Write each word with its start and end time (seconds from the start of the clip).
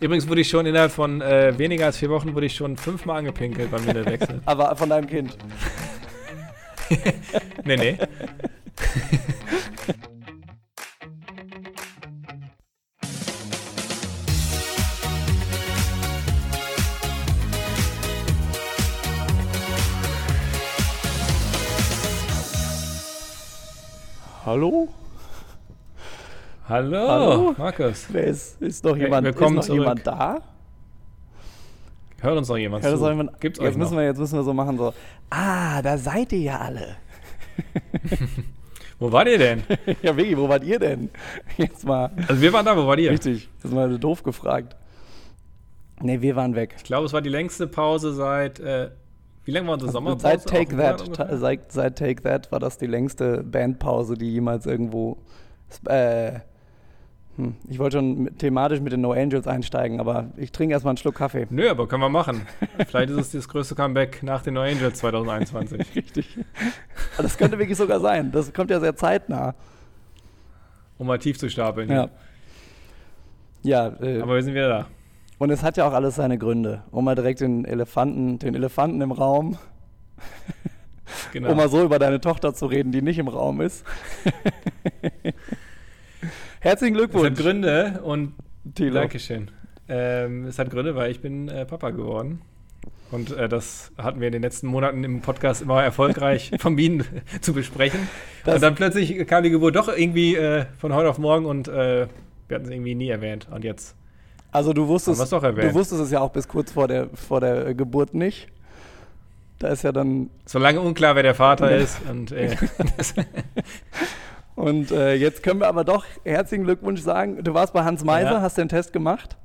Übrigens 0.00 0.28
wurde 0.28 0.42
ich 0.42 0.48
schon 0.48 0.66
innerhalb 0.66 0.92
von 0.92 1.20
äh, 1.22 1.58
weniger 1.58 1.86
als 1.86 1.96
vier 1.96 2.10
Wochen 2.10 2.34
wurde 2.34 2.46
ich 2.46 2.54
schon 2.54 2.76
fünfmal 2.76 3.18
angepinkelt 3.18 3.70
beim 3.70 3.86
Windelwechsel. 3.86 4.42
Aber 4.46 4.76
von 4.76 4.90
deinem 4.90 5.06
Kind. 5.06 5.36
nee, 7.64 7.76
nee. 7.76 7.98
Hallo, 26.68 27.08
Hallo? 27.08 27.54
Markus. 27.56 28.06
Wer 28.10 28.24
ist, 28.24 28.60
ist 28.60 28.82
noch 28.82 28.96
jemand, 28.96 29.24
willkommen 29.24 29.58
ist 29.58 29.68
noch 29.68 29.76
jemand 29.76 30.04
da? 30.04 30.42
Hört 32.20 32.38
uns 32.38 32.48
noch 32.48 32.56
jemand 32.56 32.84
Hört 32.84 32.98
zu? 32.98 33.04
auch 33.04 33.08
jemand? 33.08 33.40
Gibt's 33.40 33.60
jetzt 33.60 33.76
müssen 33.78 33.94
noch? 33.94 34.00
wir 34.00 34.06
jetzt 34.06 34.18
müssen 34.18 34.36
wir 34.36 34.42
so 34.42 34.52
machen 34.52 34.76
so. 34.76 34.92
Ah, 35.30 35.80
da 35.80 35.96
seid 35.96 36.32
ihr 36.32 36.40
ja 36.40 36.58
alle. 36.58 36.96
Wo 38.98 39.12
wart 39.12 39.28
ihr 39.28 39.38
denn? 39.38 39.62
ja, 40.02 40.16
Vicky, 40.16 40.36
wo 40.36 40.48
wart 40.48 40.64
ihr 40.64 40.78
denn? 40.78 41.10
Jetzt 41.56 41.84
mal 41.84 42.10
Also 42.26 42.40
wir 42.40 42.52
waren 42.52 42.64
da, 42.64 42.74
wo 42.76 42.86
wart 42.86 42.98
ihr? 42.98 43.10
richtig. 43.12 43.48
Das 43.62 43.70
ist 43.70 43.74
mal 43.74 43.98
doof 43.98 44.22
gefragt. 44.22 44.74
Nee, 46.00 46.20
wir 46.22 46.34
waren 46.34 46.56
weg. 46.56 46.74
Ich 46.78 46.84
glaube, 46.84 47.04
es 47.06 47.12
war 47.12 47.20
die 47.20 47.28
längste 47.28 47.66
Pause 47.66 48.12
seit, 48.14 48.58
äh, 48.58 48.90
wie 49.44 49.50
lange 49.50 49.66
war 49.66 49.74
unsere 49.74 49.92
Sommerpause? 49.92 50.22
Seit 50.22 50.46
Take 50.46 50.76
That, 50.78 51.38
seit, 51.38 51.70
seit 51.70 51.96
Take 51.98 52.22
That 52.22 52.50
war 52.50 52.58
das 52.58 52.78
die 52.78 52.86
längste 52.86 53.44
Bandpause, 53.44 54.14
die 54.14 54.32
jemals 54.32 54.64
irgendwo. 54.66 55.18
Äh, 55.84 56.40
hm, 57.36 57.54
ich 57.68 57.78
wollte 57.78 57.98
schon 57.98 58.30
thematisch 58.38 58.80
mit 58.80 58.92
den 58.92 59.00
No 59.02 59.12
Angels 59.12 59.46
einsteigen, 59.46 60.00
aber 60.00 60.30
ich 60.36 60.52
trinke 60.52 60.72
erstmal 60.72 60.92
einen 60.92 60.96
Schluck 60.98 61.14
Kaffee. 61.16 61.46
Nö, 61.50 61.68
aber 61.70 61.86
können 61.86 62.02
wir 62.02 62.08
machen. 62.08 62.42
Vielleicht 62.88 63.10
ist 63.10 63.18
es 63.18 63.30
das 63.32 63.48
größte 63.48 63.74
Comeback 63.74 64.22
nach 64.22 64.42
den 64.42 64.54
No 64.54 64.62
Angels 64.62 64.98
2021. 65.00 65.94
Richtig. 65.94 66.38
Das 67.16 67.36
könnte 67.36 67.58
wirklich 67.58 67.76
sogar 67.78 68.00
sein. 68.00 68.32
Das 68.32 68.52
kommt 68.52 68.70
ja 68.70 68.80
sehr 68.80 68.96
zeitnah. 68.96 69.54
Um 70.98 71.06
mal 71.06 71.18
tief 71.18 71.38
zu 71.38 71.50
stapeln. 71.50 71.90
Ja. 71.90 72.08
Ja, 73.62 73.88
äh, 74.00 74.20
Aber 74.22 74.34
wir 74.36 74.42
sind 74.42 74.54
wieder 74.54 74.68
da. 74.68 74.86
und 75.38 75.50
es 75.50 75.62
hat 75.62 75.76
ja 75.76 75.86
auch 75.88 75.92
alles 75.92 76.14
seine 76.14 76.38
Gründe. 76.38 76.82
Um 76.90 77.04
mal 77.04 77.14
direkt 77.16 77.40
den 77.40 77.64
Elefanten, 77.64 78.38
den 78.38 78.54
Elefanten 78.54 79.00
im 79.00 79.12
Raum, 79.12 79.58
Genau. 81.32 81.50
um 81.50 81.56
mal 81.56 81.68
so 81.68 81.82
über 81.82 81.98
deine 81.98 82.20
Tochter 82.20 82.54
zu 82.54 82.66
reden, 82.66 82.92
die 82.92 83.02
nicht 83.02 83.18
im 83.18 83.28
Raum 83.28 83.60
ist. 83.60 83.84
Herzlichen 86.60 86.96
es 86.96 87.02
hat 87.02 87.10
Glückwunsch, 87.12 87.38
Gründe 87.38 88.00
und 88.02 88.34
Thilo. 88.74 88.94
Dankeschön. 89.00 89.50
Ähm, 89.88 90.46
es 90.46 90.58
hat 90.58 90.70
Gründe, 90.70 90.96
weil 90.96 91.10
ich 91.10 91.20
bin 91.20 91.48
äh, 91.48 91.64
Papa 91.64 91.90
geworden. 91.90 92.40
Und 93.12 93.30
äh, 93.36 93.48
das 93.48 93.92
hatten 93.98 94.18
wir 94.20 94.26
in 94.26 94.32
den 94.32 94.42
letzten 94.42 94.66
Monaten 94.66 95.04
im 95.04 95.20
Podcast 95.20 95.62
immer 95.62 95.80
erfolgreich 95.82 96.50
vermieden 96.58 97.04
zu 97.40 97.52
besprechen. 97.52 98.08
Das- 98.44 98.56
und 98.56 98.62
dann 98.62 98.74
plötzlich 98.74 99.24
kam 99.28 99.44
die 99.44 99.50
Geburt 99.50 99.76
doch 99.76 99.88
irgendwie 99.88 100.34
äh, 100.34 100.66
von 100.78 100.92
heute 100.92 101.08
auf 101.08 101.18
morgen 101.18 101.46
und 101.46 101.68
äh, 101.68 102.08
wir 102.48 102.54
hatten 102.54 102.64
es 102.64 102.70
irgendwie 102.70 102.96
nie 102.96 103.08
erwähnt. 103.08 103.46
Und 103.50 103.62
jetzt 103.64 103.94
Also 104.50 104.72
du 104.72 104.82
haben 104.82 104.88
wusstest, 104.88 105.20
wir 105.20 105.24
es 105.24 105.30
doch 105.30 105.44
erwähnt. 105.44 105.70
du 105.70 105.74
wusstest 105.74 106.00
es 106.00 106.10
ja 106.10 106.20
auch 106.20 106.30
bis 106.32 106.48
kurz 106.48 106.72
vor 106.72 106.88
der, 106.88 107.08
vor 107.14 107.40
der 107.40 107.68
äh, 107.68 107.74
Geburt 107.74 108.12
nicht. 108.14 108.48
Da 109.60 109.68
ist 109.68 109.84
ja 109.84 109.92
dann, 109.92 110.28
Solange 110.44 110.80
unklar, 110.80 111.14
wer 111.14 111.22
der 111.22 111.34
Vater 111.36 111.70
ist. 111.76 111.98
Und 112.10 112.32
äh, 112.32 112.56
und 114.56 114.90
äh, 114.90 115.14
jetzt 115.14 115.42
können 115.44 115.60
wir 115.60 115.68
aber 115.68 115.84
doch 115.84 116.04
herzlichen 116.24 116.64
Glückwunsch 116.64 117.00
sagen. 117.00 117.44
Du 117.44 117.54
warst 117.54 117.72
bei 117.72 117.84
Hans 117.84 118.02
Meiser, 118.02 118.32
Ja. 118.32 118.40
hast 118.40 118.58
den 118.58 118.68
Test 118.68 118.92
gemacht, 118.92 119.36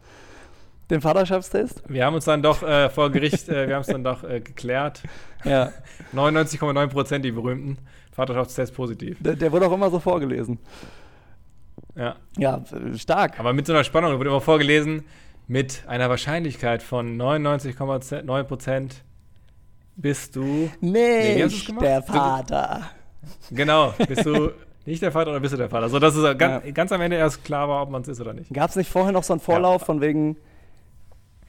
den 0.90 1.02
Vaterschaftstest. 1.02 1.84
wir 1.88 2.06
haben 2.06 2.16
uns 2.16 2.26
dann 2.26 2.42
doch 2.42 2.64
äh, 2.64 2.90
vor 2.90 3.12
Gericht, 3.12 3.48
äh, 3.50 3.68
wir 3.68 3.76
haben 3.76 3.82
es 3.82 3.88
dann 3.88 4.04
doch 4.04 4.24
äh, 4.24 4.40
geklärt. 4.42 5.04
Ja, 5.44 5.72
99,9 6.16 6.88
Prozent 6.88 7.24
die 7.26 7.32
berühmten. 7.32 7.78
Vaterschaftstest 8.14 8.76
positiv. 8.76 9.18
der, 9.22 9.36
der 9.36 9.52
wurde 9.54 9.68
auch 9.68 9.72
immer 9.72 9.90
so 9.90 10.00
vorgelesen. 10.00 10.60
Ja. 11.96 12.16
Ja, 12.38 12.62
stark. 12.98 13.40
Aber 13.40 13.54
mit 13.54 13.66
so 13.68 13.74
einer 13.74 13.84
Spannung, 13.84 14.12
da 14.12 14.18
wurde 14.20 14.30
immer 14.30 14.42
vorgelesen, 14.42 15.04
mit 15.48 15.84
einer 15.88 16.10
Wahrscheinlichkeit 16.10 16.84
von 16.84 17.18
99,9 17.20 18.44
Prozent 18.44 19.04
bist 19.96 20.36
du, 20.36 20.70
Nee, 20.80 21.44
Nicht 21.44 21.68
gemacht? 21.68 21.86
der 21.86 22.02
Vater. 22.04 22.82
genau, 23.50 23.94
bist 24.08 24.26
du 24.26 24.52
nicht 24.86 25.02
der 25.02 25.12
Vater 25.12 25.30
oder 25.32 25.40
bist 25.40 25.54
du 25.54 25.58
der 25.58 25.70
Vater? 25.70 25.90
So, 25.90 26.00
dass 26.00 26.16
es 26.16 26.38
ganz, 26.38 26.66
Ja. 26.66 26.72
ganz 26.72 26.92
am 26.92 27.02
Ende 27.02 27.18
erst 27.18 27.44
klar 27.44 27.68
war, 27.70 27.82
ob 27.84 27.90
man 27.90 28.02
es 28.02 28.08
ist 28.08 28.20
oder 28.22 28.34
nicht. 28.34 28.54
Gab 28.54 28.70
es 28.70 28.76
nicht 28.76 28.90
vorher 28.90 29.12
noch 29.12 29.24
so 29.24 29.34
einen 29.34 29.40
Vorlauf 29.40 29.84
von 29.84 30.02
wegen, 30.02 30.38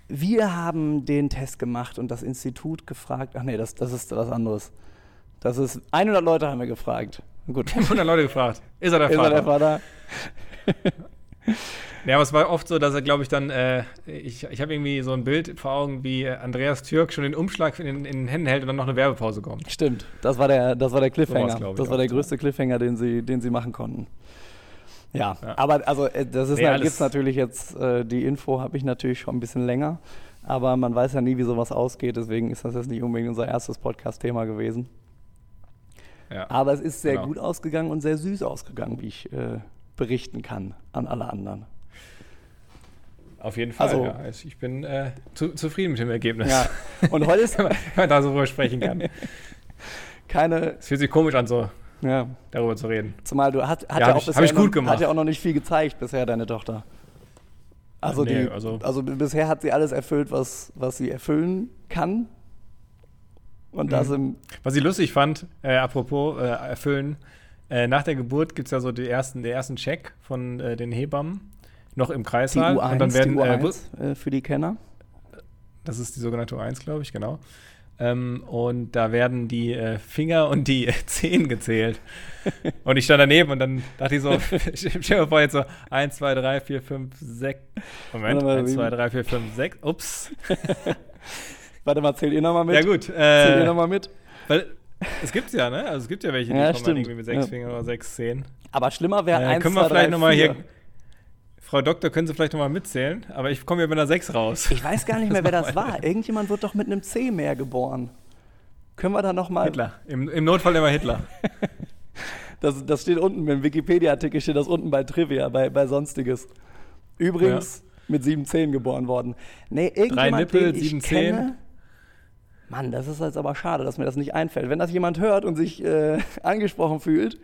wir 0.09 0.55
haben 0.55 1.05
den 1.07 1.31
Test 1.31 1.59
gemacht 1.59 1.99
und 1.99 2.11
das 2.11 2.23
Institut 2.23 2.87
gefragt. 2.87 3.35
Ach 3.37 3.43
nee, 3.43 3.57
das, 3.57 3.75
das 3.75 3.93
ist 3.93 4.11
was 4.15 4.31
anderes. 4.31 4.71
Das 5.41 5.57
ist, 5.59 5.81
100 5.91 6.23
Leute 6.23 6.49
haben 6.49 6.61
wir 6.61 6.67
gefragt. 6.67 7.23
Gut, 7.53 7.69
Wir 7.71 7.77
haben 7.77 7.85
100 7.85 8.07
Leute 8.07 8.23
gefragt, 8.25 8.61
ist 8.81 8.93
er 8.93 8.99
der 8.99 9.11
ist 9.11 9.17
er 9.17 9.23
Vater? 9.23 9.35
der 9.35 9.43
Vater? 9.43 9.81
Ja, 12.05 12.15
aber 12.17 12.23
es 12.23 12.33
war 12.33 12.51
oft 12.51 12.67
so, 12.67 12.79
dass 12.79 12.95
er, 12.95 13.03
glaube 13.03 13.23
ich, 13.23 13.29
dann, 13.29 13.51
äh, 13.51 13.85
ich, 14.07 14.45
ich 14.51 14.61
habe 14.61 14.73
irgendwie 14.75 15.03
so 15.03 15.13
ein 15.13 15.23
Bild 15.25 15.59
vor 15.61 15.73
Augen, 15.73 16.03
wie 16.03 16.29
Andreas 16.29 16.83
Türk 16.83 17.13
schon 17.13 17.23
den 17.25 17.35
Umschlag 17.35 17.79
in, 17.79 17.87
in 17.87 18.05
den 18.05 18.29
Händen 18.29 18.47
hält 18.49 18.63
und 18.63 18.67
dann 18.69 18.77
noch 18.77 18.87
eine 18.89 18.97
Werbepause 18.97 19.41
kommt. 19.41 19.71
Stimmt, 19.71 20.05
das 20.21 20.37
war 20.39 20.49
der, 20.49 20.75
das 20.75 20.93
war 20.93 21.01
der 21.01 21.11
Cliffhanger. 21.11 21.55
Ich 21.71 21.77
das 21.77 21.89
war 21.91 21.97
der 21.99 22.09
größte 22.09 22.37
Cliffhanger, 22.39 22.79
den 22.81 22.97
sie, 22.97 23.23
den 23.23 23.41
sie 23.41 23.51
machen 23.51 23.73
konnten. 23.73 24.07
Ja, 25.13 25.37
Ja. 25.43 25.59
aber 25.59 25.87
also 25.87 26.07
äh, 26.07 26.27
das 26.27 26.49
ist 26.49 26.59
Nee, 26.59 26.65
na, 26.65 26.79
gibt's 26.79 26.99
natürlich 26.99 27.37
jetzt, 27.37 27.77
äh, 27.77 28.05
die 28.05 28.25
Info 28.25 28.61
habe 28.61 28.77
ich 28.77 28.83
natürlich 28.85 29.21
schon 29.21 29.37
ein 29.37 29.41
bisschen 29.41 29.67
länger, 29.67 29.99
aber 30.43 30.77
man 30.77 30.95
weiß 30.95 31.13
ja 31.13 31.21
nie, 31.21 31.37
wie 31.37 31.43
sowas 31.45 31.71
ausgeht, 31.71 32.17
deswegen 32.17 32.51
ist 32.51 32.65
das 32.65 32.75
jetzt 32.75 32.89
nicht 32.89 33.03
unbedingt 33.03 33.29
unser 33.29 33.47
erstes 33.47 33.79
Podcast-Thema 33.79 34.45
gewesen. 34.47 34.89
Ja. 36.33 36.49
Aber 36.51 36.73
es 36.73 36.81
ist 36.81 37.03
sehr 37.03 37.15
Genau. 37.15 37.27
gut 37.27 37.39
ausgegangen 37.39 37.91
und 37.91 38.01
sehr 38.01 38.17
süß 38.17 38.43
ausgegangen, 38.43 39.01
wie 39.03 39.07
ich 39.09 39.31
äh, 39.33 39.59
berichten 39.97 40.43
kann 40.43 40.75
an 40.93 41.07
alle 41.07 41.31
anderen. 41.31 41.67
Auf 43.41 43.57
jeden 43.57 43.73
Fall. 43.73 43.89
Also- 43.89 44.05
ja. 44.05 44.13
Also 44.13 44.47
ich 44.47 44.57
bin 44.59 44.85
äh, 44.85 45.11
zu, 45.35 45.51
zufrieden 45.55 45.93
mit 45.93 46.01
dem 46.01 46.11
Ergebnis. 46.11 46.51
Ja, 46.51 46.67
und 47.11 47.27
heute 47.27 47.43
ist 47.43 47.59
Wenn 47.59 47.71
man- 47.97 48.09
da 48.09 48.23
so 48.23 48.31
drüber 48.31 48.47
sprechen 48.47 48.81
kann. 48.81 49.03
keine, 50.29 50.77
Es 50.79 50.89
fühlt 50.89 51.01
sich 51.01 51.11
komisch 51.11 51.35
an, 51.35 51.47
so 51.47 51.69
ja, 52.03 52.27
darüber 52.51 52.77
zu 52.77 52.87
reden. 52.87 53.15
zumal 53.25 53.53
du 53.53 53.67
hat, 53.67 53.89
hat 53.89 54.01
Ja, 54.01 54.09
ja, 54.09 54.15
auch 54.15 54.21
ich- 54.21 54.27
bisher 54.27 54.43
ich 54.45 54.55
gut 54.55 54.67
noch, 54.67 54.71
gemacht. 54.73 54.95
hat 54.95 55.01
ja 55.01 55.09
auch 55.09 55.15
noch 55.15 55.25
nicht 55.25 55.41
viel 55.41 55.53
gezeigt 55.53 55.99
bisher 55.99 56.25
deine 56.27 56.47
Tochter. 56.47 56.85
Also, 58.01 58.25
Nee, 58.25 58.45
die, 58.45 58.49
also- 58.51 58.79
also, 58.83 59.03
bisher 59.03 59.47
hat 59.49 59.63
sie 59.63 59.73
alles 59.73 59.93
erfüllt, 59.93 60.31
was, 60.31 60.73
was 60.75 60.97
sie 60.97 61.11
erfüllen 61.11 61.69
kann. 61.89 62.27
Und 63.71 63.91
das 63.93 64.09
Mhm. 64.09 64.15
im, 64.15 64.37
Was 64.65 64.75
ich 64.77 64.83
lustig 64.83 65.13
fand, 65.13 65.47
äh, 65.63 65.77
apropos 65.77 66.41
äh, 66.41 66.45
erfüllen, 66.47 67.17
äh, 67.73 67.87
nach 67.89 68.03
der 68.03 68.15
Geburt 68.15 68.55
gibt 68.55 68.69
es 68.69 68.73
ja 68.73 68.81
so 68.81 68.93
die 68.93 69.09
ersten, 69.09 69.43
den 69.43 69.53
ersten 69.53 69.77
Check 69.77 70.13
von 70.21 70.61
äh, 70.61 70.77
den 70.77 70.93
Hebammen, 70.93 71.51
noch 71.95 72.11
im 72.11 72.23
die 72.23 72.29
Kreißsaal. 72.29 72.77
U1, 72.79 72.93
und 72.93 72.99
dann 73.01 73.15
werden, 73.15 73.33
die 73.37 73.41
äh, 73.41 73.57
U1 73.57 74.11
äh, 74.11 74.15
für 74.15 74.31
die 74.31 74.43
Kenner. 74.43 74.77
das 75.85 75.99
ist 75.99 76.15
die 76.17 76.21
sogenannte 76.21 76.55
U1, 76.55 76.85
glaube 76.85 77.03
ich, 77.03 77.13
genau. 77.13 77.39
Ähm, 77.99 78.43
und 78.49 78.93
da 78.97 79.13
werden 79.13 79.49
die 79.49 79.73
äh, 79.75 79.99
Finger 79.99 80.49
und 80.49 80.67
die 80.67 80.89
äh, 80.89 80.93
Zehen 81.07 81.49
gezählt. 81.49 82.01
und 82.85 82.97
ich 82.97 83.05
stand 83.05 83.21
daneben 83.21 83.51
und 83.53 83.59
dann 83.59 83.83
dachte 83.99 84.17
ich 84.17 84.23
so, 84.23 84.39
stell 84.75 85.21
mal 85.21 85.27
vor, 85.29 85.41
jetzt 85.41 85.53
so 85.53 85.63
1, 85.91 86.17
2, 86.17 86.35
3, 86.35 86.61
4, 86.61 86.83
5, 86.83 87.15
6. 87.21 87.61
Moment, 88.13 88.35
Warte 88.43 88.45
mal, 88.47 88.59
1, 88.59 88.71
wie- 88.71 88.75
2, 88.75 88.91
3, 88.91 89.11
4, 89.11 89.25
5, 89.25 89.55
6. 89.55 89.79
Ups. 89.83 90.31
Warte 91.85 92.01
mal, 92.01 92.15
zählt 92.15 92.33
ihr 92.33 92.41
nochmal 92.43 92.65
mit? 92.65 92.75
Ja, 92.77 92.83
gut. 92.83 93.05
Zählt 93.05 93.17
ihr 93.57 93.63
Äh, 93.63 93.67
nochmal 93.67 93.89
mit? 93.89 94.09
weil 94.49 94.67
es 95.23 95.33
gibt's 95.33 95.53
ja, 95.53 95.71
ne? 95.71 95.85
Also 95.87 96.05
es 96.05 96.09
gibt 96.09 96.25
ja 96.25 96.33
welche, 96.33 96.53
die 96.53 96.59
Ja, 96.59 96.73
kommen 96.73 96.97
irgendwie 96.97 97.15
mit 97.15 97.25
sechs 97.25 97.45
Ja. 97.45 97.51
Fingern 97.51 97.71
oder 97.71 97.85
sechs 97.85 98.15
Zehen. 98.15 98.45
Aber 98.71 98.91
schlimmer 98.91 99.27
wäre 99.27 99.43
Äh, 99.43 99.47
1, 99.47 99.63
können 99.63 99.75
2, 99.75 99.81
wir 99.81 99.89
3, 99.89 99.95
vielleicht 99.95 100.11
nochmal 100.11 100.33
4. 100.35 100.53
hier. 100.55 100.65
Frau 101.61 101.81
Doktor, 101.83 102.11
können 102.11 102.27
Sie 102.27 102.35
vielleicht 102.35 102.53
nochmal 102.53 102.69
mitzählen? 102.69 103.25
Aber 103.35 103.51
ich 103.51 103.65
komme 103.65 103.81
hier 103.83 103.89
mit 103.89 103.99
einer 103.99 104.07
6 104.07 104.35
raus. 104.35 104.71
Ich 104.71 104.83
weiß 104.85 105.07
gar 105.07 105.19
nicht 105.19 105.33
mehr, 105.33 105.43
wer 105.45 105.53
das 105.53 105.75
war. 105.75 106.03
Irgendjemand 106.05 106.51
wird 106.51 106.63
doch 106.65 106.75
mit 106.75 106.87
einem 106.87 107.03
C 107.03 107.31
mehr 107.31 107.57
geboren. 107.57 108.11
Können 108.97 109.15
wir 109.15 109.23
da 109.23 109.33
nochmal. 109.33 109.67
Hitler. 109.67 109.95
Im, 110.07 110.29
Im 110.29 110.45
Notfall 110.45 110.77
immer 110.77 110.89
Hitler. 110.89 111.21
Das, 112.61 112.87
das 112.87 113.03
steht 113.03 113.19
unten, 113.19 113.49
im 113.49 113.65
Wikipedia-Artikel 113.65 114.41
steht 114.41 114.55
das 114.55 114.69
unten 114.69 114.89
bei 114.89 115.03
Trivia, 115.03 115.49
bei, 115.49 115.69
bei 115.69 115.89
Sonstiges. 115.89 116.47
Übrigens 117.19 117.83
mit 118.07 118.23
7 118.23 118.45
Zehen 118.47 118.71
geboren 118.71 119.09
worden. 119.09 119.35
Nee, 119.69 119.89
irgendjemand, 119.89 120.37
Nippel, 120.37 120.73
den 120.73 120.77
ich 120.77 120.91
sieben 120.91 121.01
kenne, 121.03 121.39
Zehen. 121.39 121.59
Mann, 122.73 122.91
das 122.91 123.07
ist 123.07 123.21
jetzt 123.21 123.37
aber 123.37 123.55
schade, 123.55 123.85
dass 123.85 123.99
mir 123.99 124.07
das 124.07 124.17
nicht 124.17 124.35
einfällt. 124.35 124.69
Wenn 124.71 124.79
das 124.79 124.91
jemand 124.91 125.21
hört 125.21 125.45
und 125.45 125.57
sich 125.57 125.85
äh, 125.85 126.19
angesprochen 126.43 127.01
fühlt, 127.01 127.39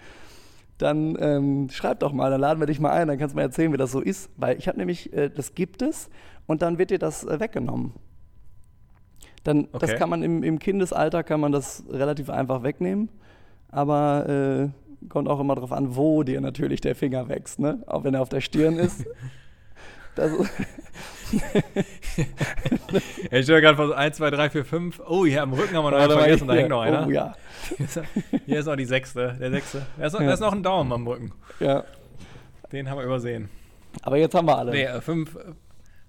dann 0.79 1.17
ähm, 1.21 1.69
schreib 1.71 2.01
doch 2.01 2.13
mal, 2.13 2.31
dann 2.31 2.41
laden 2.41 2.61
wir 2.61 2.67
dich 2.67 2.81
mal 2.81 2.91
ein, 2.93 3.09
dann 3.09 3.19
kannst 3.19 3.35
du 3.35 3.37
mal 3.37 3.43
erzählen, 3.43 3.73
wie 3.73 3.77
das 3.77 3.93
so 3.93 4.01
ist. 4.01 4.31
Weil 4.37 4.57
ich 4.59 4.69
habe 4.69 4.79
nämlich, 4.79 5.13
äh, 5.13 5.29
das 5.29 5.55
gibt 5.55 5.83
es 5.83 6.09
und 6.47 6.63
dann 6.63 6.79
wird 6.79 6.91
dir 6.91 6.99
das 6.99 7.25
äh, 7.25 7.39
weggenommen. 7.41 7.93
Dann, 9.45 9.69
Das 9.73 9.83
Okay. 9.91 9.97
kann 9.99 10.09
man 10.11 10.23
im, 10.23 10.43
im 10.43 10.59
Kindesalter, 10.59 11.23
kann 11.23 11.41
man 11.41 11.53
das 11.53 11.85
relativ 11.91 12.31
einfach 12.31 12.63
wegnehmen, 12.63 13.09
aber 13.71 14.29
äh, 14.29 15.09
kommt 15.09 15.29
auch 15.29 15.41
immer 15.41 15.55
darauf 15.55 15.73
an, 15.73 15.95
wo 15.95 16.23
dir 16.23 16.41
natürlich 16.41 16.81
der 16.81 16.95
Finger 16.95 17.29
wächst. 17.29 17.59
Ne? 17.59 17.83
Auch 17.87 18.03
wenn 18.05 18.15
er 18.15 18.23
auf 18.23 18.29
der 18.31 18.41
Stirn 18.41 18.79
ist, 18.79 19.05
Das 20.15 20.33
ich 23.31 23.45
stelle 23.45 23.61
gerade 23.61 23.77
vor 23.77 23.87
so 23.89 23.93
1, 23.95 24.17
2, 24.17 24.31
3, 24.31 24.51
4, 24.51 24.65
5. 24.65 25.01
Oh, 25.07 25.25
hier 25.27 25.43
am 25.43 25.53
Rücken 25.53 25.77
haben 25.77 25.85
wir 25.85 25.91
noch 25.91 25.99
einen 25.99 26.11
vergessen, 26.19 26.49
da 26.49 26.55
hängt 26.55 26.69
noch 26.71 26.81
einer. 26.83 27.07
Oh 27.07 27.11
ja. 27.11 27.35
Hier 28.47 28.59
ist- 28.61 28.67
noch 28.67 28.77
die 28.77 28.85
sechste, 28.85 29.37
der 29.41 29.51
sechste. 29.51 29.83
Da 29.99 30.07
ist, 30.07 30.13
noch, 30.15 30.21
Ja. 30.21 30.27
da 30.29 30.35
ist 30.35 30.41
noch 30.41 30.53
ein 30.53 30.63
Daumen 30.63 30.93
am 30.93 31.07
Rücken. 31.07 31.33
ja. 31.61 31.85
Den 32.73 32.91
haben 32.91 32.99
wir 32.99 33.05
übersehen. 33.07 33.49
Aber 34.03 34.19
jetzt 34.19 34.35
haben 34.35 34.47
wir 34.47 34.59
alle. 34.59 34.73
Nee, 34.73 34.83
äh, 34.85 35.01
fünf, 35.01 35.39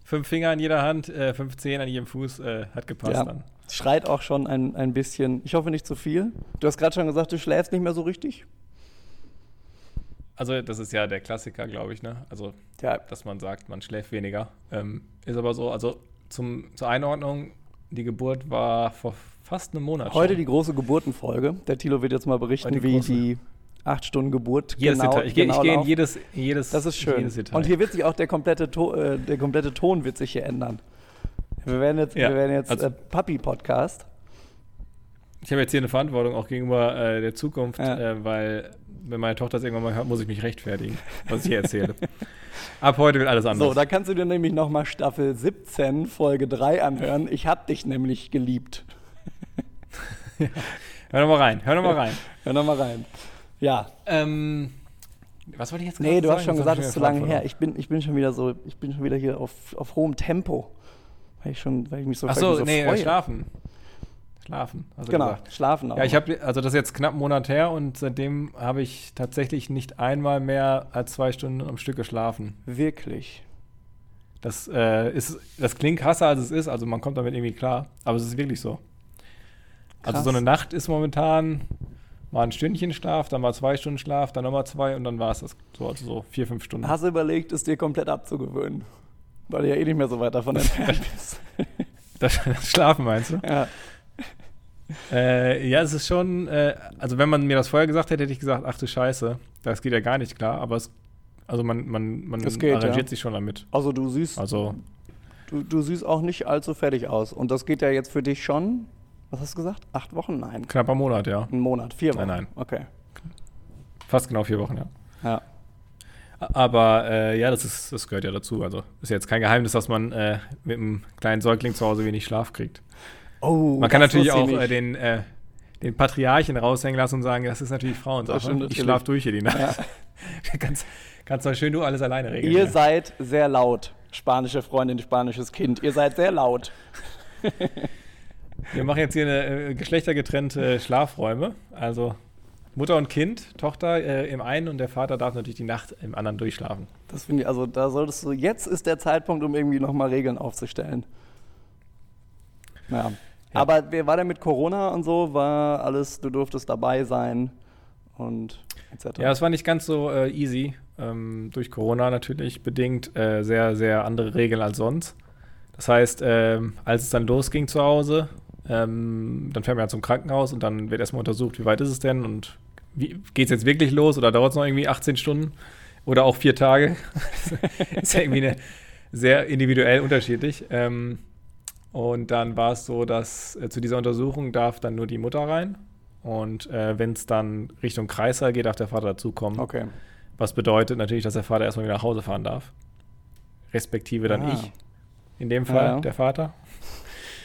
fünf 0.04 0.28
Finger 0.28 0.50
an 0.50 0.60
jeder 0.60 0.82
Hand, 0.82 1.08
äh, 1.08 1.34
fünf 1.34 1.56
Zehen 1.56 1.80
an 1.80 1.88
jedem 1.88 2.06
Fuß, 2.06 2.40
äh, 2.40 2.66
hat 2.76 2.86
gepasst 2.86 3.14
Ja. 3.14 3.24
dann. 3.24 3.44
Schreit 3.72 4.10
auch 4.10 4.22
schon 4.22 4.46
ein, 4.46 4.76
ein 4.76 4.94
bisschen. 4.94 5.42
Ich 5.46 5.54
hoffe 5.54 5.72
nicht 5.72 5.86
zu 5.88 5.96
viel. 5.96 6.34
Du 6.60 6.68
hast 6.68 6.78
gerade 6.78 6.94
schon 6.94 7.08
gesagt, 7.08 7.32
du 7.32 7.38
schläfst 7.40 7.72
nicht 7.72 7.82
mehr 7.82 7.94
so 7.94 8.02
richtig. 8.02 8.46
Also, 10.40 10.62
das 10.62 10.80
ist 10.80 10.94
ja 10.94 11.06
der 11.06 11.20
Klassiker, 11.20 11.68
glaube 11.68 11.94
ich, 11.94 12.02
ne? 12.02 12.26
Also, 12.30 12.54
Ja, 12.82 12.98
dass 12.98 13.26
man 13.26 13.42
sagt, 13.42 13.68
man 13.68 13.82
schläft 13.82 14.14
weniger. 14.14 14.48
Ähm, 14.72 15.02
ist 15.26 15.36
aber 15.36 15.54
so, 15.54 15.70
also 15.70 15.98
zum, 16.30 16.74
zur 16.76 16.88
Einordnung, 16.88 17.52
die 17.92 18.06
Geburt 18.06 18.50
war 18.50 18.92
vor 18.92 19.14
fast 19.44 19.76
einem 19.76 19.84
Monat. 19.84 20.14
heute 20.14 20.34
schon. 20.34 20.40
die 20.40 20.46
große 20.46 20.74
Geburtenfolge. 20.74 21.56
Der 21.68 21.78
Tilo 21.78 22.02
wird 22.02 22.14
jetzt 22.14 22.26
mal 22.26 22.40
berichten, 22.40 22.72
die 22.72 22.82
wie 22.82 22.94
große. 22.94 23.12
die 23.12 23.38
acht 23.84 24.06
Stunden 24.06 24.32
Geburt 24.32 24.78
jedes 24.78 25.00
genau, 25.00 25.12
Detail. 25.12 25.28
Ich 25.28 25.36
gehe 25.36 25.46
genau 25.46 25.58
ich 25.58 25.62
gehe 25.64 25.74
in 25.74 25.82
jedes, 25.82 26.20
jedes, 26.34 26.70
Das 26.70 26.86
ist 26.86 26.96
schön. 26.96 27.30
Und 27.52 27.66
hier 27.66 27.78
wird 27.78 27.92
sich 27.92 28.06
auch 28.06 28.14
der 28.14 28.28
komplette, 28.28 28.72
to 28.72 28.94
äh, 28.94 29.20
der 29.20 29.38
komplette 29.38 29.74
Ton 29.74 30.06
wird 30.06 30.18
sich 30.18 30.32
hier 30.32 30.46
ändern. 30.46 30.80
Wir 31.66 31.82
werden 31.82 31.98
jetzt, 31.98 32.16
Ja, 32.16 32.30
wir 32.30 32.36
werden 32.38 32.54
jetzt 32.54 32.72
also- 32.72 32.86
äh, 32.88 32.92
Papi-Podcast. 32.92 34.06
Ich 35.42 35.52
habe 35.52 35.62
jetzt 35.62 35.72
hier 35.72 35.80
eine 35.80 35.88
Verantwortung 35.88 36.36
auch 36.36 36.48
gegenüber 36.48 36.96
äh, 36.96 37.22
der 37.22 37.36
Zukunft, 37.36 37.80
Ja. 37.80 37.98
äh, 37.98 38.24
weil 38.24 38.72
wenn 39.08 39.20
meine 39.20 39.36
Tochter 39.36 39.58
das 39.58 39.64
irgendwann 39.64 39.84
mal 39.84 39.94
hört, 39.96 40.08
muss 40.08 40.22
ich 40.22 40.28
mich 40.28 40.44
rechtfertigen, 40.44 40.98
was 41.28 41.42
ich 41.42 41.48
hier 41.48 41.58
erzähle. 41.60 41.96
Ab 42.82 42.98
heute 42.98 43.20
wird 43.20 43.30
alles 43.30 43.46
anders. 43.46 43.68
So, 43.70 43.74
da 43.74 43.86
kannst 43.86 44.10
du 44.10 44.14
dir 44.14 44.26
nämlich 44.26 44.54
nochmal 44.54 44.86
Staffel 44.86 45.36
17, 45.36 46.06
Folge 46.08 46.48
3 46.48 46.84
anhören. 46.84 47.28
Ich 47.32 47.48
hab 47.48 47.68
dich 47.68 47.86
nämlich 47.86 48.32
geliebt. 48.32 48.86
hör 50.38 51.22
doch 51.22 51.28
mal 51.28 51.38
rein, 51.38 51.62
hör 51.64 51.76
doch 51.76 51.84
mal 51.84 51.96
rein. 51.96 52.14
Hör 52.44 52.54
nochmal 52.54 52.78
rein. 52.78 53.06
Ja, 53.60 53.88
ähm, 54.06 54.72
was 55.58 55.72
wollte 55.72 55.84
ich 55.84 55.90
jetzt 55.90 56.00
nee, 56.00 56.16
gerade 56.16 56.22
du 56.22 56.32
hast 56.32 56.44
schon 56.44 56.52
hab 56.52 56.58
gesagt, 56.58 56.80
es 56.80 56.88
ist 56.88 56.94
zu 56.94 57.00
lange 57.00 57.26
her. 57.26 57.44
Ich 57.46 57.56
bin, 57.56 57.78
ich 57.78 57.90
bin 57.90 58.02
schon 58.02 58.16
wieder 58.16 58.32
so, 58.34 58.54
ich 58.66 58.78
bin 58.78 58.94
schon 58.94 59.04
wieder 59.04 59.18
hier 59.18 59.40
auf, 59.40 59.52
auf 59.76 59.96
hohem 59.96 60.16
Tempo. 60.16 60.72
Weil 61.44 61.54
ich 61.54 61.60
schon, 61.60 61.90
weil 61.92 62.02
ich 62.02 62.08
mich 62.08 62.20
so, 62.20 62.28
Ach 62.28 62.36
so, 62.36 62.58
mich 62.58 62.66
nee, 62.66 62.84
freue. 62.86 62.98
schlafen. 62.98 63.46
Schlafen, 64.50 64.86
Genau, 65.08 65.26
gesagt. 65.28 65.54
schlafen 65.54 65.92
auch. 65.92 65.98
Ja, 65.98 66.06
ich 66.06 66.16
habe, 66.16 66.42
also 66.42 66.60
das 66.60 66.74
ist 66.74 66.78
jetzt 66.78 66.94
knapp 66.96 67.12
einen 67.12 67.20
Monat 67.20 67.50
her 67.50 67.70
und 67.70 67.98
seitdem 67.98 68.52
habe 68.58 68.82
ich 68.82 69.14
tatsächlich 69.14 69.70
nicht 69.70 70.00
einmal 70.00 70.40
mehr 70.40 70.88
als 70.92 71.14
zwei 71.14 71.32
Stunden 71.32 71.62
am 71.62 71.78
Stück 71.78 71.96
geschlafen. 71.98 72.58
Wirklich. 72.66 73.44
Das 74.42 74.68
äh, 74.74 75.12
ist, 75.12 75.38
das 75.60 75.76
klingt 75.76 76.00
krasser 76.00 76.26
als 76.28 76.40
es 76.40 76.50
ist, 76.50 76.68
also 76.68 76.88
man 76.88 77.00
kommt 77.00 77.18
damit 77.18 77.36
irgendwie 77.36 77.52
klar, 77.54 77.88
aber 78.06 78.18
es 78.18 78.24
ist 78.26 78.38
wirklich 78.38 78.60
so. 78.60 78.80
Also 80.02 80.14
Krass. 80.16 80.24
so 80.24 80.30
eine 80.32 80.42
Nacht 80.42 80.74
ist 80.74 80.88
momentan 80.88 81.62
mal 82.32 82.42
ein 82.44 82.52
Stündchen 82.52 82.92
Schlaf, 82.92 83.30
dann 83.30 83.42
mal 83.42 83.54
zwei 83.54 83.78
Stunden 83.78 84.00
Schlaf, 84.00 84.32
dann 84.32 84.46
nochmal 84.46 84.66
zwei 84.66 84.96
und 84.96 85.04
dann 85.04 85.20
war 85.20 85.30
es 85.32 85.42
das 85.42 85.56
so, 85.78 85.90
also 85.90 86.06
so 86.06 86.26
vier, 86.32 86.48
fünf 86.48 86.64
Stunden. 86.64 86.88
Hast 86.88 87.04
du 87.04 87.08
überlegt, 87.08 87.52
es 87.52 87.64
dir 87.66 87.78
komplett 87.78 88.10
abzugewöhnen? 88.10 88.84
Weil 89.50 89.62
du 89.64 89.70
ja 89.70 89.76
eh 89.76 89.84
nicht 89.86 89.98
mehr 89.98 90.08
so 90.08 90.20
weit 90.20 90.34
davon 90.34 90.56
entfernt 90.56 91.02
bist. 91.14 91.40
Das 92.20 92.34
Schlafen 92.68 93.06
meinst 93.06 93.30
du? 93.32 93.40
ja. 93.46 93.68
Äh, 95.12 95.68
ja, 95.68 95.82
es 95.82 95.94
ist 95.94 96.08
schon, 96.08 96.48
äh, 96.48 96.76
also 96.98 97.18
wenn 97.18 97.30
man 97.30 97.46
mir 97.46 97.56
das 97.56 97.68
vorher 97.68 97.88
gesagt 97.88 98.10
hätte, 98.10 98.24
hätte 98.24 98.34
ich 98.34 98.40
gesagt, 98.40 98.64
ach 98.66 98.78
du 98.78 98.88
Scheiße, 98.88 99.38
das 99.64 99.82
geht 99.82 99.94
ja 99.94 100.00
gar 100.00 100.18
nicht 100.18 100.38
klar, 100.38 100.60
aber 100.60 100.76
es, 100.76 100.92
also 101.48 101.64
man, 101.64 101.88
man, 101.88 102.28
man 102.28 102.42
Es 102.42 102.60
geht, 102.60 102.76
arrangiert 102.76 103.08
ja. 103.08 103.10
sich 103.10 103.20
schon 103.20 103.34
damit. 103.34 103.66
Also 103.72 103.92
du 103.92 104.10
siehst, 104.10 104.38
Also, 104.40 104.76
du, 105.48 105.64
du 105.64 105.82
siehst 105.82 106.06
auch 106.06 106.22
nicht 106.22 106.48
allzu 106.48 106.74
fertig 106.74 107.08
aus. 107.08 107.34
Und 107.34 107.52
das 107.52 107.66
geht 107.66 107.82
ja 107.82 107.90
jetzt 107.90 108.12
für 108.12 108.24
dich 108.24 108.44
schon, 108.44 108.86
was 109.32 109.40
hast 109.42 109.54
du 109.54 109.58
gesagt? 109.58 109.84
Acht 109.94 110.14
Wochen? 110.16 110.40
Nein. 110.40 110.68
knapper 110.68 110.96
Monat, 110.96 111.28
ja. 111.28 111.48
Ein 111.52 111.60
Monat, 111.60 111.94
vier 111.94 112.14
Wochen. 112.14 112.28
Nein, 112.28 112.46
nein. 112.46 112.48
Okay. 112.56 112.86
Fast 114.08 114.28
genau 114.28 114.44
vier 114.44 114.60
Wochen, 114.60 114.78
ja. 114.78 114.86
Ja. 115.24 115.42
Aber 116.40 117.10
äh, 117.10 117.40
ja, 117.40 117.52
das, 117.52 117.66
ist, 117.66 117.92
das 117.92 118.08
gehört 118.08 118.24
ja 118.24 118.32
dazu. 118.32 118.64
Also 118.64 118.84
ist 119.02 119.10
jetzt 119.10 119.28
kein 119.28 119.42
Geheimnis, 119.42 119.74
dass 119.74 119.88
man 119.88 120.12
äh, 120.12 120.40
mit 120.64 120.78
einem 120.78 121.04
kleinen 121.20 121.42
Säugling 121.42 121.76
zu 121.76 121.86
Hause 121.86 122.06
wenig 122.06 122.24
Schlaf 122.24 122.54
kriegt. 122.54 122.82
Oh, 123.42 123.78
Man 123.80 123.90
kann 123.90 124.02
natürlich 124.02 124.32
auch 124.32 124.50
äh, 124.50 124.68
den, 124.68 124.96
äh, 124.96 125.22
den 125.82 125.96
Patriarchen 125.96 126.58
raushängen 126.58 126.98
lassen 126.98 127.16
und 127.16 127.24
sagen, 127.24 127.46
das 127.46 127.62
ist 127.62 127.70
natürlich 127.70 127.98
Frauensache. 127.98 128.68
Ich 128.70 128.80
schlaf 128.80 129.04
durch 129.04 129.24
hier 129.24 129.32
die 129.32 129.42
Nacht. 129.42 129.60
Ja. 129.60 129.76
kannst, 130.60 130.86
kannst 131.26 131.46
doch 131.46 131.54
schön 131.54 131.74
du 131.74 131.84
alles 131.84 132.02
alleine 132.02 132.32
regeln. 132.32 132.52
Ihr 132.52 132.66
ja. 132.66 132.68
seid 132.68 133.14
sehr 133.20 133.48
laut. 133.48 133.94
Spanische 134.12 134.62
Freundin, 134.62 135.00
spanisches 135.00 135.52
Kind. 135.52 135.84
Ihr 135.84 135.94
seid 135.94 136.16
sehr 136.16 136.32
laut. 136.32 136.72
Wir 138.74 138.84
machen 138.84 139.00
jetzt 139.00 139.14
hier 139.14 139.26
eine 139.26 139.70
äh, 139.70 139.74
geschlechtergetrennte 139.76 140.80
Schlafräume. 140.80 141.56
Also 141.72 142.16
Mutter 142.76 142.98
und 142.98 143.10
Kind, 143.10 143.58
Tochter 143.58 143.98
äh, 143.98 144.30
im 144.30 144.42
einen 144.42 144.68
und 144.68 144.78
der 144.78 144.90
Vater 144.90 145.18
darf 145.18 145.36
natürlich 145.36 145.58
die 145.58 145.64
Nacht 145.64 145.96
im 146.02 146.16
anderen 146.16 146.38
durchschlafen. 146.38 146.88
Das 147.08 147.26
finde 147.26 147.44
ich, 147.44 147.48
also 147.48 147.66
da 147.66 147.90
solltest 147.90 148.24
du, 148.24 148.32
jetzt 148.32 148.68
ist 148.68 148.86
der 148.86 149.00
Zeitpunkt, 149.00 149.44
um 149.44 149.56
irgendwie 149.56 149.80
nochmal 149.80 150.10
Regeln 150.10 150.38
aufzustellen. 150.38 151.06
Ja. 153.54 153.62
Aber 153.62 153.84
wer 153.90 154.06
war 154.06 154.18
denn 154.18 154.28
mit 154.28 154.40
Corona 154.40 154.90
und 154.90 155.04
so? 155.04 155.34
War 155.34 155.84
alles, 155.84 156.20
du 156.20 156.30
durftest 156.30 156.70
dabei 156.70 157.04
sein 157.04 157.52
und 158.18 158.60
etc. 158.94 159.20
Ja, 159.20 159.32
es 159.32 159.42
war 159.42 159.50
nicht 159.50 159.64
ganz 159.64 159.86
so 159.86 160.12
äh, 160.12 160.30
easy. 160.30 160.76
Ähm, 160.98 161.50
durch 161.54 161.72
Corona 161.72 162.10
natürlich 162.10 162.62
bedingt 162.62 163.16
äh, 163.18 163.44
sehr, 163.44 163.76
sehr 163.76 164.06
andere 164.06 164.36
Regeln 164.36 164.62
als 164.62 164.78
sonst. 164.78 165.16
Das 165.76 165.88
heißt, 165.88 166.22
ähm, 166.24 166.74
als 166.84 167.04
es 167.04 167.10
dann 167.10 167.26
losging 167.26 167.68
zu 167.68 167.82
Hause, 167.82 168.28
ähm, 168.68 169.50
dann 169.54 169.64
fährt 169.64 169.78
man 169.78 169.86
ja 169.86 169.88
zum 169.88 170.02
Krankenhaus 170.02 170.54
und 170.54 170.62
dann 170.62 170.92
wird 170.92 171.00
erstmal 171.00 171.22
untersucht, 171.22 171.58
wie 171.58 171.66
weit 171.66 171.82
ist 171.82 171.90
es 171.90 172.00
denn 172.00 172.26
und 172.26 172.58
geht 172.96 173.46
es 173.46 173.50
jetzt 173.50 173.66
wirklich 173.66 173.92
los 173.92 174.18
oder 174.18 174.32
dauert 174.32 174.52
es 174.52 174.56
noch 174.58 174.66
irgendwie 174.66 174.88
18 174.88 175.16
Stunden 175.16 175.54
oder 176.06 176.26
auch 176.26 176.36
vier 176.36 176.54
Tage? 176.54 176.98
ist 178.02 178.14
ja 178.14 178.22
irgendwie 178.22 178.48
eine, 178.48 178.56
sehr 179.12 179.48
individuell 179.48 180.02
unterschiedlich. 180.02 180.66
Ähm, 180.70 181.20
und 181.92 182.32
dann 182.32 182.56
war 182.58 182.74
es 182.74 182.86
so, 182.86 183.06
dass 183.06 183.56
äh, 183.56 183.70
zu 183.70 183.82
dieser 183.82 183.98
Untersuchung 183.98 184.52
darf 184.52 184.80
dann 184.80 184.96
nur 184.96 185.08
die 185.08 185.18
Mutter 185.18 185.40
rein. 185.48 185.78
Und 186.22 186.70
äh, 186.70 187.00
wenn 187.00 187.14
es 187.14 187.26
dann 187.26 187.72
Richtung 187.82 188.08
Kreißsaal 188.08 188.52
geht, 188.54 188.66
darf 188.66 188.76
der 188.76 188.88
Vater 188.88 189.08
dazukommen. 189.08 189.60
Okay. 189.60 189.86
Was 190.38 190.54
bedeutet 190.54 190.98
natürlich, 190.98 191.24
dass 191.24 191.34
der 191.34 191.44
Vater 191.44 191.66
erstmal 191.66 191.86
wieder 191.86 191.94
nach 191.96 192.04
Hause 192.04 192.22
fahren 192.22 192.44
darf. 192.44 192.72
Respektive 193.74 194.28
dann 194.28 194.42
Ah. 194.44 194.54
ich. 194.54 194.72
In 195.40 195.50
dem 195.50 195.66
Fall, 195.66 195.86
Ja, 195.86 196.00
der 196.00 196.14
Vater. 196.14 196.54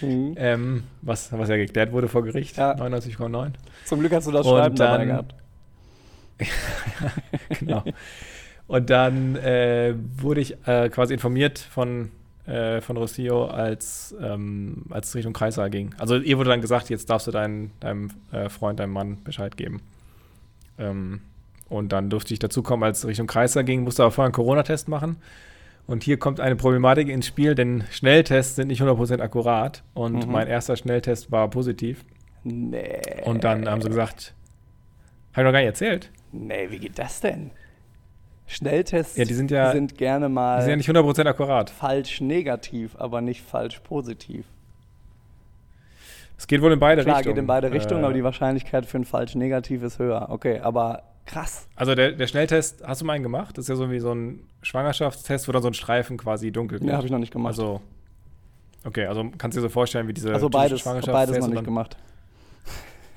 Mhm. 0.01 0.35
Ähm, 0.37 0.83
was, 1.03 1.33
was 1.33 1.49
ja 1.49 1.57
geklärt 1.57 1.93
wurde 1.93 2.09
vor 2.09 2.25
Gericht. 2.25 2.57
Ja. 2.57 2.73
99,9. 2.75 3.53
Zum 3.85 4.01
Glück 4.01 4.13
hast 4.13 4.27
du 4.27 4.33
das 4.33 4.45
Und 4.47 4.53
Schreiben 4.59 4.75
dabei 4.77 4.99
dann- 4.99 5.07
gehabt. 5.09 5.35
genau. 7.61 7.85
Und 8.67 8.91
dann 8.91 9.37
äh, 9.37 9.95
wurde 10.17 10.41
ich 10.41 10.57
äh, 10.67 10.89
quasi 10.89 11.15
informiert 11.15 11.59
von, 11.59 12.11
äh, 12.47 12.81
von 12.81 12.97
Rossio, 12.97 13.47
als, 13.47 14.15
ähm, 14.21 14.85
als 14.91 15.09
es 15.09 15.15
Richtung 15.15 15.33
Kreissaal 15.33 15.71
ging. 15.71 15.95
Also 15.99 16.17
ihr 16.17 16.37
wurde 16.39 16.51
dann 16.51 16.61
gesagt, 16.61 16.91
jetzt 16.91 17.09
darfst 17.11 17.27
du 17.27 17.31
dein, 17.31 17.71
deinem 17.81 18.11
äh, 18.33 18.49
Freund, 18.49 18.79
deinem 18.81 18.93
Mann 18.93 19.23
Bescheid 19.25 19.57
geben. 19.57 19.81
Ähm, 20.79 21.21
und 21.69 21.93
dann 21.93 22.11
durfte 22.11 22.35
ich 22.35 22.39
dazukommen, 22.41 22.85
als 22.85 22.99
es 22.99 23.07
Richtung 23.07 23.27
Kreissaal 23.27 23.65
ging, 23.65 23.83
musste 23.85 24.03
aber 24.03 24.13
vorher 24.13 24.27
einen 24.27 24.35
Corona-Test 24.35 24.89
machen. 24.89 25.17
Und 25.87 26.03
hier 26.03 26.19
kommt 26.19 26.41
eine 26.41 26.57
Problematik 26.57 27.09
ins 27.09 27.27
Spiel, 27.27 27.55
denn 27.55 27.85
Schnelltests 27.91 28.57
sind 28.57 28.69
nicht 28.69 28.81
100% 28.83 29.21
akkurat. 29.21 29.83
Und 29.95 30.27
Mhm. 30.27 30.33
mein 30.33 30.47
erster 30.49 30.77
Schnelltest 30.77 31.31
war 31.31 31.49
positiv. 31.51 32.05
Nee. 32.43 33.01
Und 33.25 33.45
dann 33.45 33.69
haben 33.69 33.81
sie 33.83 33.89
gesagt, 33.89 34.35
habe 35.33 35.43
ich 35.43 35.45
noch 35.47 35.53
gar 35.53 35.59
nicht 35.61 35.67
erzählt. 35.69 36.11
Nee, 36.33 36.67
wie 36.71 36.79
geht 36.79 36.99
das 36.99 37.21
denn? 37.21 37.51
Schnelltests 38.47 39.17
Ja, 39.17 39.25
die 39.25 39.35
sind 39.35 39.51
ja- 39.51 39.73
sind 39.73 39.97
gerne 39.97 40.29
mal 40.29 40.57
Die 40.59 40.63
sind 40.63 40.71
ja 40.71 40.77
nicht 40.77 40.89
100% 40.89 41.27
akkurat. 41.27 41.71
falsch 41.71 42.21
negativ, 42.21 42.95
aber 42.99 43.21
nicht 43.21 43.43
falsch 43.43 43.81
positiv. 43.81 44.45
Es 46.37 46.47
geht 46.47 46.61
wohl 46.61 46.73
in 46.73 46.79
beide 46.81 47.03
Klar, 47.03 47.19
Richtungen. 47.19 47.35
geht 47.37 47.41
in 47.41 47.47
beide 47.47 47.71
Richtungen, 47.73 48.03
Äh, 48.03 48.05
aber 48.07 48.13
die 48.15 48.25
Wahrscheinlichkeit 48.25 48.87
für 48.87 48.99
ein 48.99 49.05
falsch 49.05 49.35
negativ 49.35 49.83
ist 49.83 49.99
höher. 49.99 50.27
Okay, 50.31 50.59
aber 50.61 51.05
krass. 51.27 51.69
Also 51.77 51.95
der, 51.95 52.13
der 52.13 52.27
Schnelltest, 52.27 52.83
hast 52.87 53.01
du 53.01 53.05
mal 53.07 53.15
einen 53.15 53.23
gemacht? 53.23 53.57
Das 53.57 53.65
ist 53.65 53.69
ja 53.69 53.77
so 53.77 53.91
wie 53.91 54.01
so 54.01 54.13
ein 54.13 54.41
Schwangerschaftstest, 54.63 55.49
wo 55.49 55.53
dann 55.53 55.63
so 55.63 55.69
ein 55.69 55.75
Streifen 55.75 56.17
quasi 56.19 56.51
dunkel 56.51 56.81
Nee, 56.83 56.93
habe 56.93 57.07
ich 57.07 57.13
noch 57.13 57.19
nicht 57.21 57.33
gemacht. 57.33 57.53
Also, 57.53 57.81
okay, 58.85 59.07
also 59.07 59.25
kannst 59.39 59.57
du 59.57 59.61
dir 59.61 59.69
so 59.69 59.69
vorstellen, 59.71 60.07
wie 60.09 60.13
diese 60.13 60.33
Also 60.35 60.51
beides, 60.51 60.85
hab 60.85 61.01
beides 61.07 61.39
noch 61.39 61.49
nicht 61.49 61.65
gemacht. 61.65 61.97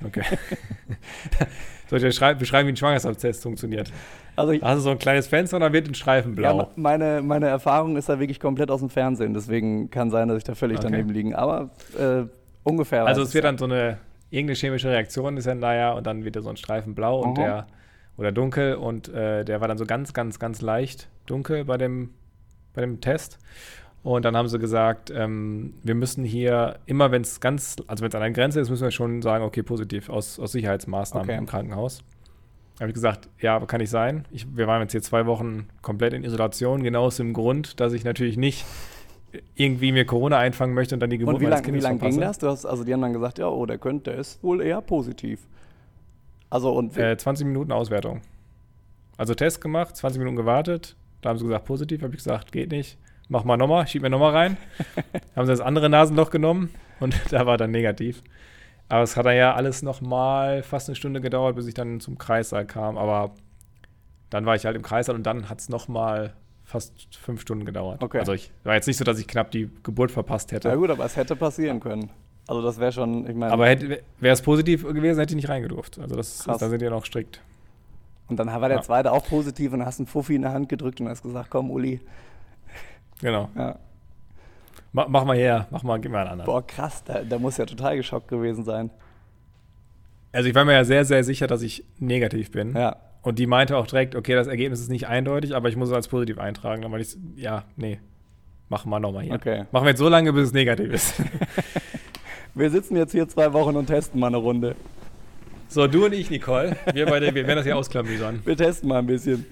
Okay. 0.06 0.22
Soll 1.88 1.98
ich 1.98 2.04
dir 2.04 2.12
schrei- 2.12 2.34
beschreiben, 2.34 2.68
wie 2.68 2.72
ein 2.72 2.76
Schwangerschaftstest 2.76 3.42
funktioniert? 3.42 3.92
Also 4.38 4.52
ich, 4.52 4.62
hast 4.62 4.76
du 4.76 4.80
so 4.80 4.90
ein 4.90 4.98
kleines 4.98 5.26
Fenster 5.26 5.56
und 5.56 5.62
dann 5.62 5.72
wird 5.72 5.88
ein 5.88 5.94
Streifen 5.94 6.36
ja, 6.40 6.52
blau. 6.52 6.70
meine, 6.76 7.22
meine 7.22 7.46
Erfahrung 7.48 7.96
ist 7.96 8.08
da 8.08 8.18
wirklich 8.18 8.40
komplett 8.40 8.70
aus 8.70 8.80
dem 8.80 8.90
Fernsehen, 8.90 9.34
deswegen 9.34 9.90
kann 9.90 10.10
sein, 10.10 10.28
dass 10.28 10.38
ich 10.38 10.44
da 10.44 10.54
völlig 10.54 10.78
Okay. 10.78 10.88
daneben 10.90 11.10
liege. 11.10 11.36
Aber 11.38 11.70
äh, 11.98 12.24
ungefähr. 12.62 13.06
also 13.06 13.22
es 13.22 13.34
wird 13.34 13.44
ja. 13.44 13.50
dann 13.50 13.58
so 13.58 13.64
eine, 13.64 13.98
irgendeine 14.30 14.56
chemische 14.56 14.88
Reaktion 14.90 15.36
ist 15.36 15.46
dann 15.46 15.60
da 15.60 15.74
ja 15.74 15.92
und 15.92 16.06
dann 16.06 16.24
wird 16.24 16.36
da 16.36 16.42
so 16.42 16.50
ein 16.50 16.56
Streifen 16.56 16.94
blau 16.94 17.20
und 17.20 17.38
Aha. 17.38 17.44
der, 17.44 17.66
oder 18.16 18.32
dunkel 18.32 18.74
und 18.76 19.08
äh, 19.08 19.44
der 19.44 19.60
war 19.60 19.68
dann 19.68 19.78
so 19.78 19.86
ganz, 19.86 20.12
ganz, 20.12 20.38
ganz 20.38 20.60
leicht 20.60 21.08
dunkel 21.26 21.64
bei 21.64 21.76
dem 21.76 22.10
bei 22.74 22.82
dem 22.82 23.00
Test. 23.00 23.38
Und 24.04 24.24
dann 24.24 24.36
haben 24.36 24.48
sie 24.48 24.58
gesagt, 24.58 25.10
ähm, 25.14 25.74
wir 25.82 25.96
müssen 25.96 26.24
hier 26.24 26.78
immer, 26.86 27.10
wenn 27.10 27.22
es 27.22 27.40
ganz, 27.40 27.76
also 27.88 28.02
wenn 28.02 28.08
es 28.08 28.14
an 28.14 28.20
der 28.20 28.30
Grenze 28.30 28.60
ist, 28.60 28.70
müssen 28.70 28.84
wir 28.84 28.90
schon 28.92 29.20
sagen, 29.22 29.44
okay, 29.44 29.62
positiv 29.62 30.08
aus, 30.08 30.38
aus 30.38 30.52
Sicherheitsmaßnahmen 30.52 31.28
Okay. 31.28 31.38
im 31.38 31.46
Krankenhaus. 31.46 32.04
Habe 32.78 32.88
ich 32.88 32.94
gesagt, 32.94 33.28
ja, 33.40 33.56
aber 33.56 33.66
kann 33.66 33.80
nicht 33.80 33.90
sein. 33.90 34.24
Ich, 34.30 34.46
wir 34.56 34.66
waren 34.66 34.82
jetzt 34.82 34.92
hier 34.92 35.02
zwei 35.02 35.26
Wochen 35.26 35.68
komplett 35.82 36.12
in 36.12 36.22
Isolation, 36.24 36.82
genau 36.82 37.04
aus 37.04 37.16
dem 37.16 37.32
Grund, 37.32 37.80
dass 37.80 37.92
ich 37.92 38.04
natürlich 38.04 38.36
nicht 38.36 38.64
irgendwie 39.54 39.92
mir 39.92 40.04
Corona 40.06 40.38
einfangen 40.38 40.74
möchte 40.74 40.94
und 40.94 41.00
dann 41.00 41.10
die 41.10 41.18
Geburt 41.18 41.36
Und 41.36 41.40
wie 41.40 41.44
meines 41.44 41.58
lange 41.58 41.66
wie 41.66 41.70
Kindes 41.72 41.84
lang 41.84 41.98
ging 41.98 42.12
verpasse. 42.12 42.20
das? 42.20 42.38
Du 42.38 42.46
hast, 42.48 42.66
also 42.66 42.84
die 42.84 42.92
haben 42.92 43.02
dann 43.02 43.12
gesagt, 43.12 43.38
ja, 43.38 43.48
oh, 43.48 43.66
der 43.66 43.78
könnte, 43.78 44.10
der 44.10 44.20
ist 44.20 44.42
wohl 44.42 44.62
eher 44.62 44.80
positiv. 44.80 45.40
Also 46.50 46.72
und 46.72 46.96
Äh, 46.96 47.16
20 47.16 47.46
Minuten 47.46 47.72
Auswertung. 47.72 48.22
Also 49.16 49.34
Test 49.34 49.60
gemacht, 49.60 49.96
20 49.96 50.20
Minuten 50.20 50.36
gewartet. 50.36 50.96
Da 51.20 51.30
haben 51.30 51.38
sie 51.38 51.44
gesagt, 51.44 51.64
positiv. 51.64 52.02
Habe 52.02 52.12
ich 52.12 52.18
gesagt, 52.18 52.52
geht 52.52 52.70
nicht. 52.70 52.96
Mach 53.28 53.44
mal 53.44 53.56
nochmal, 53.56 53.86
schieb 53.86 54.02
mir 54.02 54.10
nochmal 54.10 54.32
rein. 54.32 54.56
haben 55.36 55.46
sie 55.46 55.52
das 55.52 55.60
andere 55.60 55.90
Nasenloch 55.90 56.30
genommen 56.30 56.70
und 57.00 57.14
da 57.30 57.44
war 57.44 57.58
dann 57.58 57.70
negativ. 57.70 58.22
Aber 58.88 59.02
es 59.02 59.16
hat 59.16 59.26
dann 59.26 59.36
ja 59.36 59.54
alles 59.54 59.82
nochmal 59.82 60.62
fast 60.62 60.88
eine 60.88 60.96
Stunde 60.96 61.20
gedauert, 61.20 61.56
bis 61.56 61.66
ich 61.66 61.74
dann 61.74 62.00
zum 62.00 62.16
Kreissaal 62.16 62.64
kam. 62.66 62.96
Aber 62.96 63.32
dann 64.30 64.46
war 64.46 64.54
ich 64.54 64.64
halt 64.64 64.76
im 64.76 64.82
Kreissaal 64.82 65.14
und 65.14 65.24
dann 65.24 65.48
hat 65.50 65.60
es 65.60 65.68
nochmal 65.68 66.32
fast 66.64 67.16
fünf 67.16 67.40
Stunden 67.40 67.64
gedauert. 67.64 68.02
Okay. 68.02 68.18
Also 68.18 68.32
ich 68.32 68.50
war 68.64 68.74
jetzt 68.74 68.86
nicht 68.86 68.96
so, 68.96 69.04
dass 69.04 69.18
ich 69.18 69.26
knapp 69.26 69.50
die 69.50 69.70
Geburt 69.82 70.10
verpasst 70.10 70.52
hätte. 70.52 70.68
ja 70.68 70.74
gut, 70.74 70.90
aber 70.90 71.04
es 71.04 71.16
hätte 71.16 71.36
passieren 71.36 71.80
können. 71.80 72.10
Also 72.46 72.62
das 72.62 72.78
wäre 72.78 72.92
schon, 72.92 73.28
ich 73.28 73.34
meine, 73.34 73.52
Aber 73.52 73.66
wäre 73.66 74.00
es 74.20 74.40
positiv 74.40 74.82
gewesen, 74.86 75.18
hätte 75.20 75.32
ich 75.32 75.36
nicht 75.36 75.48
reingedurft. 75.50 75.98
Also 75.98 76.16
das, 76.16 76.44
Krass. 76.44 76.58
da 76.58 76.68
sind 76.70 76.80
die 76.80 76.88
noch 76.88 77.04
strikt. 77.04 77.42
und 78.28 78.38
dann 78.38 78.48
war 78.48 78.68
der 78.68 78.78
ja. 78.78 78.82
zweite 78.82 79.12
auch 79.12 79.26
positiv 79.26 79.72
und 79.74 79.84
hast 79.84 79.98
einen 79.98 80.06
Fuffi 80.06 80.34
in 80.34 80.42
der 80.42 80.52
Hand 80.52 80.68
gedrückt 80.70 81.00
und 81.00 81.08
hast 81.08 81.22
gesagt, 81.22 81.50
komm 81.50 81.70
Uli, 81.70 82.00
Genau. 83.20 83.50
ja. 83.56 83.76
Mach, 84.98 85.06
mach 85.06 85.24
mal 85.24 85.36
her, 85.36 85.68
mach 85.70 85.84
mal, 85.84 86.00
gib 86.00 86.10
mal 86.10 86.22
einen 86.22 86.30
anderen. 86.30 86.46
boah 86.46 86.66
krass, 86.66 87.04
der, 87.04 87.22
der 87.22 87.38
muss 87.38 87.56
ja 87.56 87.66
total 87.66 87.96
geschockt 87.96 88.26
gewesen 88.26 88.64
sein. 88.64 88.90
Also 90.32 90.48
ich 90.48 90.54
war 90.56 90.64
mir 90.64 90.72
ja 90.72 90.82
sehr, 90.84 91.04
sehr 91.04 91.22
sicher, 91.22 91.46
dass 91.46 91.62
ich 91.62 91.84
negativ 92.00 92.50
bin. 92.50 92.74
Ja, 92.74 92.96
Und 93.22 93.38
die 93.38 93.46
meinte 93.46 93.76
auch 93.76 93.86
direkt, 93.86 94.16
okay, 94.16 94.34
das 94.34 94.48
Ergebnis 94.48 94.80
ist 94.80 94.90
nicht 94.90 95.06
eindeutig, 95.06 95.54
aber 95.54 95.68
ich 95.68 95.76
muss 95.76 95.90
es 95.90 95.94
als 95.94 96.08
positiv 96.08 96.38
eintragen. 96.38 96.82
Dann 96.82 96.90
meinte 96.90 97.06
ich, 97.06 97.40
ja, 97.40 97.62
nee, 97.76 98.00
mach 98.68 98.86
mal 98.86 98.98
nochmal 98.98 99.22
hier. 99.22 99.34
Okay. 99.34 99.66
Machen 99.70 99.84
wir 99.84 99.90
jetzt 99.90 100.00
so 100.00 100.08
lange, 100.08 100.32
bis 100.32 100.48
es 100.48 100.52
negativ 100.52 100.92
ist. 100.92 101.14
wir 102.56 102.68
sitzen 102.68 102.96
jetzt 102.96 103.12
hier 103.12 103.28
zwei 103.28 103.52
Wochen 103.52 103.76
und 103.76 103.86
testen 103.86 104.18
mal 104.18 104.26
eine 104.26 104.38
Runde. 104.38 104.74
so, 105.68 105.86
du 105.86 106.06
und 106.06 106.12
ich, 106.12 106.28
Nicole, 106.28 106.76
wir 106.92 107.06
beide, 107.06 107.26
wir 107.32 107.46
werden 107.46 107.54
das 107.58 107.64
hier 107.64 107.76
ausklamüsern. 107.76 108.40
Wir 108.44 108.56
testen 108.56 108.88
mal 108.88 108.98
ein 108.98 109.06
bisschen. 109.06 109.46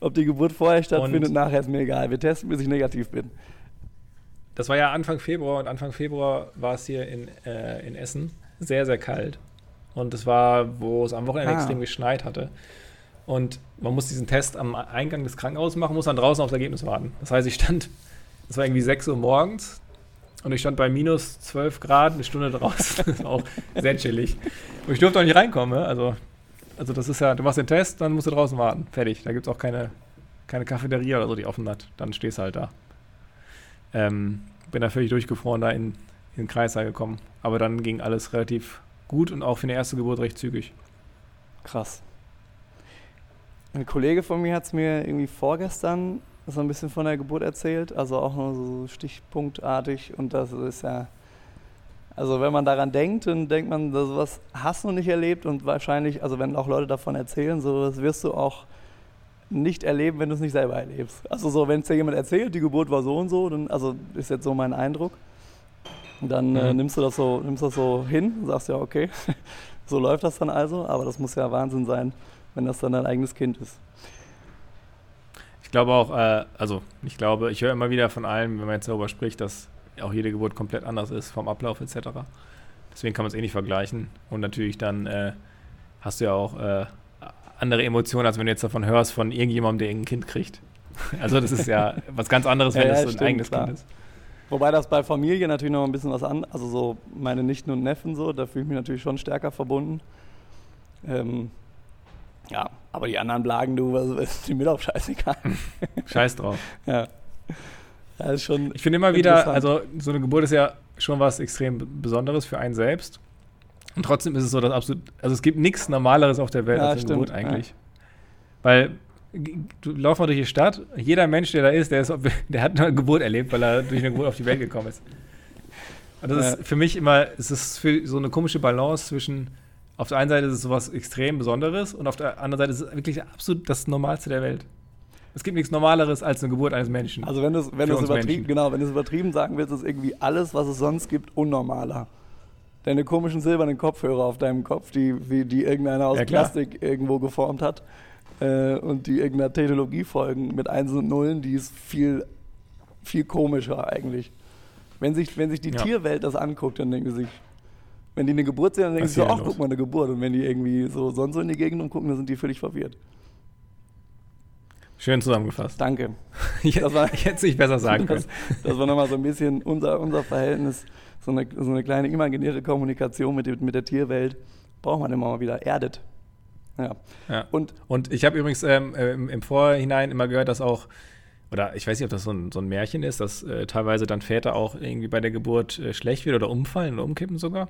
Ob 0.00 0.14
die 0.14 0.24
Geburt 0.24 0.50
vorher 0.50 0.82
stattfindet, 0.82 1.28
Und- 1.28 1.34
nachher 1.34 1.60
ist 1.60 1.68
mir 1.68 1.78
egal. 1.78 2.10
Wir 2.10 2.18
testen, 2.18 2.48
bis 2.48 2.60
ich 2.60 2.66
negativ 2.66 3.08
bin. 3.10 3.30
Das 4.54 4.68
war 4.68 4.76
ja 4.76 4.92
Anfang 4.92 5.18
Februar 5.20 5.58
und 5.60 5.68
Anfang 5.68 5.92
Februar 5.92 6.48
war 6.54 6.74
es 6.74 6.86
hier 6.86 7.06
in, 7.08 7.28
äh, 7.46 7.86
in 7.86 7.94
Essen 7.94 8.32
sehr, 8.58 8.84
sehr 8.86 8.98
kalt. 8.98 9.38
Und 9.94 10.12
es 10.14 10.26
war, 10.26 10.80
wo 10.80 11.04
es 11.04 11.12
am 11.12 11.26
Wochenende 11.26 11.52
Ah. 11.52 11.56
extrem 11.56 11.80
geschneit 11.80 12.24
hatte. 12.24 12.50
Und 13.26 13.58
man 13.80 13.94
muss 13.94 14.08
diesen 14.08 14.26
Test 14.26 14.56
am 14.56 14.74
Eingang 14.74 15.24
des 15.24 15.36
Krankenhauses 15.36 15.76
machen, 15.76 15.94
muss 15.94 16.04
dann 16.06 16.16
draußen 16.16 16.42
aufs 16.42 16.52
Ergebnis 16.52 16.84
warten. 16.84 17.12
Das 17.20 17.30
heißt, 17.30 17.46
ich 17.46 17.54
stand, 17.54 17.88
es 18.48 18.56
war 18.56 18.64
irgendwie 18.64 18.80
6 18.80 19.06
Uhr 19.08 19.16
morgens 19.16 19.80
und 20.42 20.52
ich 20.52 20.60
stand 20.60 20.76
bei 20.76 20.88
minus 20.88 21.38
12 21.40 21.80
Grad 21.80 22.14
eine 22.14 22.24
Stunde 22.24 22.50
draußen. 22.50 22.96
Das 23.06 23.20
ist 23.20 23.24
auch 23.24 23.42
sehr 23.76 23.96
chillig. 23.96 24.36
Und 24.86 24.94
ich 24.94 24.98
durfte 24.98 25.20
auch 25.20 25.24
nicht 25.24 25.36
reinkommen. 25.36 25.78
ne? 25.78 25.86
Also, 25.86 26.16
also 26.76 26.92
das 26.92 27.08
ist 27.08 27.20
ja, 27.20 27.34
du 27.34 27.42
machst 27.42 27.58
den 27.58 27.66
Test, 27.66 28.00
dann 28.00 28.12
musst 28.12 28.26
du 28.26 28.30
draußen 28.32 28.58
warten. 28.58 28.86
Fertig. 28.90 29.22
Da 29.22 29.32
gibt 29.32 29.46
es 29.46 29.52
auch 29.52 29.58
keine, 29.58 29.90
keine 30.48 30.64
Cafeteria 30.64 31.18
oder 31.18 31.28
so, 31.28 31.34
die 31.36 31.46
offen 31.46 31.68
hat. 31.68 31.86
Dann 31.96 32.12
stehst 32.12 32.38
du 32.38 32.42
halt 32.42 32.56
da. 32.56 32.70
Ähm, 33.92 34.42
bin 34.70 34.82
da 34.82 34.90
völlig 34.90 35.10
durchgefroren 35.10 35.60
da 35.60 35.70
in, 35.70 35.94
in 36.36 36.44
den 36.44 36.48
Kreissaal 36.48 36.84
gekommen. 36.84 37.18
Aber 37.42 37.58
dann 37.58 37.82
ging 37.82 38.00
alles 38.00 38.32
relativ 38.32 38.80
gut 39.08 39.32
und 39.32 39.42
auch 39.42 39.58
für 39.58 39.64
eine 39.64 39.72
erste 39.72 39.96
Geburt 39.96 40.20
recht 40.20 40.38
zügig. 40.38 40.72
Krass. 41.64 42.02
Ein 43.72 43.86
Kollege 43.86 44.22
von 44.22 44.42
mir 44.42 44.54
hat 44.54 44.64
es 44.64 44.72
mir 44.72 45.06
irgendwie 45.06 45.26
vorgestern 45.26 46.20
so 46.46 46.60
ein 46.60 46.68
bisschen 46.68 46.90
von 46.90 47.04
der 47.04 47.16
Geburt 47.16 47.42
erzählt, 47.42 47.94
also 47.94 48.18
auch 48.18 48.34
nur 48.34 48.54
so 48.54 48.86
stichpunktartig 48.88 50.18
und 50.18 50.34
das 50.34 50.52
ist 50.52 50.82
ja, 50.82 51.06
also 52.16 52.40
wenn 52.40 52.52
man 52.52 52.64
daran 52.64 52.90
denkt, 52.90 53.26
dann 53.26 53.46
denkt 53.48 53.70
man, 53.70 53.92
das 53.92 54.08
was 54.08 54.40
hast 54.52 54.84
du 54.84 54.90
nicht 54.90 55.08
erlebt 55.08 55.46
und 55.46 55.64
wahrscheinlich, 55.64 56.22
also 56.22 56.38
wenn 56.38 56.56
auch 56.56 56.66
Leute 56.66 56.86
davon 56.86 57.14
erzählen, 57.14 57.60
so 57.60 57.86
das 57.86 58.00
wirst 58.00 58.24
du 58.24 58.34
auch 58.34 58.64
nicht 59.50 59.82
erleben, 59.84 60.18
wenn 60.18 60.28
du 60.28 60.36
es 60.36 60.40
nicht 60.40 60.52
selber 60.52 60.76
erlebst. 60.76 61.28
Also 61.30 61.50
so, 61.50 61.66
wenn 61.68 61.80
es 61.80 61.86
dir 61.88 61.94
jemand 61.96 62.16
erzählt, 62.16 62.54
die 62.54 62.60
Geburt 62.60 62.88
war 62.90 63.02
so 63.02 63.18
und 63.18 63.28
so, 63.28 63.48
dann, 63.48 63.68
also 63.68 63.96
ist 64.14 64.30
jetzt 64.30 64.44
so 64.44 64.54
mein 64.54 64.72
Eindruck, 64.72 65.12
dann 66.20 66.54
äh, 66.56 66.70
Mhm. 66.70 66.76
nimmst 66.76 66.96
du 66.96 67.00
das 67.00 67.16
so, 67.16 67.40
nimmst 67.40 67.62
das 67.62 67.74
so 67.74 68.04
hin, 68.08 68.34
und 68.40 68.46
sagst 68.46 68.68
ja, 68.68 68.76
okay, 68.76 69.10
so 69.86 69.98
läuft 69.98 70.22
das 70.24 70.38
dann 70.38 70.50
also, 70.50 70.86
aber 70.86 71.04
das 71.04 71.18
muss 71.18 71.34
ja 71.34 71.50
Wahnsinn 71.50 71.84
sein, 71.86 72.12
wenn 72.54 72.66
das 72.66 72.78
dann 72.78 72.92
dein 72.92 73.06
eigenes 73.06 73.34
Kind 73.34 73.56
ist. 73.58 73.78
Ich 75.62 75.70
glaube 75.70 75.92
auch, 75.92 76.10
äh, 76.16 76.44
also 76.58 76.82
ich 77.02 77.16
glaube, 77.16 77.50
ich 77.50 77.62
höre 77.62 77.72
immer 77.72 77.90
wieder 77.90 78.10
von 78.10 78.24
allen, 78.24 78.58
wenn 78.58 78.66
man 78.66 78.74
jetzt 78.76 78.88
darüber 78.88 79.08
spricht, 79.08 79.40
dass 79.40 79.68
auch 80.00 80.12
jede 80.12 80.30
Geburt 80.30 80.54
komplett 80.54 80.84
anders 80.84 81.10
ist 81.10 81.30
vom 81.30 81.48
Ablauf 81.48 81.80
etc. 81.80 82.08
Deswegen 82.92 83.14
kann 83.14 83.24
man 83.24 83.28
es 83.28 83.34
eh 83.34 83.40
nicht 83.40 83.52
vergleichen. 83.52 84.08
Und 84.30 84.40
natürlich 84.40 84.78
dann 84.78 85.06
äh, 85.06 85.32
hast 86.00 86.20
du 86.20 86.24
ja 86.24 86.32
auch 86.32 86.58
äh, 86.58 86.86
andere 87.60 87.84
Emotionen, 87.84 88.26
als 88.26 88.38
wenn 88.38 88.46
du 88.46 88.52
jetzt 88.52 88.64
davon 88.64 88.84
hörst, 88.86 89.12
von 89.12 89.32
irgendjemandem, 89.32 89.78
der 89.78 89.88
irgendein 89.88 90.06
Kind 90.06 90.26
kriegt. 90.26 90.60
Also 91.20 91.40
das 91.40 91.52
ist 91.52 91.66
ja 91.66 91.94
was 92.14 92.28
ganz 92.28 92.46
anderes, 92.46 92.74
wenn 92.74 92.86
Ja, 92.86 92.92
es 92.94 92.98
ja, 92.98 93.02
so 93.02 93.08
ein 93.08 93.12
stimmt, 93.12 93.28
eigenes 93.28 93.50
klar. 93.50 93.66
Kind 93.66 93.78
ist. 93.78 93.86
Wobei 94.50 94.70
das 94.72 94.88
bei 94.88 95.02
Familie 95.04 95.46
natürlich 95.46 95.72
noch 95.72 95.84
ein 95.84 95.92
bisschen 95.92 96.10
was 96.10 96.24
anderes, 96.24 96.52
also 96.52 96.68
so 96.68 96.96
meine 97.14 97.42
Nichten 97.44 97.70
und 97.70 97.82
Neffen 97.82 98.16
so, 98.16 98.32
da 98.32 98.46
fühle 98.46 98.62
ich 98.64 98.68
mich 98.68 98.76
natürlich 98.76 99.00
schon 99.02 99.16
stärker 99.16 99.52
verbunden. 99.52 100.00
Ähm, 101.06 101.50
ja, 102.50 102.68
aber 102.92 103.06
die 103.06 103.18
anderen 103.18 103.44
Blagen, 103.44 103.76
du, 103.76 103.92
was 103.92 104.08
ist 104.30 104.48
die 104.48 104.54
mir 104.54 104.64
doch 104.64 104.80
scheißegal. 104.80 105.36
Scheiß 106.06 106.36
drauf. 106.36 106.58
ja. 106.86 107.06
Das 108.18 108.32
ist 108.34 108.42
schon, 108.42 108.72
Ich 108.74 108.82
finde 108.82 108.96
immer 108.96 109.14
wieder, 109.14 109.46
also 109.46 109.80
so 109.98 110.10
eine 110.10 110.20
Geburt 110.20 110.44
ist 110.44 110.50
ja 110.50 110.72
schon 110.98 111.20
was 111.20 111.38
extrem 111.40 112.02
Besonderes 112.02 112.44
für 112.44 112.58
einen 112.58 112.74
selbst. 112.74 113.20
Und 113.96 114.04
trotzdem 114.04 114.36
ist 114.36 114.44
es 114.44 114.50
so, 114.50 114.60
dass 114.60 114.72
absolut, 114.72 115.02
also 115.20 115.34
es 115.34 115.42
gibt 115.42 115.58
nichts 115.58 115.88
Normaleres 115.88 116.38
auf 116.38 116.50
der 116.50 116.66
Welt 116.66 116.78
Ja, 116.78 116.84
als 116.84 116.92
eine 116.92 117.00
stimmt, 117.00 117.12
Geburt 117.26 117.30
eigentlich. 117.32 117.74
Weil 118.62 118.92
g- 119.32 119.56
du 119.80 119.92
laufst 119.92 120.20
mal 120.20 120.26
durch 120.26 120.38
die 120.38 120.46
Stadt, 120.46 120.80
jeder 120.96 121.26
Mensch, 121.26 121.52
der 121.52 121.62
da 121.62 121.68
ist, 121.70 121.90
der, 121.90 122.00
ist, 122.02 122.12
der 122.48 122.62
hat 122.62 122.78
eine 122.80 122.94
Geburt 122.94 123.22
erlebt, 123.22 123.52
weil 123.52 123.62
er 123.62 123.82
durch 123.82 124.00
eine 124.00 124.10
Geburt 124.12 124.28
auf 124.28 124.36
die 124.36 124.44
Welt 124.46 124.60
gekommen 124.60 124.88
ist. 124.88 125.02
Und 126.22 126.30
das 126.30 126.44
Ja. 126.44 126.52
ist 126.58 126.68
für 126.68 126.76
mich 126.76 126.96
immer, 126.96 127.26
es 127.38 127.50
ist 127.50 127.78
für 127.78 128.06
so 128.06 128.18
eine 128.18 128.28
komische 128.30 128.58
Balance 128.58 129.06
zwischen, 129.06 129.48
auf 129.96 130.08
der 130.08 130.18
einen 130.18 130.28
Seite 130.30 130.46
ist 130.46 130.52
es 130.54 130.62
sowas 130.62 130.88
extrem 130.90 131.38
Besonderes 131.38 131.94
und 131.94 132.06
auf 132.06 132.16
der 132.16 132.40
anderen 132.40 132.58
Seite 132.58 132.72
ist 132.72 132.80
es 132.82 132.94
wirklich 132.94 133.22
absolut 133.22 133.68
das 133.68 133.86
Normalste 133.86 134.28
der 134.30 134.42
Welt. 134.42 134.64
Es 135.34 135.44
gibt 135.44 135.54
nichts 135.56 135.70
Normaleres 135.70 136.22
als 136.22 136.42
eine 136.42 136.50
Geburt 136.50 136.74
eines 136.74 136.88
Menschen. 136.88 137.24
also 137.24 137.40
wenn 137.42 137.52
du 137.52 137.60
es 137.60 137.70
wenn 137.76 137.88
übertrieben, 137.88 138.26
Menschen. 138.26 138.46
genau, 138.46 138.72
wenn 138.72 138.80
du 138.80 138.86
es 138.86 138.90
übertrieben 138.92 139.32
sagen 139.32 139.56
willst, 139.56 139.72
ist 139.72 139.84
irgendwie 139.84 140.14
alles, 140.20 140.54
was 140.54 140.66
es 140.66 140.78
sonst 140.78 141.08
gibt, 141.08 141.30
unnormaler. 141.36 142.06
Deine 142.84 143.04
komischen 143.04 143.40
silbernen 143.40 143.76
Kopfhörer 143.76 144.24
auf 144.24 144.38
deinem 144.38 144.64
Kopf, 144.64 144.90
die, 144.90 145.14
wie, 145.28 145.44
die 145.44 145.64
irgendeiner 145.64 146.06
aus 146.08 146.18
Ja. 146.18 146.24
Plastik 146.24 146.82
irgendwo 146.82 147.18
geformt 147.18 147.60
hat 147.60 147.82
äh, 148.40 148.76
und 148.76 149.06
die 149.06 149.18
irgendeiner 149.20 149.52
Technologie 149.52 150.04
folgen 150.04 150.54
mit 150.54 150.68
Einsen 150.68 150.98
und 150.98 151.08
Nullen, 151.08 151.42
die 151.42 151.52
ist 151.52 151.72
viel, 151.74 152.24
viel 153.02 153.24
komischer 153.24 153.92
eigentlich. 153.92 154.32
Wenn 154.98 155.14
sich, 155.14 155.36
wenn 155.36 155.50
sich 155.50 155.60
die 155.60 155.70
Ja. 155.72 155.82
Tierwelt 155.82 156.24
das 156.24 156.34
anguckt, 156.36 156.78
dann 156.78 156.90
denken 156.90 157.10
sie 157.10 157.16
sich, 157.22 157.28
wenn 158.14 158.26
die 158.26 158.32
eine 158.32 158.44
Geburt 158.44 158.74
sehen, 158.74 158.84
dann 158.84 158.94
denken 158.94 159.08
sie 159.08 159.14
so, 159.14 159.26
ach, 159.26 159.40
guck 159.44 159.58
mal, 159.58 159.66
eine 159.66 159.76
Geburt. 159.76 160.10
Und 160.10 160.20
wenn 160.20 160.32
die 160.32 160.44
irgendwie 160.44 160.86
so 160.88 161.10
sonst 161.10 161.34
so 161.34 161.40
in 161.40 161.48
die 161.48 161.56
Gegend 161.56 161.80
umgucken, 161.82 162.08
dann 162.08 162.16
sind 162.16 162.28
die 162.28 162.36
völlig 162.36 162.58
verwirrt. 162.60 162.96
Schön 165.00 165.20
zusammengefasst. 165.22 165.80
Danke. 165.80 166.10
Ich, 166.62 166.74
Das 166.76 166.92
war- 166.92 167.12
ich 167.12 167.24
hätte 167.24 167.36
es 167.36 167.42
nicht 167.42 167.56
besser 167.58 167.78
sagen 167.78 168.06
Das, 168.06 168.26
können. 168.28 168.58
das 168.62 168.78
war 168.78 168.86
nochmal 168.86 169.08
so 169.08 169.14
ein 169.14 169.22
bisschen 169.22 169.62
unser, 169.62 169.98
unser 169.98 170.22
Verhältnis, 170.22 170.84
so 171.24 171.30
eine, 171.30 171.46
so 171.56 171.70
eine 171.70 171.82
kleine 171.82 172.08
imaginäre 172.08 172.60
Kommunikation 172.62 173.34
mit, 173.34 173.60
mit 173.62 173.74
der 173.74 173.84
Tierwelt. 173.84 174.36
Braucht 174.82 175.00
man 175.00 175.10
immer 175.12 175.28
mal 175.28 175.40
wieder. 175.40 175.62
Erdet. 175.66 176.00
Ja. 176.78 176.96
Ja. 177.28 177.46
Und 177.50 177.74
Und 177.88 178.12
ich 178.12 178.24
habe 178.26 178.38
übrigens 178.38 178.62
ähm, 178.62 178.94
äh, 178.94 179.12
im, 179.12 179.28
im 179.30 179.40
Vorhinein 179.42 180.10
immer 180.10 180.28
gehört, 180.28 180.48
dass 180.48 180.60
auch, 180.60 180.86
oder 181.50 181.74
ich 181.76 181.86
weiß 181.86 181.98
nicht, 181.98 182.04
ob 182.04 182.10
das 182.10 182.24
so 182.24 182.30
ein, 182.32 182.52
so 182.52 182.60
ein 182.60 182.68
Märchen 182.68 183.02
ist, 183.02 183.20
dass 183.20 183.42
äh, 183.42 183.66
teilweise 183.66 184.06
dann 184.06 184.20
Väter 184.20 184.54
auch 184.54 184.74
irgendwie 184.74 185.08
bei 185.08 185.20
der 185.20 185.30
Geburt 185.30 185.78
äh, 185.78 185.92
schlecht 185.94 186.26
wird 186.26 186.36
oder 186.36 186.50
umfallen 186.50 186.94
oder 186.94 187.04
umkippen 187.04 187.38
sogar. 187.38 187.68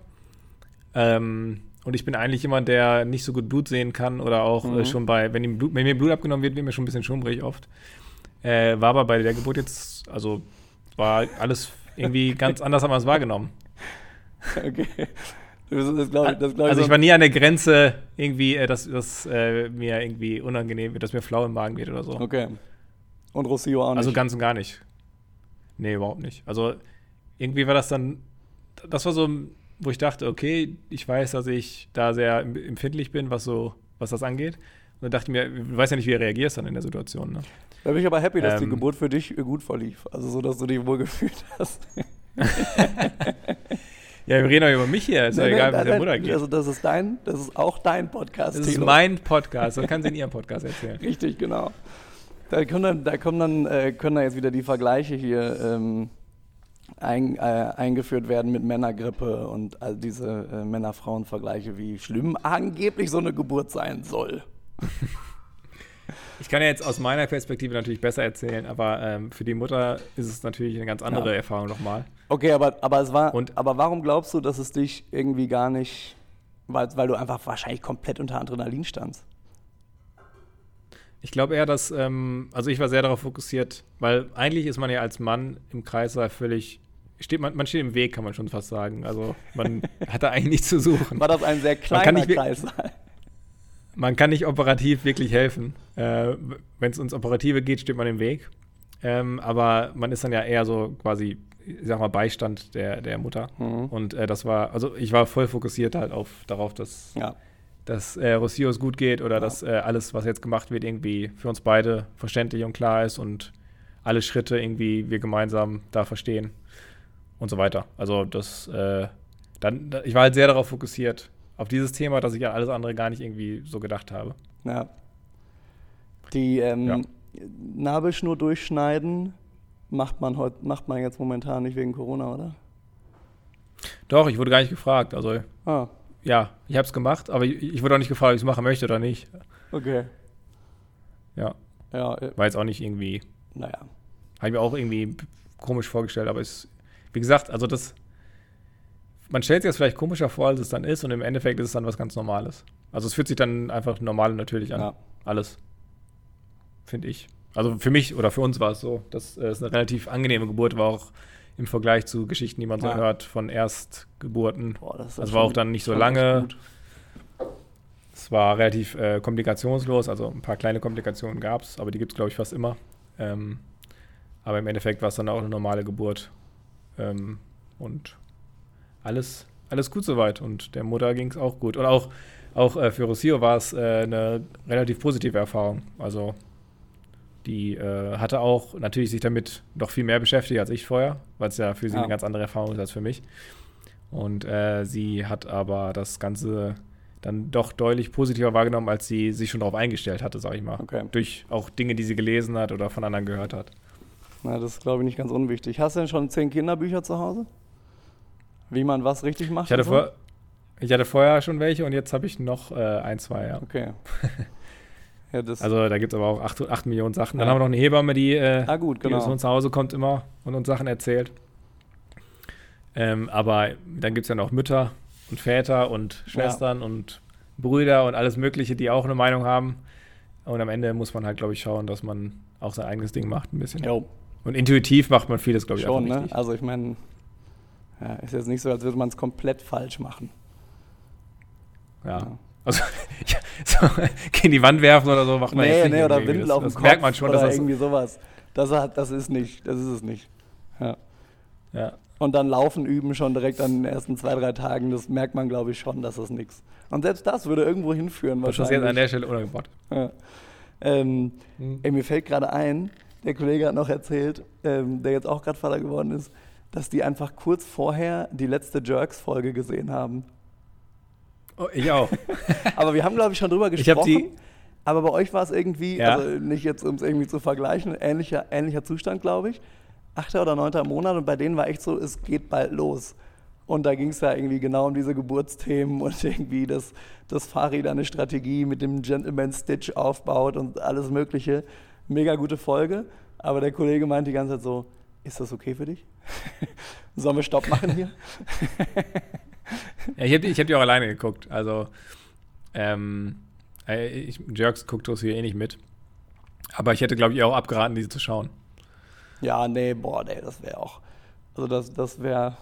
Ähm, 0.95 1.63
und 1.85 1.95
ich 1.95 2.05
bin 2.05 2.15
eigentlich 2.15 2.43
jemand, 2.43 2.69
der 2.69 3.05
nicht 3.05 3.25
so 3.25 3.33
gut 3.33 3.49
Blut 3.49 3.69
sehen 3.69 3.93
kann 3.93 4.21
oder 4.21 4.43
auch 4.43 4.65
Mhm. 4.65 4.79
äh, 4.81 4.85
schon 4.85 5.07
bei, 5.07 5.33
wenn, 5.33 5.45
ihm 5.45 5.59
Blut, 5.59 5.75
wenn 5.75 5.85
mir 5.85 5.97
Blut 5.97 6.11
abgenommen 6.11 6.43
wird, 6.43 6.55
wird 6.57 6.65
mir 6.65 6.73
schon 6.73 6.83
ein 6.83 6.87
bisschen 6.87 7.03
schummrig 7.03 7.43
oft. 7.43 7.69
Äh, 8.43 8.81
war 8.81 8.91
aber 8.91 9.05
bei 9.05 9.23
der 9.23 9.35
Geburt 9.35 9.57
jetzt, 9.59 10.09
also 10.09 10.43
war 10.97 11.27
alles 11.39 11.73
irgendwie 11.97 12.35
ganz 12.35 12.61
anders, 12.61 12.83
haben 12.83 12.91
wir 12.91 12.97
es 12.97 13.07
wahrgenommen. 13.07 13.51
okay. 14.57 14.87
Das, 15.71 16.11
glaube 16.11 16.33
ich, 16.33 16.39
das 16.39 16.55
glaub 16.55 16.67
ich 16.67 16.71
Also 16.71 16.81
so- 16.81 16.85
ich 16.87 16.91
war 16.91 16.99
nie 16.99 17.13
an 17.13 17.21
der 17.21 17.31
Grenze 17.31 17.95
irgendwie, 18.17 18.57
äh, 18.57 18.67
dass, 18.67 18.91
dass 18.91 19.25
äh, 19.27 19.69
mir 19.69 20.01
irgendwie 20.03 20.41
unangenehm 20.41 20.95
wird, 20.95 21.03
dass 21.05 21.13
mir 21.13 21.23
flau 21.23 21.45
im 21.47 21.53
Magen 21.53 21.77
wird 21.77 21.89
oder 21.91 22.03
so. 22.03 22.19
Okay. 22.19 22.49
Und 23.33 23.47
Rossio 23.47 23.85
auch 23.85 23.91
nicht. 23.91 23.99
Also 23.99 24.13
ganz 24.13 24.33
und 24.33 24.41
gar 24.41 24.53
nicht. 24.55 24.81
Nee, 25.79 25.95
überhaupt 25.95 26.21
nicht. 26.21 26.43
Also 26.47 26.75
irgendwie 27.39 27.67
war 27.69 27.75
das 27.75 27.87
dann, 27.89 28.19
das 28.89 29.05
war 29.07 29.13
so, 29.13 29.29
wo 29.81 29.91
ich 29.91 29.99
dachte, 29.99 30.27
okay, 30.27 30.77
ich 30.91 31.07
weiß, 31.09 31.33
dass 31.33 31.47
ich 31.47 31.89
da 31.93 32.13
sehr 32.15 32.41
empfindlich 32.41 33.11
bin, 33.11 33.31
was 33.31 33.45
so, 33.45 33.75
was 33.99 34.11
das 34.11 34.23
angeht. 34.23 34.57
Und 34.57 35.03
dann 35.05 35.11
dachte 35.11 35.25
ich 35.25 35.33
mir, 35.33 35.49
du 35.49 35.77
weißt 35.77 35.91
ja 35.93 35.97
nicht, 35.97 36.07
wie 36.07 36.13
du 36.13 36.21
reagierst 36.21 36.59
dann 36.59 36.67
in 36.67 36.75
der 36.75 36.83
Situation. 36.83 37.33
Ne? 37.33 37.41
Da 37.85 37.91
bin 37.91 38.01
ich 38.01 38.07
aber 38.07 38.21
happy, 38.21 38.41
dass 38.43 38.59
die 38.59 38.65
Ähm. 38.65 38.71
Geburt 38.71 38.95
für 38.95 39.09
dich 39.09 39.35
gut 39.37 39.63
verlief. 39.63 40.07
Also 40.13 40.29
so, 40.29 40.43
dass 40.43 40.59
du 40.59 40.67
dich 40.67 40.85
wohl 40.85 40.99
gefühlt 40.99 41.45
hast. 41.59 41.81
Ja, 44.27 44.37
wir 44.43 44.49
reden 44.49 44.65
doch 44.67 44.73
über 44.75 44.87
mich 44.87 45.07
hier. 45.07 45.27
Ist 45.27 45.39
ja 45.39 45.45
Nein, 45.45 45.55
egal, 45.55 45.75
es 45.75 45.85
der 45.85 45.99
Mutter 45.99 46.19
geht. 46.21 46.33
Also 46.33 46.47
das 46.47 46.69
ist 46.69 46.85
dein, 46.85 47.19
das 47.25 47.41
ist 47.41 47.57
auch 47.57 47.79
dein 47.79 48.11
Podcast. 48.13 48.57
das 48.57 48.67
ist 48.67 48.75
Thilo. 48.75 48.87
mein 48.87 49.19
Podcast. 49.19 49.77
Das 49.77 49.87
kann 49.89 50.03
sie 50.03 50.09
in 50.09 50.15
ihrem 50.15 50.31
Podcast 50.31 50.65
erzählen. 50.67 50.99
Richtig, 50.99 51.37
genau. 51.37 51.73
Da 52.49 52.65
können 52.65 52.83
dann, 52.83 53.05
da 53.05 53.17
kommen 53.17 53.41
dann, 53.41 53.67
äh, 53.67 53.93
können 53.93 54.17
dann 54.17 54.25
jetzt 54.25 54.37
wieder 54.37 54.53
die 54.53 54.63
Vergleiche 54.63 55.17
hier 55.17 55.59
ähm, 55.61 56.11
ein, 56.99 57.37
äh, 57.37 57.41
eingeführt 57.41 58.29
werden 58.29 58.51
mit 58.53 58.63
Männergrippe 58.63 59.47
und 59.49 59.81
all 59.83 59.97
diese 59.97 60.49
äh, 60.53 60.65
Männer-Frauen-Vergleiche, 60.65 61.77
wie 61.79 61.99
schlimm 61.99 62.37
angeblich 62.43 63.11
so 63.11 63.19
eine 63.19 63.33
Geburt 63.33 63.71
sein 63.71 64.03
soll. 64.05 64.43
Ich 66.41 66.49
kann 66.49 66.63
ja 66.63 66.69
jetzt 66.69 66.85
aus 66.85 66.99
meiner 66.99 67.27
Perspektive 67.27 67.75
natürlich 67.75 68.01
besser 68.01 68.23
erzählen, 68.23 68.67
aber 68.67 69.01
ähm, 69.03 69.31
für 69.31 69.45
die 69.45 69.55
Mutter 69.55 70.01
ist 70.17 70.27
es 70.27 70.43
natürlich 70.43 70.77
eine 70.77 70.87
ganz 70.87 71.03
andere 71.03 71.31
Ja. 71.31 71.37
Erfahrung 71.37 71.69
nochmal. 71.69 72.05
Okay, 72.29 72.53
aber, 72.53 72.79
aber 72.83 73.01
es 73.01 73.13
war. 73.13 73.35
Und- 73.35 73.57
aber 73.57 73.77
warum 73.77 74.03
glaubst 74.03 74.33
du, 74.35 74.41
dass 74.41 74.59
es 74.59 74.73
dich 74.73 75.05
irgendwie 75.11 75.49
gar 75.49 75.71
nicht. 75.71 76.17
Weil, 76.73 76.89
weil 76.95 77.09
du 77.09 77.15
einfach 77.17 77.45
wahrscheinlich 77.47 77.83
komplett 77.83 78.21
unter 78.21 78.41
Adrenalin 78.41 78.85
standst. 78.85 79.25
Ich 81.23 81.31
glaube 81.31 81.55
eher, 81.55 81.67
dass, 81.67 81.91
ähm, 81.91 82.49
also 82.53 82.71
ich 82.71 82.79
war 82.79 82.89
sehr 82.89 83.03
darauf 83.03 83.21
fokussiert, 83.21 83.85
weil 83.99 84.27
eigentlich 84.35 84.67
ist 84.67 84.79
man 84.79 84.89
ja 84.91 85.01
als 85.01 85.19
Mann 85.19 85.59
im 85.71 85.85
Kreißsaal 85.85 86.31
völlig, 86.31 86.81
steht 87.19 87.41
man, 87.41 87.55
man 87.55 87.67
steht 87.67 87.83
im 87.83 87.95
Weg, 87.95 88.15
kann 88.15 88.25
man 88.25 88.33
schon 88.35 88.49
fast 88.49 88.69
sagen. 88.69 89.05
Also 89.05 89.37
man 89.55 89.83
hat 90.09 90.23
da 90.23 90.31
eigentlich 90.31 90.49
nichts 90.51 90.69
zu 90.69 90.81
suchen. 90.81 91.21
War 91.21 91.29
das 91.29 91.43
ein 91.43 91.61
sehr 91.61 91.77
kleiner 91.77 92.13
nicht 92.13 92.29
wir- 92.29 92.37
Kreis? 92.37 92.65
Man 93.97 94.17
kann 94.17 94.31
nicht 94.31 94.47
operativ 94.47 95.05
wirklich 95.05 95.33
helfen. 95.33 95.75
Äh, 95.97 96.35
Wenn 96.79 96.93
es 96.93 96.99
ums 96.99 97.13
Operative 97.13 97.61
geht, 97.61 97.81
steht 97.81 97.97
man 97.97 98.07
im 98.07 98.19
Weg. 98.19 98.49
Ähm, 99.03 99.41
aber 99.41 99.93
man 99.95 100.13
ist 100.13 100.23
dann 100.25 100.33
ja 100.33 100.43
eher 100.43 100.65
so 100.65 100.97
quasi, 101.03 101.39
ich 101.67 101.77
sag 101.83 101.99
mal, 101.99 102.09
Beistand 102.09 102.75
der, 102.75 103.03
der 103.03 103.19
Mutter. 103.19 103.49
Mhm. 103.59 103.87
Und 103.87 104.15
äh, 104.15 104.27
das 104.27 104.45
war, 104.45 104.73
also 104.73 104.95
ich 104.95 105.13
war 105.13 105.27
voll 105.27 105.49
fokussiert 105.49 105.95
halt 105.97 106.13
auf 106.13 106.31
darauf, 106.47 106.73
dass, 106.73 107.13
Ja. 107.15 107.35
Dass 107.91 108.17
äh, 108.17 108.35
Rossios 108.35 108.79
gut 108.79 108.97
geht 108.97 109.21
oder 109.21 109.37
Ja. 109.37 109.41
dass 109.41 109.65
äh, 109.65 109.71
alles, 109.71 110.15
was 110.15 110.25
jetzt 110.25 110.43
gemacht 110.43 110.71
wird, 110.71 110.85
irgendwie 110.85 111.33
für 111.37 111.49
uns 111.49 111.61
beide 111.61 112.07
verständlich 112.15 112.63
und 112.63 112.73
klar 112.73 113.05
ist 113.05 113.19
und 113.19 113.53
alle 114.05 114.23
Schritte 114.23 114.59
irgendwie 114.61 115.11
wir 115.11 115.19
gemeinsam 115.19 115.81
da 115.91 116.05
verstehen 116.05 116.51
und 117.41 117.49
so 117.51 117.57
weiter. 117.59 117.87
Also 117.97 118.25
das, 118.25 118.69
äh, 118.69 119.09
dann, 119.59 119.91
ich 120.05 120.15
war 120.15 120.23
halt 120.23 120.35
sehr 120.35 120.47
darauf 120.47 120.69
fokussiert, 120.69 121.31
auf 121.57 121.67
dieses 121.67 121.91
Thema, 121.91 122.21
dass 122.21 122.33
ich 122.35 122.47
an 122.47 122.53
alles 122.53 122.69
andere 122.69 122.95
gar 122.95 123.11
nicht 123.11 123.21
irgendwie 123.21 123.63
so 123.67 123.81
gedacht 123.81 124.13
habe. 124.13 124.37
Ja. 124.65 124.89
Die 126.33 126.61
ähm, 126.61 126.87
Ja. 126.87 127.01
Nabelschnur 127.75 128.37
durchschneiden 128.37 129.35
macht 129.91 130.21
man 130.21 130.37
heute, 130.37 130.65
macht 130.65 130.87
man 130.87 130.99
jetzt 131.03 131.19
momentan 131.19 131.65
nicht 131.65 131.75
wegen 131.77 131.93
Corona, 131.93 132.33
oder? 132.35 132.55
Doch, 134.07 134.29
ich 134.29 134.39
wurde 134.39 134.51
gar 134.53 134.61
nicht 134.61 134.71
gefragt. 134.71 135.13
Also 135.13 135.41
Ah, 135.67 135.89
ja, 136.23 136.51
ich 136.69 136.77
habe 136.77 136.87
es 136.87 136.93
gemacht, 136.93 137.31
aber 137.31 137.45
ich, 137.45 137.63
ich 137.63 137.83
wurde 137.83 137.95
auch 137.95 137.99
nicht 137.99 138.09
gefragt, 138.09 138.31
ob 138.31 138.37
ich 138.37 138.43
es 138.43 138.47
machen 138.47 138.65
möchte 138.65 138.85
oder 138.85 138.99
nicht. 138.99 139.29
okay. 139.73 140.05
Ja, 141.37 141.55
Ja, 141.93 142.17
äh, 142.19 142.37
war 142.37 142.45
jetzt 142.47 142.57
auch 142.57 142.65
nicht 142.65 142.81
irgendwie 142.81 143.23
naja. 143.55 143.81
Habe 144.39 144.49
ich 144.49 144.53
mir 144.53 144.61
auch 144.61 144.75
irgendwie 144.75 145.17
komisch 145.59 145.89
vorgestellt, 145.89 146.29
aber 146.29 146.41
es, 146.41 146.69
wie 147.13 147.21
gesagt, 147.21 147.51
also 147.51 147.67
das, 147.67 147.95
man 149.29 149.43
stellt 149.43 149.63
sich 149.63 149.69
das 149.69 149.77
vielleicht 149.77 149.97
komischer 149.97 150.29
vor, 150.29 150.49
als 150.49 150.61
es 150.61 150.69
dann 150.69 150.85
ist 150.85 151.05
und 151.05 151.11
im 151.11 151.23
Endeffekt 151.23 151.61
ist 151.61 151.67
es 151.67 151.73
dann 151.73 151.87
was 151.87 151.99
ganz 151.99 152.17
Normales. 152.17 152.65
Also 152.93 153.07
es 153.07 153.15
fühlt 153.15 153.29
sich 153.29 153.37
dann 153.37 153.71
einfach 153.71 154.01
normal 154.01 154.31
und 154.31 154.37
natürlich 154.37 154.75
an. 154.75 154.81
Ja. 154.81 154.95
Alles. 155.25 155.59
Finde 156.87 157.09
ich. 157.09 157.29
Also 157.55 157.79
für 157.79 157.91
mich 157.91 158.15
oder 158.15 158.31
für 158.31 158.41
uns 158.41 158.59
war 158.61 158.73
es 158.73 158.81
so, 158.81 159.03
dass 159.11 159.37
äh, 159.37 159.47
es 159.47 159.63
eine 159.63 159.73
relativ 159.73 160.09
angenehme 160.09 160.47
Geburt 160.47 160.77
war, 160.77 160.87
auch 160.87 161.13
im 161.61 161.67
Vergleich 161.67 162.07
zu 162.07 162.27
Geschichten, 162.27 162.61
die 162.63 162.67
man 162.67 162.81
so 162.81 162.89
Ja. 162.89 162.97
hört 162.97 163.23
von 163.23 163.51
Erstgeburten. 163.51 164.79
Boah, 164.81 164.99
ja 164.99 165.33
war 165.33 165.43
auch 165.43 165.53
dann 165.53 165.71
nicht 165.71 165.85
so 165.85 165.93
lange. 165.95 166.49
Es 168.15 168.33
war 168.33 168.57
relativ 168.59 168.95
äh, 168.95 169.21
komplikationslos, 169.21 170.09
also 170.09 170.29
ein 170.29 170.41
paar 170.41 170.57
kleine 170.57 170.81
Komplikationen 170.81 171.39
gab 171.39 171.63
es, 171.63 171.79
aber 171.79 171.91
die 171.91 171.99
gibt 171.99 172.13
es, 172.13 172.17
glaube 172.17 172.31
ich, 172.31 172.35
fast 172.37 172.53
immer. 172.55 172.77
Ähm, 173.19 173.59
aber 174.43 174.59
im 174.59 174.67
Endeffekt 174.67 175.03
war 175.03 175.09
es 175.09 175.17
dann 175.17 175.29
auch 175.29 175.39
eine 175.39 175.51
normale 175.51 175.85
Geburt. 175.85 176.31
Ähm, 176.99 177.39
und 177.79 178.17
alles, 179.03 179.47
alles 179.69 179.91
gut 179.91 180.05
soweit. 180.05 180.41
Und 180.41 180.75
der 180.75 180.83
Mutter 180.85 181.15
ging 181.15 181.31
es 181.31 181.37
auch 181.37 181.61
gut. 181.61 181.77
Und 181.77 181.85
auch, 181.85 182.09
auch 182.55 182.77
äh, 182.77 182.91
für 182.91 183.05
Rossio 183.05 183.41
war 183.43 183.57
es 183.59 183.75
äh, 183.75 184.03
eine 184.05 184.43
relativ 184.67 184.99
positive 184.99 185.37
Erfahrung. 185.39 185.83
Also 185.99 186.35
die 187.47 187.75
äh, 187.77 188.17
hatte 188.19 188.41
auch 188.41 188.79
natürlich 188.79 189.11
sich 189.11 189.21
damit 189.21 189.63
noch 189.75 189.91
viel 189.91 190.05
mehr 190.05 190.21
beschäftigt 190.21 190.61
als 190.61 190.71
ich 190.71 190.87
vorher, 190.87 191.17
weil 191.39 191.49
es 191.49 191.57
ja 191.57 191.75
für 191.75 191.89
sie 191.89 191.95
Ja. 191.97 192.03
eine 192.03 192.09
ganz 192.11 192.23
andere 192.25 192.43
Erfahrung 192.43 192.73
ist 192.73 192.79
als 192.79 192.91
für 192.91 193.01
mich. 193.01 193.23
Und 194.11 194.45
äh, 194.45 194.85
sie 194.85 195.27
hat 195.27 195.47
aber 195.47 195.93
das 195.93 196.19
Ganze 196.19 196.75
dann 197.21 197.51
doch 197.51 197.73
deutlich 197.73 198.13
positiver 198.13 198.55
wahrgenommen, 198.55 198.89
als 198.89 199.07
sie 199.07 199.33
sich 199.33 199.51
schon 199.51 199.61
darauf 199.61 199.75
eingestellt 199.75 200.23
hatte, 200.23 200.39
sag 200.39 200.55
ich 200.55 200.63
mal. 200.63 200.79
Okay. 200.81 201.05
Durch 201.13 201.45
auch 201.51 201.71
Dinge, 201.71 201.95
die 201.95 202.03
sie 202.03 202.17
gelesen 202.17 202.57
hat 202.59 202.73
oder 202.73 202.91
von 202.91 203.05
anderen 203.05 203.27
gehört 203.27 203.53
hat. 203.53 203.71
Na, 204.43 204.59
das 204.59 204.73
ist, 204.77 204.83
glaube 204.83 205.03
ich, 205.03 205.05
nicht 205.05 205.19
ganz 205.19 205.31
unwichtig. 205.31 205.79
Hast 205.81 205.97
du 205.97 206.01
denn 206.01 206.09
schon 206.09 206.31
zehn 206.31 206.49
Kinderbücher 206.51 207.03
zu 207.03 207.19
Hause? 207.19 207.45
Wie 208.71 208.85
man 208.85 209.05
was 209.05 209.23
richtig 209.23 209.51
macht? 209.51 209.67
Ich 209.67 209.73
hatte, 209.73 209.85
so? 209.85 209.91
vor, 209.91 210.13
ich 210.81 210.91
hatte 210.93 211.05
vorher 211.05 211.43
schon 211.43 211.61
welche 211.61 211.85
und 211.85 211.93
jetzt 211.93 212.13
habe 212.13 212.25
ich 212.27 212.39
noch 212.39 212.71
äh, 212.73 212.77
ein, 213.01 213.19
zwei, 213.19 213.47
ja. 213.49 213.61
Okay. 213.63 213.89
ja, 215.33 215.41
Also 215.41 215.89
da 215.89 215.99
gibt 215.99 216.13
es 216.13 216.17
aber 216.17 216.27
auch 216.27 216.41
acht, 216.43 216.69
acht 216.69 216.87
Millionen 216.87 217.15
Sachen. 217.15 217.39
Dann 217.39 217.47
Ja. 217.47 217.51
haben 217.53 217.57
wir 217.57 217.61
noch 217.61 217.67
eine 217.67 217.77
Hebamme, 217.77 218.15
die, 218.15 218.35
äh, 218.35 218.65
ah, 218.67 218.77
gut, 218.77 218.99
die 218.99 219.09
genau. 219.09 219.21
zu 219.21 219.31
uns 219.31 219.43
nach 219.43 219.51
Hause 219.51 219.71
kommt 219.71 219.93
immer 219.93 220.25
und 220.45 220.55
uns 220.55 220.67
Sachen 220.67 220.87
erzählt. 220.87 221.31
Ähm, 222.95 223.29
aber 223.29 223.71
dann 223.87 224.15
gibt 224.15 224.25
es 224.25 224.29
ja 224.29 224.35
noch 224.35 224.51
Mütter 224.51 224.91
und 225.31 225.39
Väter 225.41 225.91
und 225.91 226.25
Schwestern 226.27 226.83
und 226.83 227.21
Brüder 227.59 228.05
und 228.07 228.15
alles 228.15 228.37
Mögliche, 228.37 228.75
die 228.75 228.91
auch 228.91 229.05
eine 229.05 229.15
Meinung 229.15 229.45
haben. 229.45 229.77
Und 230.45 230.61
am 230.61 230.69
Ende 230.69 230.93
muss 230.95 231.15
man 231.15 231.25
halt, 231.25 231.37
glaube 231.37 231.53
ich, 231.53 231.61
schauen, 231.61 231.87
dass 231.87 232.03
man 232.03 232.33
auch 232.59 232.75
sein 232.75 232.87
eigenes 232.87 233.13
Ding 233.13 233.29
macht, 233.29 233.53
ein 233.53 233.59
bisschen. 233.61 233.85
Jo, 233.85 234.07
Und 234.45 234.57
intuitiv 234.57 235.11
macht 235.11 235.29
man 235.29 235.39
vieles, 235.39 235.67
glaube 235.67 235.81
ich, 235.81 235.87
schon, 235.87 236.05
ne? 236.05 236.17
richtig. 236.17 236.35
Also 236.35 236.53
ich 236.53 236.63
meine, 236.63 236.97
ja, 238.01 238.15
ist 238.17 238.33
jetzt 238.33 238.49
nicht 238.49 238.63
so, 238.63 238.71
als 238.71 238.83
würde 238.83 238.99
man 238.99 239.09
es 239.11 239.17
komplett 239.17 239.63
falsch 239.63 239.99
machen. 240.01 240.31
Ja. 242.05 242.39
Also, 242.65 242.83
ja, 243.27 243.39
so, 243.65 243.89
gegen 244.33 244.53
die 244.53 244.63
Wand 244.63 244.83
werfen 244.83 245.09
oder 245.09 245.25
so 245.25 245.39
macht 245.39 245.55
man 245.55 245.67
nee, 245.67 245.77
jetzt 245.77 245.85
nicht. 245.85 245.93
nee, 245.93 246.05
oder. 246.05 246.19
Windel 246.19 246.41
das, 246.41 246.51
auf 246.51 246.59
dem 246.59 246.65
das 246.65 246.75
Kopf 246.75 246.83
merkt 246.83 247.03
man 247.03 247.15
schon, 247.15 247.33
dass 247.33 247.41
oder 247.41 247.47
das, 247.49 247.57
irgendwie 247.57 247.75
sowas. 247.75 248.19
Das, 248.55 248.71
hat, 248.71 248.99
das 248.99 249.11
ist 249.11 249.31
nicht, 249.31 249.67
das 249.67 249.77
ist 249.79 249.87
es 249.87 250.03
nicht. 250.03 250.29
Ja. 250.79 250.97
ja. 251.73 251.93
Und 252.19 252.35
dann 252.35 252.49
Laufen 252.49 252.85
üben 252.85 253.15
schon 253.15 253.33
direkt 253.33 253.61
an 253.61 253.83
den 253.83 253.85
ersten 253.87 254.17
zwei, 254.17 254.35
drei 254.35 254.53
Tagen, 254.53 254.91
das 254.91 255.09
merkt 255.09 255.35
man, 255.35 255.49
glaube 255.49 255.71
ich, 255.71 255.79
schon, 255.79 256.03
dass 256.03 256.17
das 256.17 256.29
nichts. 256.29 256.63
Und 256.91 257.03
selbst 257.03 257.27
das 257.27 257.47
würde 257.47 257.63
irgendwo 257.65 257.95
hinführen 257.95 258.43
Das 258.43 258.59
ist 258.59 258.71
jetzt 258.71 258.85
an 258.85 258.97
der 258.97 259.09
Stelle 259.09 259.27
unangebracht. 259.27 259.71
Ja. 259.91 260.11
Ähm, 260.83 261.33
Hm. 261.59 261.81
ey, 261.83 261.91
mir 261.91 262.05
fällt 262.05 262.27
gerade 262.27 262.53
ein, 262.53 262.91
der 263.25 263.35
Kollege 263.35 263.69
hat 263.69 263.75
noch 263.75 263.89
erzählt, 263.89 264.45
ähm, 264.65 265.03
der 265.03 265.13
jetzt 265.13 265.27
auch 265.27 265.43
gerade 265.43 265.59
Vater 265.59 265.79
geworden 265.79 266.11
ist, 266.11 266.33
dass 266.71 266.89
die 266.89 267.03
einfach 267.03 267.37
kurz 267.37 267.65
vorher 267.65 268.29
die 268.33 268.47
letzte 268.47 268.81
Jerks-Folge 268.83 269.53
gesehen 269.53 269.91
haben. 269.91 270.25
Oh, 271.61 271.69
ich 271.75 271.91
auch. 271.91 272.09
Aber 272.77 272.95
wir 272.95 273.05
haben, 273.05 273.15
glaube 273.15 273.33
ich, 273.33 273.39
schon 273.39 273.51
drüber 273.51 273.71
Ich 273.73 273.85
gesprochen. 273.85 274.07
die- 274.07 274.31
aber 274.83 275.03
bei 275.03 275.11
euch 275.11 275.33
war 275.35 275.43
es 275.43 275.51
irgendwie, 275.51 275.99
Ja. 275.99 276.17
also 276.17 276.27
nicht 276.39 276.65
jetzt, 276.65 276.83
um 276.85 276.95
es 276.95 277.03
irgendwie 277.03 277.27
zu 277.27 277.39
vergleichen, 277.39 277.95
ähnlicher, 278.01 278.47
ähnlicher 278.51 278.83
Zustand, 278.83 279.21
glaube 279.21 279.51
ich. 279.51 279.61
Achter 280.15 280.41
oder 280.41 280.57
neunter 280.57 280.85
Monat 280.85 281.17
und 281.17 281.27
bei 281.27 281.37
denen 281.37 281.55
war 281.57 281.69
echt 281.69 281.83
so, 281.83 281.99
es 281.99 282.23
geht 282.23 282.49
bald 282.49 282.73
los. 282.73 283.15
Und 283.67 283.85
da 283.85 283.95
ging 283.95 284.09
es 284.09 284.21
ja 284.23 284.35
irgendwie 284.35 284.59
genau 284.59 284.87
um 284.87 284.95
diese 284.95 285.15
Geburtsthemen 285.15 286.01
und 286.03 286.25
irgendwie, 286.25 286.67
dass, 286.67 286.95
dass 287.29 287.47
Farid 287.47 287.87
eine 287.87 288.07
Strategie 288.07 288.65
mit 288.65 288.81
dem 288.81 289.03
Gentleman 289.03 289.53
Stitch 289.53 289.91
aufbaut 289.97 290.57
und 290.57 290.81
alles 290.81 291.11
Mögliche. 291.11 291.63
Mega 292.09 292.35
gute 292.37 292.57
Folge. 292.57 293.05
Aber 293.39 293.61
der 293.61 293.73
Kollege 293.73 294.07
meint 294.07 294.27
die 294.27 294.33
ganze 294.33 294.55
Zeit 294.55 294.63
so, 294.63 294.87
ist 295.25 295.39
das 295.41 295.53
okay 295.53 295.75
für 295.75 295.85
dich? 295.85 296.05
Sollen 297.17 297.37
wir 297.37 297.43
Stopp 297.43 297.69
machen 297.69 297.91
hier? 297.95 298.11
Ja, 300.17 300.25
ich 300.25 300.33
habe 300.33 300.41
die, 300.41 300.49
ich 300.49 300.59
hab 300.61 300.67
die 300.67 300.75
auch 300.75 300.81
alleine 300.81 301.07
geguckt. 301.07 301.51
Also, 301.51 301.89
ähm, 302.75 303.37
äh, 303.89 304.09
ich, 304.09 304.41
Jerks 304.55 304.87
guckt 304.87 305.09
das 305.09 305.21
hier 305.21 305.35
eh 305.35 305.43
nicht 305.43 305.55
mit. 305.55 305.79
Aber 306.75 306.93
ich 306.93 307.01
hätte, 307.01 307.17
glaube 307.17 307.35
ich, 307.35 307.43
auch 307.43 307.55
abgeraten, 307.55 307.95
diese 307.95 308.09
zu 308.09 308.19
schauen. 308.19 308.51
Ja, 309.41 309.67
nee, 309.69 309.95
boah, 309.95 310.25
nee, 310.25 310.41
das 310.41 310.63
wäre 310.63 310.79
auch. 310.79 311.01
Also 311.57 311.67
das, 311.67 311.93
das 311.93 312.23
wäre 312.23 312.57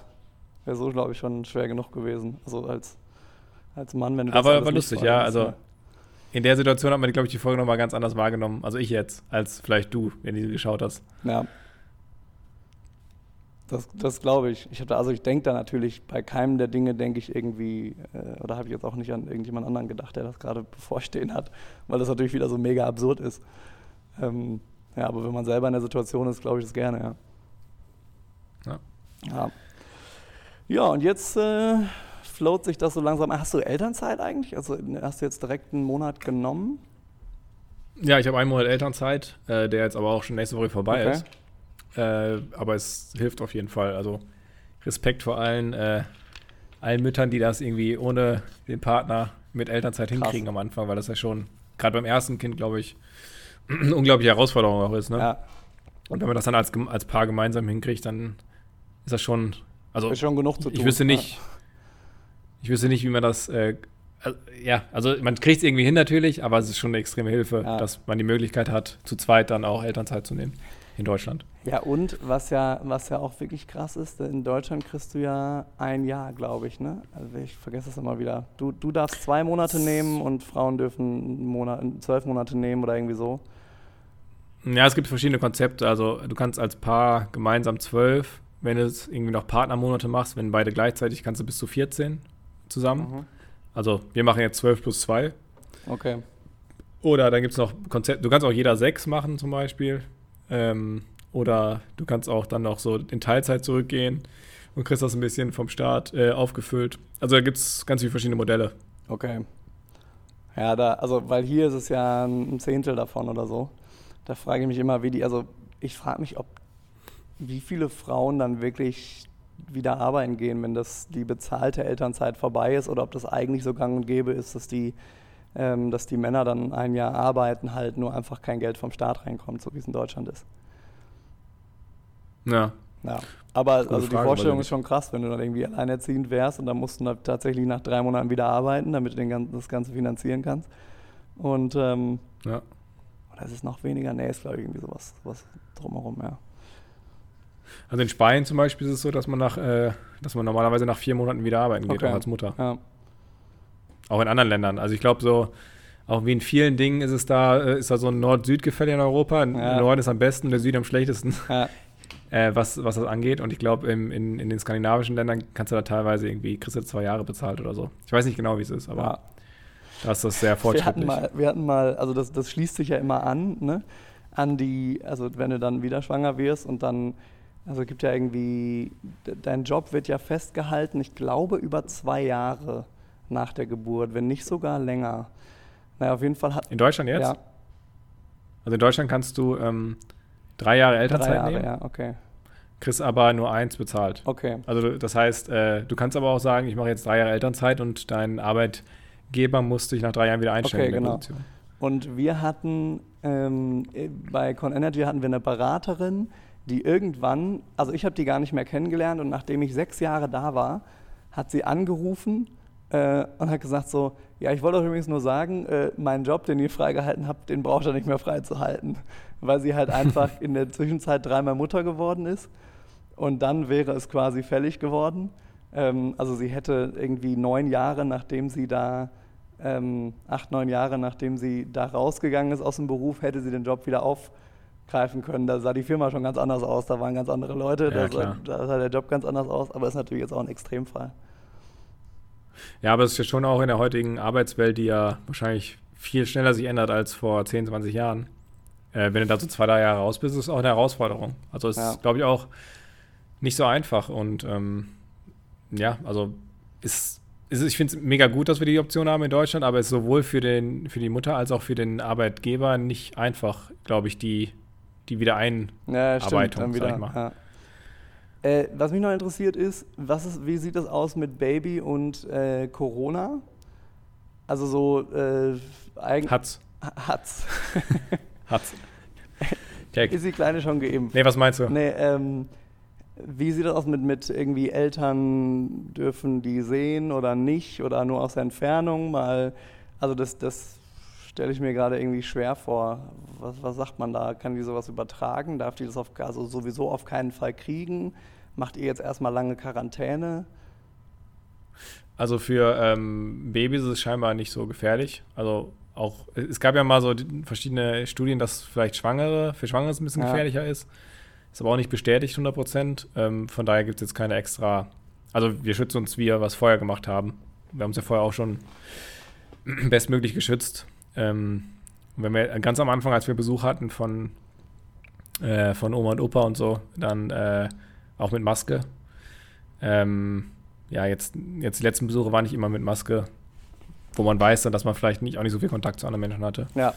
wär 0.64 0.76
so, 0.76 0.90
glaube 0.90 1.12
ich, 1.12 1.18
schon 1.18 1.44
schwer 1.44 1.68
genug 1.68 1.92
gewesen. 1.92 2.38
Also 2.44 2.66
als, 2.66 2.96
als 3.74 3.94
Mann, 3.94 4.16
wenn 4.16 4.26
du 4.26 4.32
das 4.32 4.38
Aber 4.46 4.64
war 4.64 4.72
lustig, 4.72 5.00
ja, 5.00 5.20
also- 5.20 5.44
ne? 5.44 5.54
in 6.32 6.42
der 6.42 6.56
Situation 6.56 6.92
hat 6.92 7.00
man, 7.00 7.10
glaube 7.12 7.26
ich, 7.26 7.32
die 7.32 7.38
Folge 7.38 7.58
nochmal 7.58 7.78
ganz 7.78 7.94
anders 7.94 8.14
wahrgenommen. 8.14 8.62
Also 8.62 8.76
ich 8.78 8.90
jetzt, 8.90 9.24
als 9.30 9.60
vielleicht 9.60 9.92
du, 9.94 10.12
wenn 10.22 10.34
du 10.34 10.42
sie 10.42 10.48
geschaut 10.48 10.82
hast. 10.82 11.02
Ja. 11.24 11.46
Das, 13.68 13.86
das 13.94 14.20
glaube 14.20 14.50
ich. 14.50 14.66
ich 14.70 14.80
hab 14.80 14.90
also 14.92 15.10
ich 15.10 15.20
denke 15.20 15.42
da 15.42 15.52
natürlich, 15.52 16.02
bei 16.02 16.22
keinem 16.22 16.56
der 16.56 16.68
Dinge 16.68 16.94
denke 16.94 17.18
ich 17.18 17.34
irgendwie, 17.34 17.94
äh, 18.14 18.40
oder 18.42 18.56
habe 18.56 18.68
ich 18.68 18.72
jetzt 18.72 18.84
auch 18.84 18.94
nicht 18.94 19.12
an 19.12 19.28
irgendjemand 19.28 19.66
anderen 19.66 19.88
gedacht, 19.88 20.16
der 20.16 20.24
das 20.24 20.38
gerade 20.38 20.62
bevorstehen 20.64 21.34
hat, 21.34 21.50
weil 21.86 21.98
das 21.98 22.08
natürlich 22.08 22.32
wieder 22.32 22.48
so 22.48 22.56
mega 22.56 22.86
absurd 22.86 23.20
ist. 23.20 23.42
Ähm, 24.20 24.60
ja, 24.96 25.06
aber 25.06 25.22
wenn 25.22 25.32
man 25.32 25.44
selber 25.44 25.66
in 25.66 25.74
der 25.74 25.82
Situation 25.82 26.26
ist, 26.28 26.40
glaube 26.40 26.60
ich 26.60 26.64
das 26.64 26.72
gerne, 26.72 26.98
ja. 26.98 27.14
Ja. 28.66 28.78
Ja, 29.26 29.50
ja 30.68 30.82
und 30.86 31.02
jetzt 31.02 31.36
äh, 31.36 31.76
float 32.22 32.64
sich 32.64 32.78
das 32.78 32.94
so 32.94 33.00
langsam. 33.00 33.30
Hast 33.32 33.52
du 33.52 33.58
Elternzeit 33.58 34.18
eigentlich? 34.18 34.56
Also 34.56 34.78
hast 35.02 35.20
du 35.20 35.26
jetzt 35.26 35.42
direkt 35.42 35.74
einen 35.74 35.84
Monat 35.84 36.20
genommen? 36.20 36.78
Ja, 38.00 38.18
ich 38.18 38.26
habe 38.26 38.38
einen 38.38 38.48
Monat 38.48 38.66
Elternzeit, 38.66 39.38
äh, 39.46 39.68
der 39.68 39.84
jetzt 39.84 39.96
aber 39.96 40.10
auch 40.10 40.22
schon 40.22 40.36
nächste 40.36 40.56
Woche 40.56 40.70
vorbei 40.70 41.02
Okay. 41.02 41.12
ist. 41.12 41.24
Äh, 41.96 42.38
aber 42.56 42.74
es 42.74 43.12
hilft 43.16 43.40
auf 43.40 43.54
jeden 43.54 43.68
Fall. 43.68 43.94
Also 43.96 44.20
Respekt 44.84 45.22
vor 45.22 45.38
allen, 45.38 45.72
äh, 45.72 46.02
allen 46.80 47.02
Müttern, 47.02 47.30
die 47.30 47.38
das 47.38 47.60
irgendwie 47.60 47.96
ohne 47.96 48.42
den 48.68 48.80
Partner 48.80 49.32
mit 49.52 49.68
Elternzeit 49.68 50.08
Krass. 50.08 50.18
hinkriegen 50.18 50.48
am 50.48 50.56
Anfang, 50.56 50.88
weil 50.88 50.96
das 50.96 51.08
ja 51.08 51.16
schon, 51.16 51.46
gerade 51.78 51.94
beim 51.98 52.04
ersten 52.04 52.38
Kind, 52.38 52.56
glaube 52.56 52.80
ich, 52.80 52.96
eine 53.68 53.94
unglaubliche 53.94 54.30
Herausforderung 54.30 54.82
auch 54.82 54.92
ist. 54.94 55.10
Ne? 55.10 55.18
Ja, 55.18 55.44
Und 56.08 56.20
wenn 56.20 56.28
man 56.28 56.36
das 56.36 56.44
dann 56.44 56.54
als, 56.54 56.72
als 56.88 57.04
Paar 57.04 57.26
gemeinsam 57.26 57.66
hinkriegt, 57.68 58.04
dann 58.06 58.36
ist 59.04 59.12
das 59.12 59.22
schon, 59.22 59.56
also 59.92 60.10
ist 60.10 60.20
schon 60.20 60.36
genug 60.36 60.56
zu 60.62 60.70
tun. 60.70 60.78
ich 60.78 60.84
wüsste 60.84 61.04
nicht, 61.04 61.38
ich 62.62 62.68
wüsste 62.68 62.88
nicht, 62.88 63.02
wie 63.04 63.08
man 63.08 63.22
das, 63.22 63.48
äh, 63.48 63.74
ja, 64.62 64.82
also 64.92 65.14
man 65.22 65.34
kriegt 65.36 65.58
es 65.58 65.62
irgendwie 65.64 65.84
hin 65.84 65.94
natürlich, 65.94 66.42
aber 66.44 66.58
es 66.58 66.68
ist 66.68 66.78
schon 66.78 66.90
eine 66.90 66.98
extreme 66.98 67.30
Hilfe, 67.30 67.62
Ja. 67.64 67.78
dass 67.78 68.00
man 68.06 68.18
die 68.18 68.24
Möglichkeit 68.24 68.68
hat, 68.68 68.98
zu 69.04 69.16
zweit 69.16 69.50
dann 69.50 69.64
auch 69.64 69.82
Elternzeit 69.84 70.26
zu 70.26 70.34
nehmen 70.34 70.52
in 70.98 71.04
Deutschland. 71.04 71.44
Ja, 71.64 71.80
und 71.80 72.18
was 72.22 72.50
ja, 72.50 72.80
was 72.82 73.08
ja 73.08 73.18
auch 73.18 73.38
wirklich 73.40 73.68
krass 73.68 73.96
ist, 73.96 74.20
in 74.20 74.42
Deutschland 74.42 74.84
kriegst 74.84 75.14
du 75.14 75.20
ja 75.20 75.64
ein 75.78 76.04
Jahr, 76.04 76.32
glaube 76.32 76.66
ich, 76.66 76.80
ne? 76.80 77.02
Also 77.12 77.38
ich 77.38 77.56
vergesse 77.56 77.86
das 77.86 77.96
immer 77.96 78.18
wieder. 78.18 78.46
Du, 78.56 78.72
du 78.72 78.90
darfst 78.90 79.22
zwei 79.22 79.44
Monate 79.44 79.78
nehmen 79.78 80.20
und 80.20 80.42
Frauen 80.42 80.76
dürfen 80.76 81.46
Monat, 81.46 81.82
zwölf 82.00 82.24
Monate 82.26 82.58
nehmen 82.58 82.82
oder 82.82 82.96
irgendwie 82.96 83.14
so. 83.14 83.40
Ja, 84.64 84.86
es 84.86 84.96
gibt 84.96 85.06
verschiedene 85.06 85.38
Konzepte. 85.38 85.86
Also 85.88 86.20
du 86.26 86.34
kannst 86.34 86.58
als 86.58 86.74
Paar 86.74 87.28
gemeinsam 87.30 87.78
zwölf, 87.78 88.40
wenn 88.60 88.76
du 88.76 88.84
es 88.84 89.06
irgendwie 89.06 89.32
noch 89.32 89.46
Partnermonate 89.46 90.08
machst, 90.08 90.36
wenn 90.36 90.50
beide 90.50 90.72
gleichzeitig, 90.72 91.22
kannst 91.22 91.40
du 91.40 91.46
bis 91.46 91.58
zu 91.58 91.68
14 91.68 92.20
zusammen. 92.68 93.24
Also 93.72 94.00
wir 94.12 94.24
machen 94.24 94.40
jetzt 94.40 94.58
12 94.58 94.82
plus 94.82 95.00
2. 95.02 95.32
Okay. 95.86 96.18
Oder 97.02 97.30
dann 97.30 97.42
gibt 97.42 97.52
es 97.52 97.58
noch 97.58 97.72
Konzept, 97.88 98.24
du 98.24 98.30
kannst 98.30 98.44
auch 98.44 98.52
jeder 98.52 98.76
sechs 98.76 99.06
machen 99.06 99.38
zum 99.38 99.52
Beispiel. 99.52 100.02
Ähm, 100.50 101.02
oder 101.32 101.82
du 101.96 102.04
kannst 102.04 102.28
auch 102.28 102.46
dann 102.46 102.62
noch 102.62 102.78
so 102.78 102.96
in 102.96 103.20
Teilzeit 103.20 103.64
zurückgehen 103.64 104.22
und 104.74 104.84
kriegst 104.84 105.02
das 105.02 105.14
ein 105.14 105.20
bisschen 105.20 105.52
vom 105.52 105.68
Staat 105.68 106.14
äh, 106.14 106.30
aufgefüllt. 106.30 106.98
Also 107.20 107.36
da 107.36 107.40
gibt 107.40 107.56
es 107.56 107.84
ganz 107.84 108.00
viele 108.00 108.10
verschiedene 108.10 108.36
Modelle. 108.36 108.72
Okay. 109.08 109.44
Ja, 110.56 110.74
da, 110.74 110.94
also, 110.94 111.28
weil 111.28 111.44
hier 111.44 111.68
ist 111.68 111.74
es 111.74 111.88
ja 111.88 112.24
ein 112.24 112.58
Zehntel 112.58 112.96
davon 112.96 113.28
oder 113.28 113.46
so. 113.46 113.70
Da 114.24 114.34
frage 114.34 114.62
ich 114.62 114.68
mich 114.68 114.78
immer, 114.78 115.02
wie 115.02 115.10
die, 115.10 115.22
also 115.22 115.44
ich 115.80 115.96
frage 115.96 116.20
mich, 116.20 116.36
ob 116.36 116.46
wie 117.38 117.60
viele 117.60 117.88
Frauen 117.88 118.38
dann 118.38 118.60
wirklich 118.60 119.28
wieder 119.68 119.98
arbeiten 119.98 120.36
gehen, 120.36 120.62
wenn 120.62 120.74
das 120.74 121.08
die 121.08 121.24
bezahlte 121.24 121.84
Elternzeit 121.84 122.36
vorbei 122.36 122.74
ist 122.74 122.88
oder 122.88 123.02
ob 123.02 123.12
das 123.12 123.24
eigentlich 123.24 123.62
so 123.62 123.74
gang 123.74 123.96
und 123.96 124.06
gäbe 124.06 124.32
ist, 124.32 124.54
dass 124.54 124.68
die, 124.68 124.94
ähm, 125.58 125.90
dass 125.90 126.06
die 126.06 126.16
Männer 126.16 126.44
dann 126.44 126.72
ein 126.72 126.94
Jahr 126.94 127.14
arbeiten, 127.14 127.74
halt 127.74 127.98
nur 127.98 128.14
einfach 128.14 128.40
kein 128.40 128.60
Geld 128.60 128.78
vom 128.78 128.92
Staat 128.92 129.26
reinkommt, 129.26 129.60
so 129.60 129.74
wie 129.74 129.78
es 129.78 129.86
in 129.86 129.92
Deutschland 129.92 130.28
ist. 130.28 130.46
Ja. 132.44 132.72
Ja. 133.02 133.20
Aber 133.52 133.72
also 133.72 134.00
die 134.00 134.06
Frage, 134.06 134.26
Vorstellung 134.26 134.56
weil 134.56 134.62
ist 134.62 134.68
schon 134.68 134.84
krass, 134.84 135.12
wenn 135.12 135.22
du 135.22 135.28
dann 135.28 135.40
irgendwie 135.40 135.66
alleinerziehend 135.66 136.30
wärst 136.30 136.60
und 136.60 136.66
dann 136.66 136.76
musst 136.76 137.00
du 137.00 137.04
dann 137.04 137.22
tatsächlich 137.22 137.66
nach 137.66 137.80
drei 137.80 138.02
Monaten 138.02 138.30
wieder 138.30 138.46
arbeiten, 138.46 138.92
damit 138.92 139.18
du 139.18 139.28
ganzen, 139.28 139.52
das 139.52 139.68
Ganze 139.68 139.92
finanzieren 139.92 140.42
kannst. 140.42 140.68
Und 141.36 141.74
ähm, 141.76 142.20
ja. 142.44 142.62
oder 143.32 143.42
ist 143.44 143.52
es 143.52 143.62
noch 143.64 143.82
weniger? 143.82 144.12
Nee, 144.12 144.28
ist 144.28 144.42
glaube 144.42 144.58
ich 144.58 144.62
irgendwie 144.62 144.80
sowas, 144.80 145.14
sowas 145.22 145.44
drumherum, 145.74 146.18
ja. 146.22 146.38
Also 147.88 148.02
in 148.02 148.08
Spanien 148.08 148.44
zum 148.44 148.56
Beispiel 148.56 148.86
ist 148.86 148.94
es 148.94 149.02
so, 149.02 149.10
dass 149.10 149.26
man 149.26 149.38
nach, 149.38 149.56
äh, 149.58 149.92
dass 150.22 150.34
man 150.34 150.44
normalerweise 150.44 150.86
nach 150.86 150.96
vier 150.98 151.14
Monaten 151.14 151.44
wieder 151.44 151.60
arbeiten 151.60 151.88
geht, 151.88 152.02
Okay. 152.02 152.10
auch 152.10 152.14
als 152.14 152.26
Mutter. 152.26 152.54
Ja, 152.58 152.78
Auch 154.08 154.20
in 154.20 154.28
anderen 154.28 154.48
Ländern. 154.48 154.78
Also 154.78 154.94
ich 154.94 155.00
glaube 155.00 155.20
so, 155.22 155.48
auch 156.06 156.24
wie 156.24 156.32
in 156.32 156.40
vielen 156.40 156.76
Dingen 156.76 157.02
ist 157.02 157.10
es 157.10 157.26
da, 157.26 157.58
äh, 157.58 157.78
ist 157.78 157.90
da 157.90 157.98
so 157.98 158.08
ein 158.08 158.20
Nord-Süd-Gefälle 158.20 158.94
in 158.94 159.00
Europa. 159.00 159.44
Der 159.44 159.60
Ja. 159.74 159.80
Norden 159.80 159.98
ist 160.00 160.08
am 160.08 160.18
besten, 160.18 160.50
der 160.50 160.58
Süden 160.58 160.78
am 160.78 160.84
schlechtesten, 160.84 161.34
ja, 161.48 161.68
äh, 162.30 162.54
was, 162.54 162.82
was 162.82 162.94
das 162.94 163.04
angeht. 163.06 163.40
Und 163.42 163.52
ich 163.52 163.58
glaube, 163.58 163.90
in, 163.92 164.10
in, 164.10 164.38
in 164.40 164.48
den 164.48 164.58
skandinavischen 164.58 165.14
Ländern 165.16 165.44
kannst 165.54 165.72
du 165.72 165.76
da 165.76 165.82
teilweise 165.82 166.28
irgendwie, 166.28 166.56
kriegst 166.58 166.76
du 166.76 166.80
zwei 166.80 167.02
Jahre 167.02 167.24
bezahlt 167.24 167.60
oder 167.60 167.74
so. 167.74 167.90
Ich 168.06 168.12
weiß 168.12 168.24
nicht 168.24 168.36
genau, 168.36 168.56
wie 168.58 168.62
es 168.62 168.70
ist, 168.70 168.88
aber 168.88 169.02
ja. 169.02 169.18
da 170.04 170.12
ist 170.12 170.24
das 170.24 170.40
sehr 170.40 170.50
Wir 170.50 170.52
hatten 170.52 170.60
fortschrittlich. 170.62 171.06
mal, 171.06 171.30
wir 171.34 171.46
hatten 171.48 171.66
mal, 171.66 171.96
also 171.96 172.14
das, 172.14 172.32
das 172.32 172.50
schließt 172.50 172.76
sich 172.76 172.88
ja 172.88 172.96
immer 172.96 173.24
an, 173.24 173.58
ne? 173.60 173.82
An 174.30 174.56
die, 174.56 175.00
also 175.04 175.28
wenn 175.36 175.50
du 175.50 175.58
dann 175.58 175.82
wieder 175.82 176.00
schwanger 176.00 176.38
wirst 176.38 176.64
und 176.64 176.82
dann, 176.82 177.14
also 177.66 177.80
es 177.82 177.86
gibt 177.88 178.02
ja 178.02 178.12
irgendwie, 178.12 178.92
de- 179.26 179.34
dein 179.42 179.64
Job 179.64 179.92
wird 179.92 180.06
ja 180.08 180.16
festgehalten, 180.18 181.00
ich 181.00 181.14
glaube 181.16 181.56
über 181.56 181.86
zwei 181.86 182.22
Jahre 182.22 182.84
nach 183.30 183.52
der 183.52 183.66
Geburt, 183.66 184.14
wenn 184.14 184.26
nicht 184.26 184.44
sogar 184.44 184.78
länger. 184.78 185.28
Naja, 185.98 186.14
auf 186.14 186.22
jeden 186.22 186.34
Fall 186.34 186.54
hat. 186.54 186.66
In 186.70 186.78
Deutschland 186.78 187.10
jetzt? 187.10 187.22
Ja, 187.22 187.36
Also 188.64 188.74
in 188.74 188.80
Deutschland 188.80 189.10
kannst 189.10 189.36
du 189.38 189.56
ähm, 189.56 189.96
drei 190.56 190.76
Jahre 190.76 190.96
drei 190.96 191.02
Elternzeit 191.02 191.34
Jahre, 191.34 191.50
nehmen, 191.52 191.64
ja, 191.64 191.78
okay. 191.82 192.14
kriegst 192.80 193.02
aber 193.02 193.32
nur 193.32 193.52
eins 193.52 193.76
bezahlt. 193.76 194.22
Okay. 194.24 194.58
Also 194.66 194.96
das 194.96 195.14
heißt, 195.14 195.48
äh, 195.48 195.84
du 195.84 195.96
kannst 195.96 196.16
aber 196.16 196.30
auch 196.30 196.40
sagen, 196.40 196.68
ich 196.68 196.76
mache 196.76 196.88
jetzt 196.88 197.06
drei 197.06 197.18
Jahre 197.18 197.30
Elternzeit 197.30 197.80
und 197.80 198.10
dein 198.10 198.38
Arbeitgeber 198.38 199.62
muss 199.62 199.88
dich 199.88 200.02
nach 200.02 200.12
drei 200.12 200.28
Jahren 200.28 200.40
wieder 200.40 200.52
einstellen 200.52 200.82
Okay, 200.82 200.88
in 200.88 200.92
der 200.92 201.00
genau. 201.00 201.16
Position. 201.16 201.44
Und 201.80 202.16
wir 202.16 202.40
hatten 202.40 203.00
ähm, 203.22 203.84
äh, 203.92 204.08
bei 204.08 204.54
ConEnergy 204.54 205.00
hatten 205.02 205.22
wir 205.22 205.26
eine 205.26 205.40
Beraterin, 205.40 206.28
die 206.66 206.82
irgendwann, 206.82 207.62
also 207.76 207.92
ich 207.92 208.04
habe 208.04 208.14
die 208.14 208.24
gar 208.24 208.40
nicht 208.40 208.52
mehr 208.52 208.64
kennengelernt 208.64 209.20
und 209.20 209.28
nachdem 209.28 209.62
ich 209.62 209.74
sechs 209.74 210.00
Jahre 210.00 210.28
da 210.28 210.54
war, 210.54 210.82
hat 211.32 211.50
sie 211.50 211.64
angerufen 211.64 212.48
äh, 212.90 213.24
und 213.38 213.50
hat 213.50 213.60
gesagt 213.60 213.88
so, 213.88 214.16
ja, 214.40 214.52
ich 214.52 214.62
wollte 214.62 214.78
euch 214.78 214.86
übrigens 214.86 215.08
nur 215.08 215.20
sagen, 215.20 215.66
äh, 215.66 215.90
meinen 215.96 216.24
Job, 216.24 216.44
den 216.44 216.58
ihr 216.58 216.70
freigehalten 216.70 217.26
habt, 217.26 217.50
den 217.50 217.62
braucht 217.62 217.86
ihr 217.86 217.92
nicht 217.92 218.06
mehr 218.06 218.18
freizuhalten, 218.18 218.96
weil 219.40 219.60
sie 219.60 219.74
halt 219.74 219.90
einfach 219.90 220.30
in 220.40 220.54
der 220.54 220.70
Zwischenzeit 220.70 221.26
dreimal 221.26 221.54
Mutter 221.54 221.82
geworden 221.82 222.26
ist 222.26 222.48
und 223.16 223.40
dann 223.42 223.68
wäre 223.68 223.92
es 223.92 224.08
quasi 224.08 224.42
fällig 224.42 224.78
geworden. 224.78 225.30
Ähm, 225.72 226.14
also 226.18 226.34
sie 226.34 226.48
hätte 226.48 226.92
irgendwie 226.96 227.36
neun 227.36 227.68
Jahre, 227.68 228.04
nachdem 228.04 228.48
sie 228.48 228.68
da, 228.68 229.10
ähm, 229.60 230.14
acht, 230.28 230.52
neun 230.52 230.68
Jahre, 230.68 230.98
nachdem 230.98 231.36
sie 231.36 231.70
da 231.70 231.86
rausgegangen 231.86 232.52
ist 232.52 232.60
aus 232.60 232.76
dem 232.76 232.86
Beruf, 232.86 233.22
hätte 233.22 233.40
sie 233.40 233.50
den 233.50 233.64
Job 233.64 233.86
wieder 233.86 234.04
aufgreifen 234.04 235.22
können. 235.22 235.48
Da 235.48 235.58
sah 235.58 235.72
die 235.72 235.82
Firma 235.82 236.10
schon 236.10 236.22
ganz 236.22 236.38
anders 236.38 236.62
aus, 236.62 236.86
da 236.86 237.00
waren 237.00 237.14
ganz 237.14 237.28
andere 237.28 237.54
Leute, 237.54 237.90
Ja, 237.92 238.08
da, 238.08 238.08
sah, 238.08 238.36
da 238.44 238.66
sah 238.66 238.78
der 238.78 238.88
Job 238.88 239.08
ganz 239.08 239.24
anders 239.24 239.48
aus, 239.48 239.72
aber 239.72 239.88
ist 239.88 239.94
natürlich 239.94 240.22
jetzt 240.22 240.32
auch 240.32 240.40
ein 240.40 240.48
Extremfall. 240.48 241.12
Ja, 242.82 242.92
aber 242.92 243.04
es 243.04 243.12
ist 243.12 243.18
ja 243.18 243.24
schon 243.24 243.44
auch 243.44 243.60
in 243.60 243.68
der 243.68 243.78
heutigen 243.78 244.18
Arbeitswelt, 244.18 244.78
die 244.78 244.84
ja 244.84 245.18
wahrscheinlich 245.26 245.78
viel 245.96 246.26
schneller 246.26 246.54
sich 246.54 246.66
ändert 246.66 246.90
als 246.90 247.14
vor 247.14 247.44
10, 247.44 247.66
20 247.66 247.92
Jahren. 247.94 248.26
Äh, 248.92 249.12
wenn 249.12 249.22
du 249.22 249.26
da 249.26 249.38
so 249.38 249.46
zwei, 249.46 249.66
drei 249.66 249.80
Jahre 249.80 249.98
raus 250.00 250.18
bist, 250.18 250.34
ist 250.34 250.42
es 250.44 250.48
auch 250.48 250.58
eine 250.58 250.68
Herausforderung. 250.68 251.34
Also 251.52 251.68
es 251.68 251.76
Ja. 251.76 251.90
ist, 251.92 252.02
glaube 252.02 252.18
ich, 252.18 252.24
auch 252.24 252.46
nicht 253.40 253.56
so 253.56 253.64
einfach. 253.64 254.08
Und 254.08 254.44
ähm, 254.44 254.88
ja, 255.70 255.98
also 256.04 256.32
ist, 256.80 257.20
ist, 257.50 257.62
ich 257.62 257.76
finde 257.76 257.96
es 257.96 258.02
mega 258.02 258.26
gut, 258.28 258.48
dass 258.48 258.60
wir 258.60 258.66
die 258.66 258.78
Option 258.78 259.08
haben 259.08 259.22
in 259.22 259.30
Deutschland, 259.30 259.64
aber 259.64 259.78
es 259.78 259.86
ist 259.86 259.90
sowohl 259.90 260.22
für, 260.22 260.40
den, 260.40 260.88
für 260.88 261.00
die 261.00 261.08
Mutter 261.08 261.36
als 261.36 261.50
auch 261.52 261.62
für 261.62 261.74
den 261.74 262.00
Arbeitgeber 262.00 262.78
nicht 262.78 263.18
einfach, 263.18 263.70
glaube 263.84 264.08
ich, 264.08 264.18
die, 264.18 264.52
die 265.08 265.20
wieder 265.20 265.36
ein. 265.36 265.70
Ja, 265.86 266.18
sag 266.78 266.94
ich 266.94 266.98
mal. 266.98 267.12
Ja. 267.14 267.32
Äh, 268.42 268.68
was 268.74 268.92
mich 268.92 269.00
noch 269.00 269.12
interessiert 269.12 269.56
ist, 269.56 269.84
was 269.96 270.24
ist, 270.24 270.46
wie 270.46 270.58
sieht 270.58 270.76
das 270.76 270.86
aus 270.86 271.16
mit 271.16 271.38
Baby 271.38 271.80
und 271.80 272.24
äh, 272.30 272.68
Corona? 272.68 273.40
Also 274.46 274.66
so 274.66 275.00
äh, 275.12 275.58
eigentlich 275.96 276.30
Hat's. 276.30 276.60
hat's. 276.80 277.46
Hat's. 278.46 278.72
Ist 279.94 280.24
die 280.24 280.32
Kleine 280.32 280.62
schon 280.62 280.80
geimpft? 280.80 281.14
Nee, 281.14 281.24
was 281.24 281.36
meinst 281.36 281.58
du? 281.58 281.68
Nee, 281.68 281.88
ähm, 281.88 282.48
wie 283.16 283.50
sieht 283.52 283.64
das 283.64 283.74
aus 283.74 283.86
mit, 283.86 284.00
mit 284.00 284.30
irgendwie 284.30 284.70
Eltern 284.70 285.92
dürfen 285.92 286.40
die 286.40 286.62
sehen 286.62 287.10
oder 287.10 287.34
nicht 287.34 287.82
oder 287.82 288.04
nur 288.04 288.22
aus 288.22 288.34
der 288.34 288.44
Entfernung 288.44 289.10
mal? 289.10 289.52
Also 289.98 290.14
das, 290.14 290.38
das 290.38 290.77
stelle 291.38 291.52
ich 291.52 291.60
mir 291.60 291.72
gerade 291.72 292.00
irgendwie 292.00 292.24
schwer 292.24 292.56
vor. 292.56 292.98
Was, 293.38 293.62
was 293.62 293.76
sagt 293.76 294.00
man 294.00 294.12
da? 294.12 294.34
Kann 294.34 294.56
die 294.56 294.62
sowas 294.62 294.88
übertragen? 294.88 295.60
Darf 295.60 295.76
die 295.76 295.84
das 295.84 295.96
auf, 295.96 296.10
also 296.18 296.46
sowieso 296.46 296.90
auf 296.90 297.04
keinen 297.04 297.30
Fall 297.30 297.52
kriegen? 297.52 298.12
Macht 298.56 298.76
ihr 298.76 298.86
jetzt 298.86 299.00
erstmal 299.00 299.32
lange 299.32 299.54
Quarantäne? 299.54 300.46
Also 302.16 302.40
für 302.40 302.76
ähm, 302.82 303.52
Babys 303.52 303.82
ist 303.82 303.86
es 303.86 304.00
scheinbar 304.00 304.34
nicht 304.34 304.50
so 304.50 304.66
gefährlich. 304.66 305.22
Also 305.36 305.72
auch, 305.94 306.26
es 306.34 306.58
gab 306.58 306.74
ja 306.74 306.82
mal 306.82 307.00
so 307.00 307.14
verschiedene 307.44 308.08
Studien, 308.08 308.40
dass 308.40 308.62
vielleicht 308.62 308.96
Schwangere, 308.96 309.54
für 309.54 309.68
Schwangere 309.68 309.92
es 309.92 310.00
ein 310.00 310.04
bisschen 310.04 310.22
ja. 310.22 310.32
gefährlicher 310.32 310.66
ist. 310.66 310.88
Ist 311.52 311.60
aber 311.60 311.70
auch 311.70 311.76
nicht 311.76 311.88
bestätigt 311.88 312.34
100 312.34 312.52
Prozent. 312.52 313.06
Ähm, 313.14 313.48
von 313.48 313.64
daher 313.64 313.84
gibt 313.84 314.02
es 314.02 314.08
jetzt 314.08 314.14
keine 314.14 314.34
extra, 314.34 314.88
also 315.32 315.64
wir 315.64 315.74
schützen 315.74 315.98
uns, 315.98 316.18
wie 316.18 316.26
wir 316.26 316.40
was 316.40 316.56
vorher 316.56 316.78
gemacht 316.78 317.06
haben. 317.06 317.38
Wir 317.70 317.84
haben 317.84 317.90
uns 317.90 317.96
ja 317.96 318.02
vorher 318.02 318.24
auch 318.24 318.32
schon 318.32 318.58
bestmöglich 319.88 320.34
geschützt. 320.34 320.84
Ähm, 321.18 321.64
wenn 322.16 322.32
wir 322.32 322.46
ganz 322.60 322.80
am 322.80 322.88
Anfang, 322.88 323.12
als 323.12 323.26
wir 323.26 323.34
Besuch 323.34 323.62
hatten 323.62 323.90
von, 323.90 324.30
äh, 325.40 325.74
von 325.74 325.94
Oma 325.94 326.12
und 326.12 326.20
Opa 326.20 326.40
und 326.40 326.56
so, 326.56 326.80
dann 326.96 327.30
äh, 327.30 327.68
auch 328.16 328.30
mit 328.30 328.42
Maske. 328.42 328.80
Ähm, 329.80 330.50
ja, 330.90 331.06
jetzt, 331.06 331.34
jetzt 331.60 331.80
die 331.80 331.84
letzten 331.84 332.06
Besuche 332.06 332.32
waren 332.32 332.44
nicht 332.44 332.54
immer 332.54 332.68
mit 332.68 332.82
Maske, 332.82 333.24
wo 334.14 334.22
man 334.22 334.40
weiß 334.40 334.62
dann, 334.62 334.72
dass 334.72 334.84
man 334.84 334.94
vielleicht 334.94 335.22
nicht, 335.22 335.38
auch 335.38 335.42
nicht 335.42 335.52
so 335.52 335.58
viel 335.58 335.68
Kontakt 335.68 336.00
zu 336.00 336.06
anderen 336.06 336.20
Menschen 336.20 336.44
hatte. 336.44 336.66
Ja. 336.74 336.94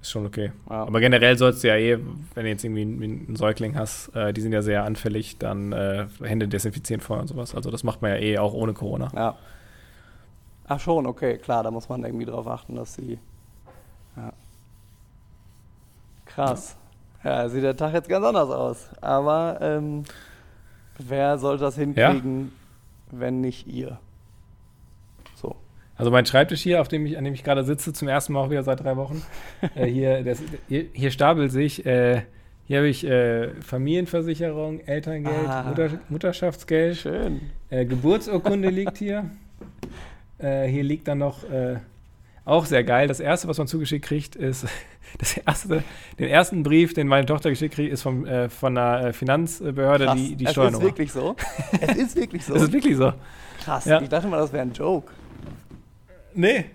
Ist 0.00 0.10
schon 0.10 0.24
okay. 0.24 0.52
Ja. 0.68 0.84
Aber 0.86 1.00
generell 1.00 1.36
sollst 1.36 1.62
du 1.62 1.68
ja 1.68 1.76
eh, 1.76 1.98
wenn 2.34 2.44
du 2.44 2.50
jetzt 2.50 2.64
irgendwie 2.64 2.82
einen, 2.82 3.02
einen 3.02 3.36
Säugling 3.36 3.76
hast, 3.76 4.08
äh, 4.16 4.32
die 4.32 4.40
sind 4.40 4.52
ja 4.52 4.62
sehr 4.62 4.84
anfällig, 4.84 5.36
dann 5.38 5.72
äh, 5.72 6.06
Hände 6.22 6.48
desinfizieren 6.48 7.00
vorher 7.00 7.20
und 7.22 7.28
sowas. 7.28 7.54
Also 7.54 7.70
das 7.70 7.84
macht 7.84 8.00
man 8.00 8.12
ja 8.12 8.16
eh 8.16 8.38
auch 8.38 8.54
ohne 8.54 8.72
Corona. 8.72 9.10
Ja. 9.14 9.36
Ach 10.66 10.80
schon, 10.80 11.06
okay, 11.06 11.36
klar, 11.36 11.62
da 11.64 11.70
muss 11.70 11.88
man 11.88 12.04
irgendwie 12.04 12.24
drauf 12.24 12.46
achten, 12.46 12.76
dass 12.76 12.94
sie. 12.94 13.18
Ja. 14.16 14.32
Krass. 16.34 16.76
Ja. 17.24 17.48
sieht 17.48 17.62
der 17.62 17.76
Tag 17.76 17.92
jetzt 17.92 18.08
ganz 18.08 18.24
anders 18.24 18.50
aus. 18.50 18.88
Aber 19.00 19.58
ähm, 19.60 20.04
wer 20.98 21.38
sollte 21.38 21.64
das 21.64 21.76
hinkriegen, 21.76 22.52
ja? 23.12 23.18
wenn 23.18 23.40
nicht 23.40 23.66
ihr? 23.66 23.98
Also 26.00 26.10
mein 26.10 26.24
Schreibtisch 26.24 26.62
hier, 26.62 26.80
auf 26.80 26.88
dem 26.88 27.04
ich, 27.04 27.18
an 27.18 27.24
dem 27.24 27.34
ich 27.34 27.44
gerade 27.44 27.62
sitze, 27.62 27.92
zum 27.92 28.08
ersten 28.08 28.32
Mal 28.32 28.40
auch 28.40 28.48
wieder 28.48 28.62
seit 28.62 28.82
drei 28.82 28.96
Wochen. 28.96 29.22
äh, 29.74 29.84
hier, 29.84 30.24
das, 30.24 30.42
hier, 30.66 30.86
hier, 30.94 31.10
stapelt 31.10 31.52
sich. 31.52 31.84
Äh, 31.84 32.22
hier 32.66 32.78
habe 32.78 32.88
ich 32.88 33.06
äh, 33.06 33.50
Familienversicherung, 33.60 34.80
Elterngeld, 34.80 35.46
ah, 35.46 35.64
Mutter, 35.64 35.90
Mutterschaftsgeld. 36.08 36.96
Schön. 36.96 37.42
Äh, 37.68 37.84
Geburtsurkunde 37.84 38.70
liegt 38.70 38.98
hier. 38.98 39.30
Äh, 40.38 40.68
hier 40.68 40.84
liegt 40.84 41.06
dann 41.06 41.18
noch 41.18 41.44
äh, 41.50 41.80
auch 42.50 42.66
sehr 42.66 42.84
geil. 42.84 43.08
Das 43.08 43.20
erste, 43.20 43.48
was 43.48 43.58
man 43.58 43.66
zugeschickt 43.66 44.04
kriegt, 44.04 44.36
ist 44.36 44.66
das 45.18 45.36
erste, 45.36 45.82
den 46.18 46.28
ersten 46.28 46.62
Brief, 46.62 46.94
den 46.94 47.06
meine 47.06 47.26
Tochter 47.26 47.50
geschickt 47.50 47.74
kriegt, 47.74 47.92
ist 47.92 48.02
vom, 48.02 48.26
von 48.48 48.76
einer 48.76 49.12
Finanzbehörde 49.12 50.06
Krass. 50.06 50.16
die, 50.16 50.36
die 50.36 50.46
Steuernummer. 50.46 50.84
Es 50.84 50.90
ist 50.90 50.98
wirklich 50.98 51.12
so. 51.12 51.36
Es 51.80 51.96
ist 51.96 52.16
wirklich 52.16 52.44
so. 52.44 52.54
es 52.54 52.62
ist 52.62 52.72
wirklich 52.72 52.96
so. 52.96 53.12
Krass. 53.64 53.84
Ja. 53.84 54.00
Ich 54.00 54.08
dachte 54.08 54.28
mal, 54.28 54.38
das 54.38 54.52
wäre 54.52 54.62
ein 54.62 54.72
Joke. 54.72 55.12
Nee. 56.34 56.66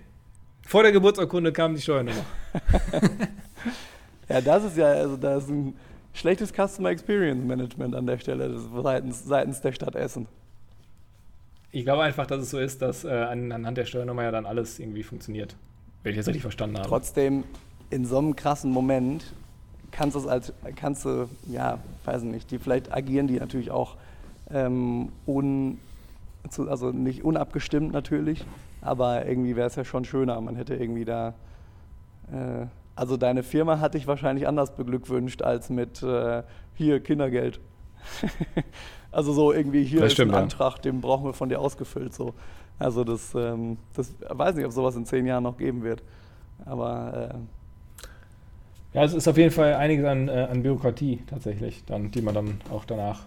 Vor 0.66 0.82
der 0.82 0.92
Geburtsurkunde 0.92 1.52
kam 1.52 1.74
die 1.74 1.80
Steuernummer. 1.80 2.24
ja, 4.28 4.40
das 4.40 4.64
ist 4.64 4.76
ja, 4.76 4.86
also 4.86 5.16
da 5.16 5.36
ist 5.36 5.48
ein 5.48 5.76
schlechtes 6.12 6.52
Customer 6.52 6.90
Experience 6.90 7.44
Management 7.44 7.94
an 7.94 8.06
der 8.06 8.18
Stelle 8.18 8.58
seitens, 8.82 9.24
seitens 9.24 9.60
der 9.60 9.72
Stadt 9.72 9.94
Essen. 9.94 10.26
Ich 11.76 11.84
glaube 11.84 12.04
einfach, 12.04 12.26
dass 12.26 12.40
es 12.40 12.48
so 12.48 12.58
ist, 12.58 12.80
dass 12.80 13.04
äh, 13.04 13.10
anhand 13.10 13.76
der 13.76 13.84
Steuernummer 13.84 14.22
ja 14.22 14.30
dann 14.30 14.46
alles 14.46 14.78
irgendwie 14.78 15.02
funktioniert. 15.02 15.56
Wenn 16.02 16.12
ich 16.12 16.16
das 16.16 16.26
richtig 16.26 16.40
verstanden 16.40 16.78
habe. 16.78 16.88
Trotzdem, 16.88 17.44
in 17.90 18.06
so 18.06 18.16
einem 18.16 18.34
krassen 18.34 18.70
Moment 18.70 19.34
kannst 19.90 20.16
du 20.16 20.20
es 20.20 20.26
als, 20.26 20.54
kannst 20.74 21.04
du, 21.04 21.28
ja, 21.46 21.78
weiß 22.06 22.22
nicht, 22.22 22.50
die 22.50 22.58
vielleicht 22.58 22.94
agieren 22.94 23.26
die 23.26 23.38
natürlich 23.38 23.70
auch 23.70 23.96
ähm, 24.50 25.12
un, 25.26 25.78
also 26.56 26.92
nicht 26.92 27.24
unabgestimmt 27.24 27.92
natürlich, 27.92 28.46
aber 28.80 29.26
irgendwie 29.26 29.54
wäre 29.54 29.66
es 29.66 29.76
ja 29.76 29.84
schon 29.84 30.06
schöner. 30.06 30.40
Man 30.40 30.56
hätte 30.56 30.76
irgendwie 30.76 31.04
da. 31.04 31.34
Äh, 32.32 32.68
also 32.94 33.18
deine 33.18 33.42
Firma 33.42 33.80
hat 33.80 33.92
dich 33.92 34.06
wahrscheinlich 34.06 34.48
anders 34.48 34.74
beglückwünscht 34.76 35.42
als 35.42 35.68
mit 35.68 36.02
äh, 36.02 36.42
hier 36.72 37.00
Kindergeld. 37.00 37.60
also 39.16 39.32
so 39.32 39.50
irgendwie 39.50 39.82
hier 39.82 40.00
das 40.00 40.08
ist 40.08 40.12
stimmt, 40.12 40.34
ein 40.34 40.42
Antrag, 40.42 40.82
den 40.82 41.00
brauchen 41.00 41.24
wir 41.24 41.32
von 41.32 41.48
dir 41.48 41.58
ausgefüllt. 41.58 42.12
So. 42.12 42.34
Also 42.78 43.02
das, 43.02 43.34
ähm, 43.34 43.78
das 43.94 44.14
weiß 44.28 44.54
nicht, 44.56 44.66
ob 44.66 44.72
sowas 44.72 44.94
in 44.94 45.06
zehn 45.06 45.24
Jahren 45.24 45.42
noch 45.42 45.56
geben 45.56 45.82
wird. 45.82 46.02
Aber 46.66 47.30
äh, 48.92 48.96
ja, 48.96 49.04
es 49.04 49.14
ist 49.14 49.26
auf 49.26 49.38
jeden 49.38 49.52
Fall 49.52 49.72
einiges 49.74 50.04
an, 50.04 50.28
äh, 50.28 50.48
an 50.50 50.62
Bürokratie 50.62 51.22
tatsächlich, 51.26 51.82
dann, 51.86 52.10
die 52.10 52.20
man 52.20 52.34
dann 52.34 52.60
auch 52.70 52.84
danach 52.84 53.22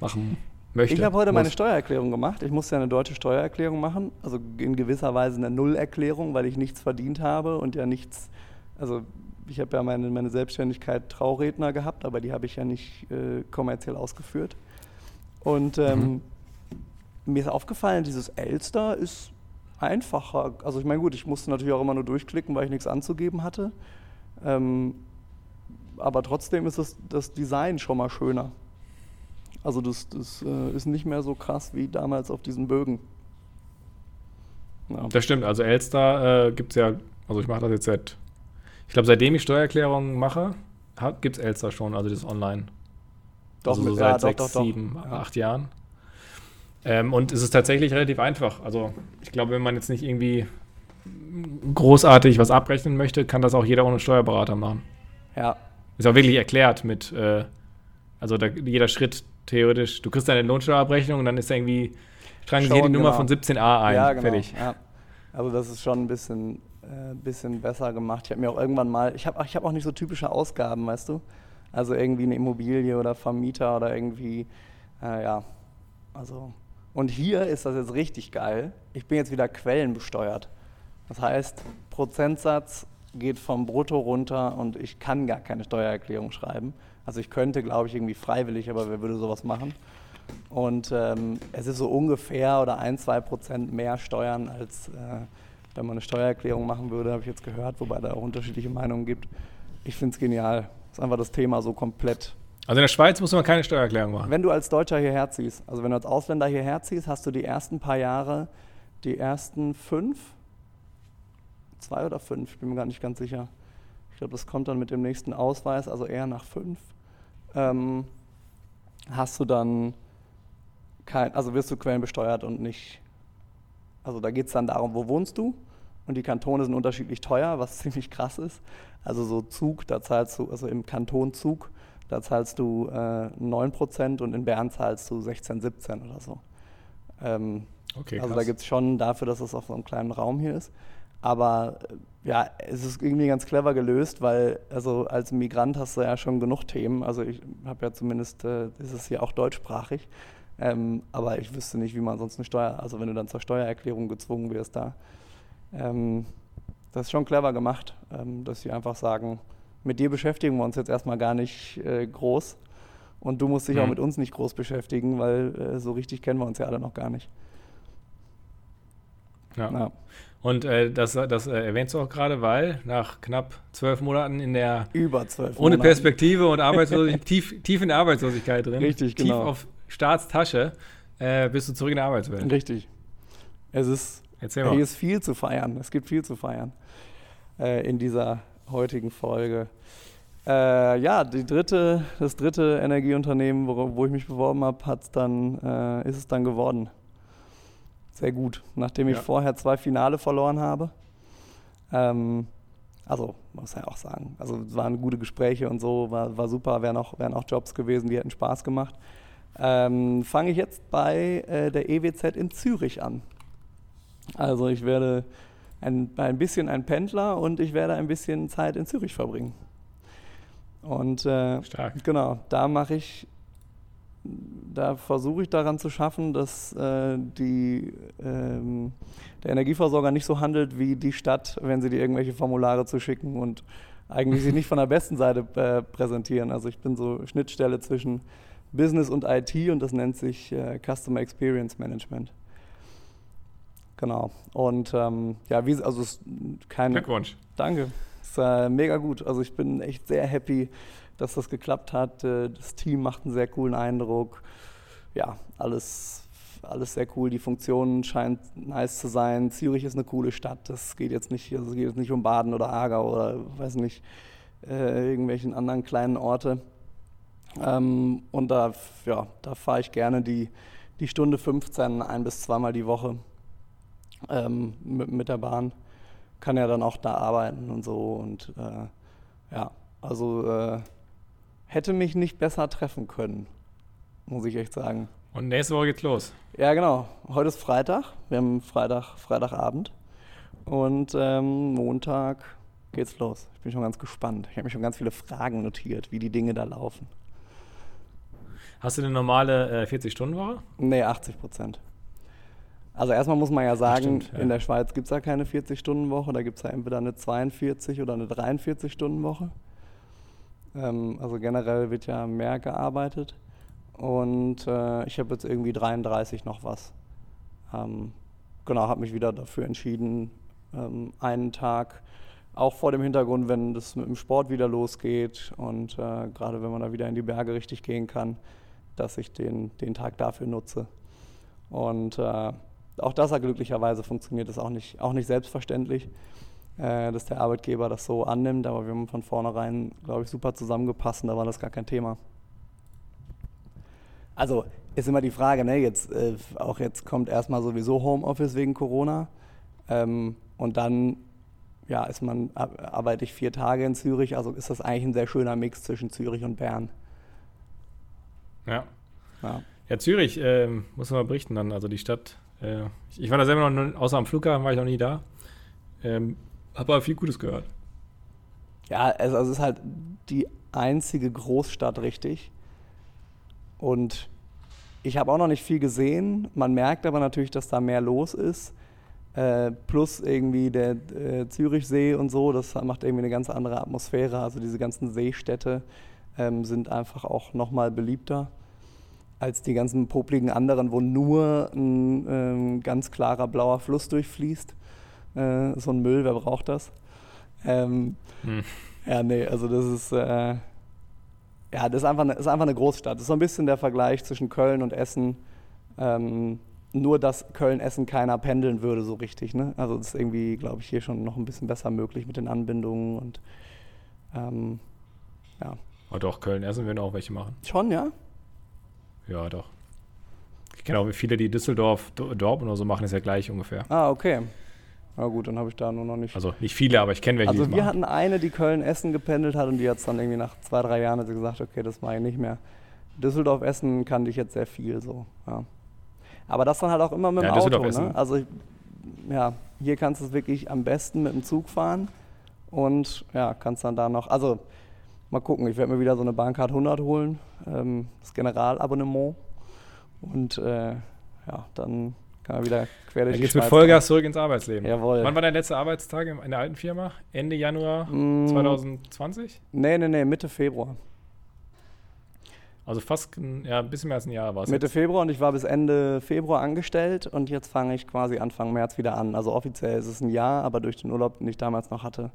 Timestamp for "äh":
13.10-13.42, 30.42-30.70, 36.48-36.52, 57.12-57.44, 66.82-67.14, 75.02-75.24, 94.88-94.92, 132.88-132.92, 141.88-142.28, 148.44-148.66, 161.84-162.06, 165.54-165.78, 170.66-170.90, 171.46-171.52, 181.18-181.48, 187.58-187.88, 190.46-190.98, 195.60-196.06, 211.46-211.70, 221.24-221.62, 226.74-227.16, 235.54-235.82, 240.52-240.78, 248.36-248.68, 252.22-252.50, 264.68-265.12, 278.56-279.54, 280.48-280.80, 299.82-299.86, 314.68-315.04, 325.94-326.28, 332.18-332.52, 336.78-337.12, 346.12-346.36, 360.38-360.68, 362.60-362.84, 379.34-379.72, 380.92-381.48, 395.34-395.78, 400.12-400.54, 450.58-450.92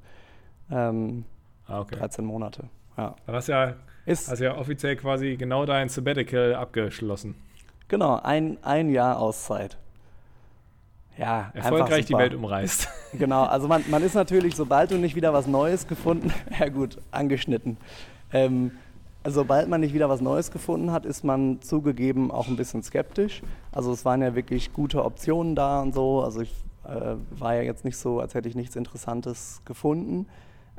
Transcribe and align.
ähm, 0.72 1.26
Ah, 1.68 1.82
okay. 1.82 1.98
13 1.98 2.26
Monate. 2.26 2.64
Ja. 2.98 3.16
Dann 3.26 3.36
hast 3.36 3.48
du 3.48 3.52
ja, 3.54 3.76
Ist 4.06 4.30
hast 4.30 4.40
ja 4.40 4.58
offiziell 4.58 4.96
quasi 4.96 5.38
genau 5.38 5.66
dein 5.66 5.90
Sabbatical 5.90 6.56
abgeschlossen. 6.56 7.36
genau 7.88 8.20
ein, 8.22 8.58
ein 8.64 8.90
Jahr 8.90 9.20
Auszeit. 9.20 9.78
Ja, 11.18 11.52
Erfolgreich 11.54 12.06
die. 12.06 12.14
Welt 12.14 12.34
umreist. 12.34 12.88
Genau, 13.12 13.44
also 13.44 13.68
man, 13.68 13.84
man 13.90 14.04
ist 14.04 14.14
natürlich, 14.14 14.56
sobald 14.56 14.92
du 14.92 14.98
nicht 14.98 15.16
wieder 15.16 15.34
was 15.34 15.48
Neues 15.48 15.88
gefunden, 15.88 16.32
ja 16.60 16.70
gut, 16.70 17.00
angeschnitten. 17.10 17.78
Ähm, 18.32 18.72
also 19.24 19.42
sobald 19.42 19.68
man 19.68 19.82
nicht 19.82 19.96
wieder 19.96 20.10
was 20.10 20.22
Neues 20.22 20.52
gefunden 20.52 20.92
hat, 20.92 21.06
ist 21.06 21.24
man 21.24 21.60
zugegeben 21.62 22.30
auch 22.32 22.48
ein 22.48 22.56
bisschen 22.56 22.84
skeptisch. 22.84 23.42
Also 23.72 23.92
es 23.92 24.06
waren 24.06 24.22
ja 24.22 24.36
wirklich 24.36 24.74
gute 24.74 25.04
Optionen 25.04 25.56
da 25.56 25.82
und 25.82 25.94
so. 25.94 26.22
Also 26.22 26.42
ich 26.42 26.54
äh, 26.86 27.16
war 27.32 27.56
ja 27.56 27.64
jetzt 27.64 27.84
nicht 27.84 27.98
so, 27.98 28.20
als 28.20 28.34
hätte 28.34 28.48
ich 28.48 28.56
nichts 28.56 28.76
Interessantes 28.76 29.62
gefunden. 29.66 30.28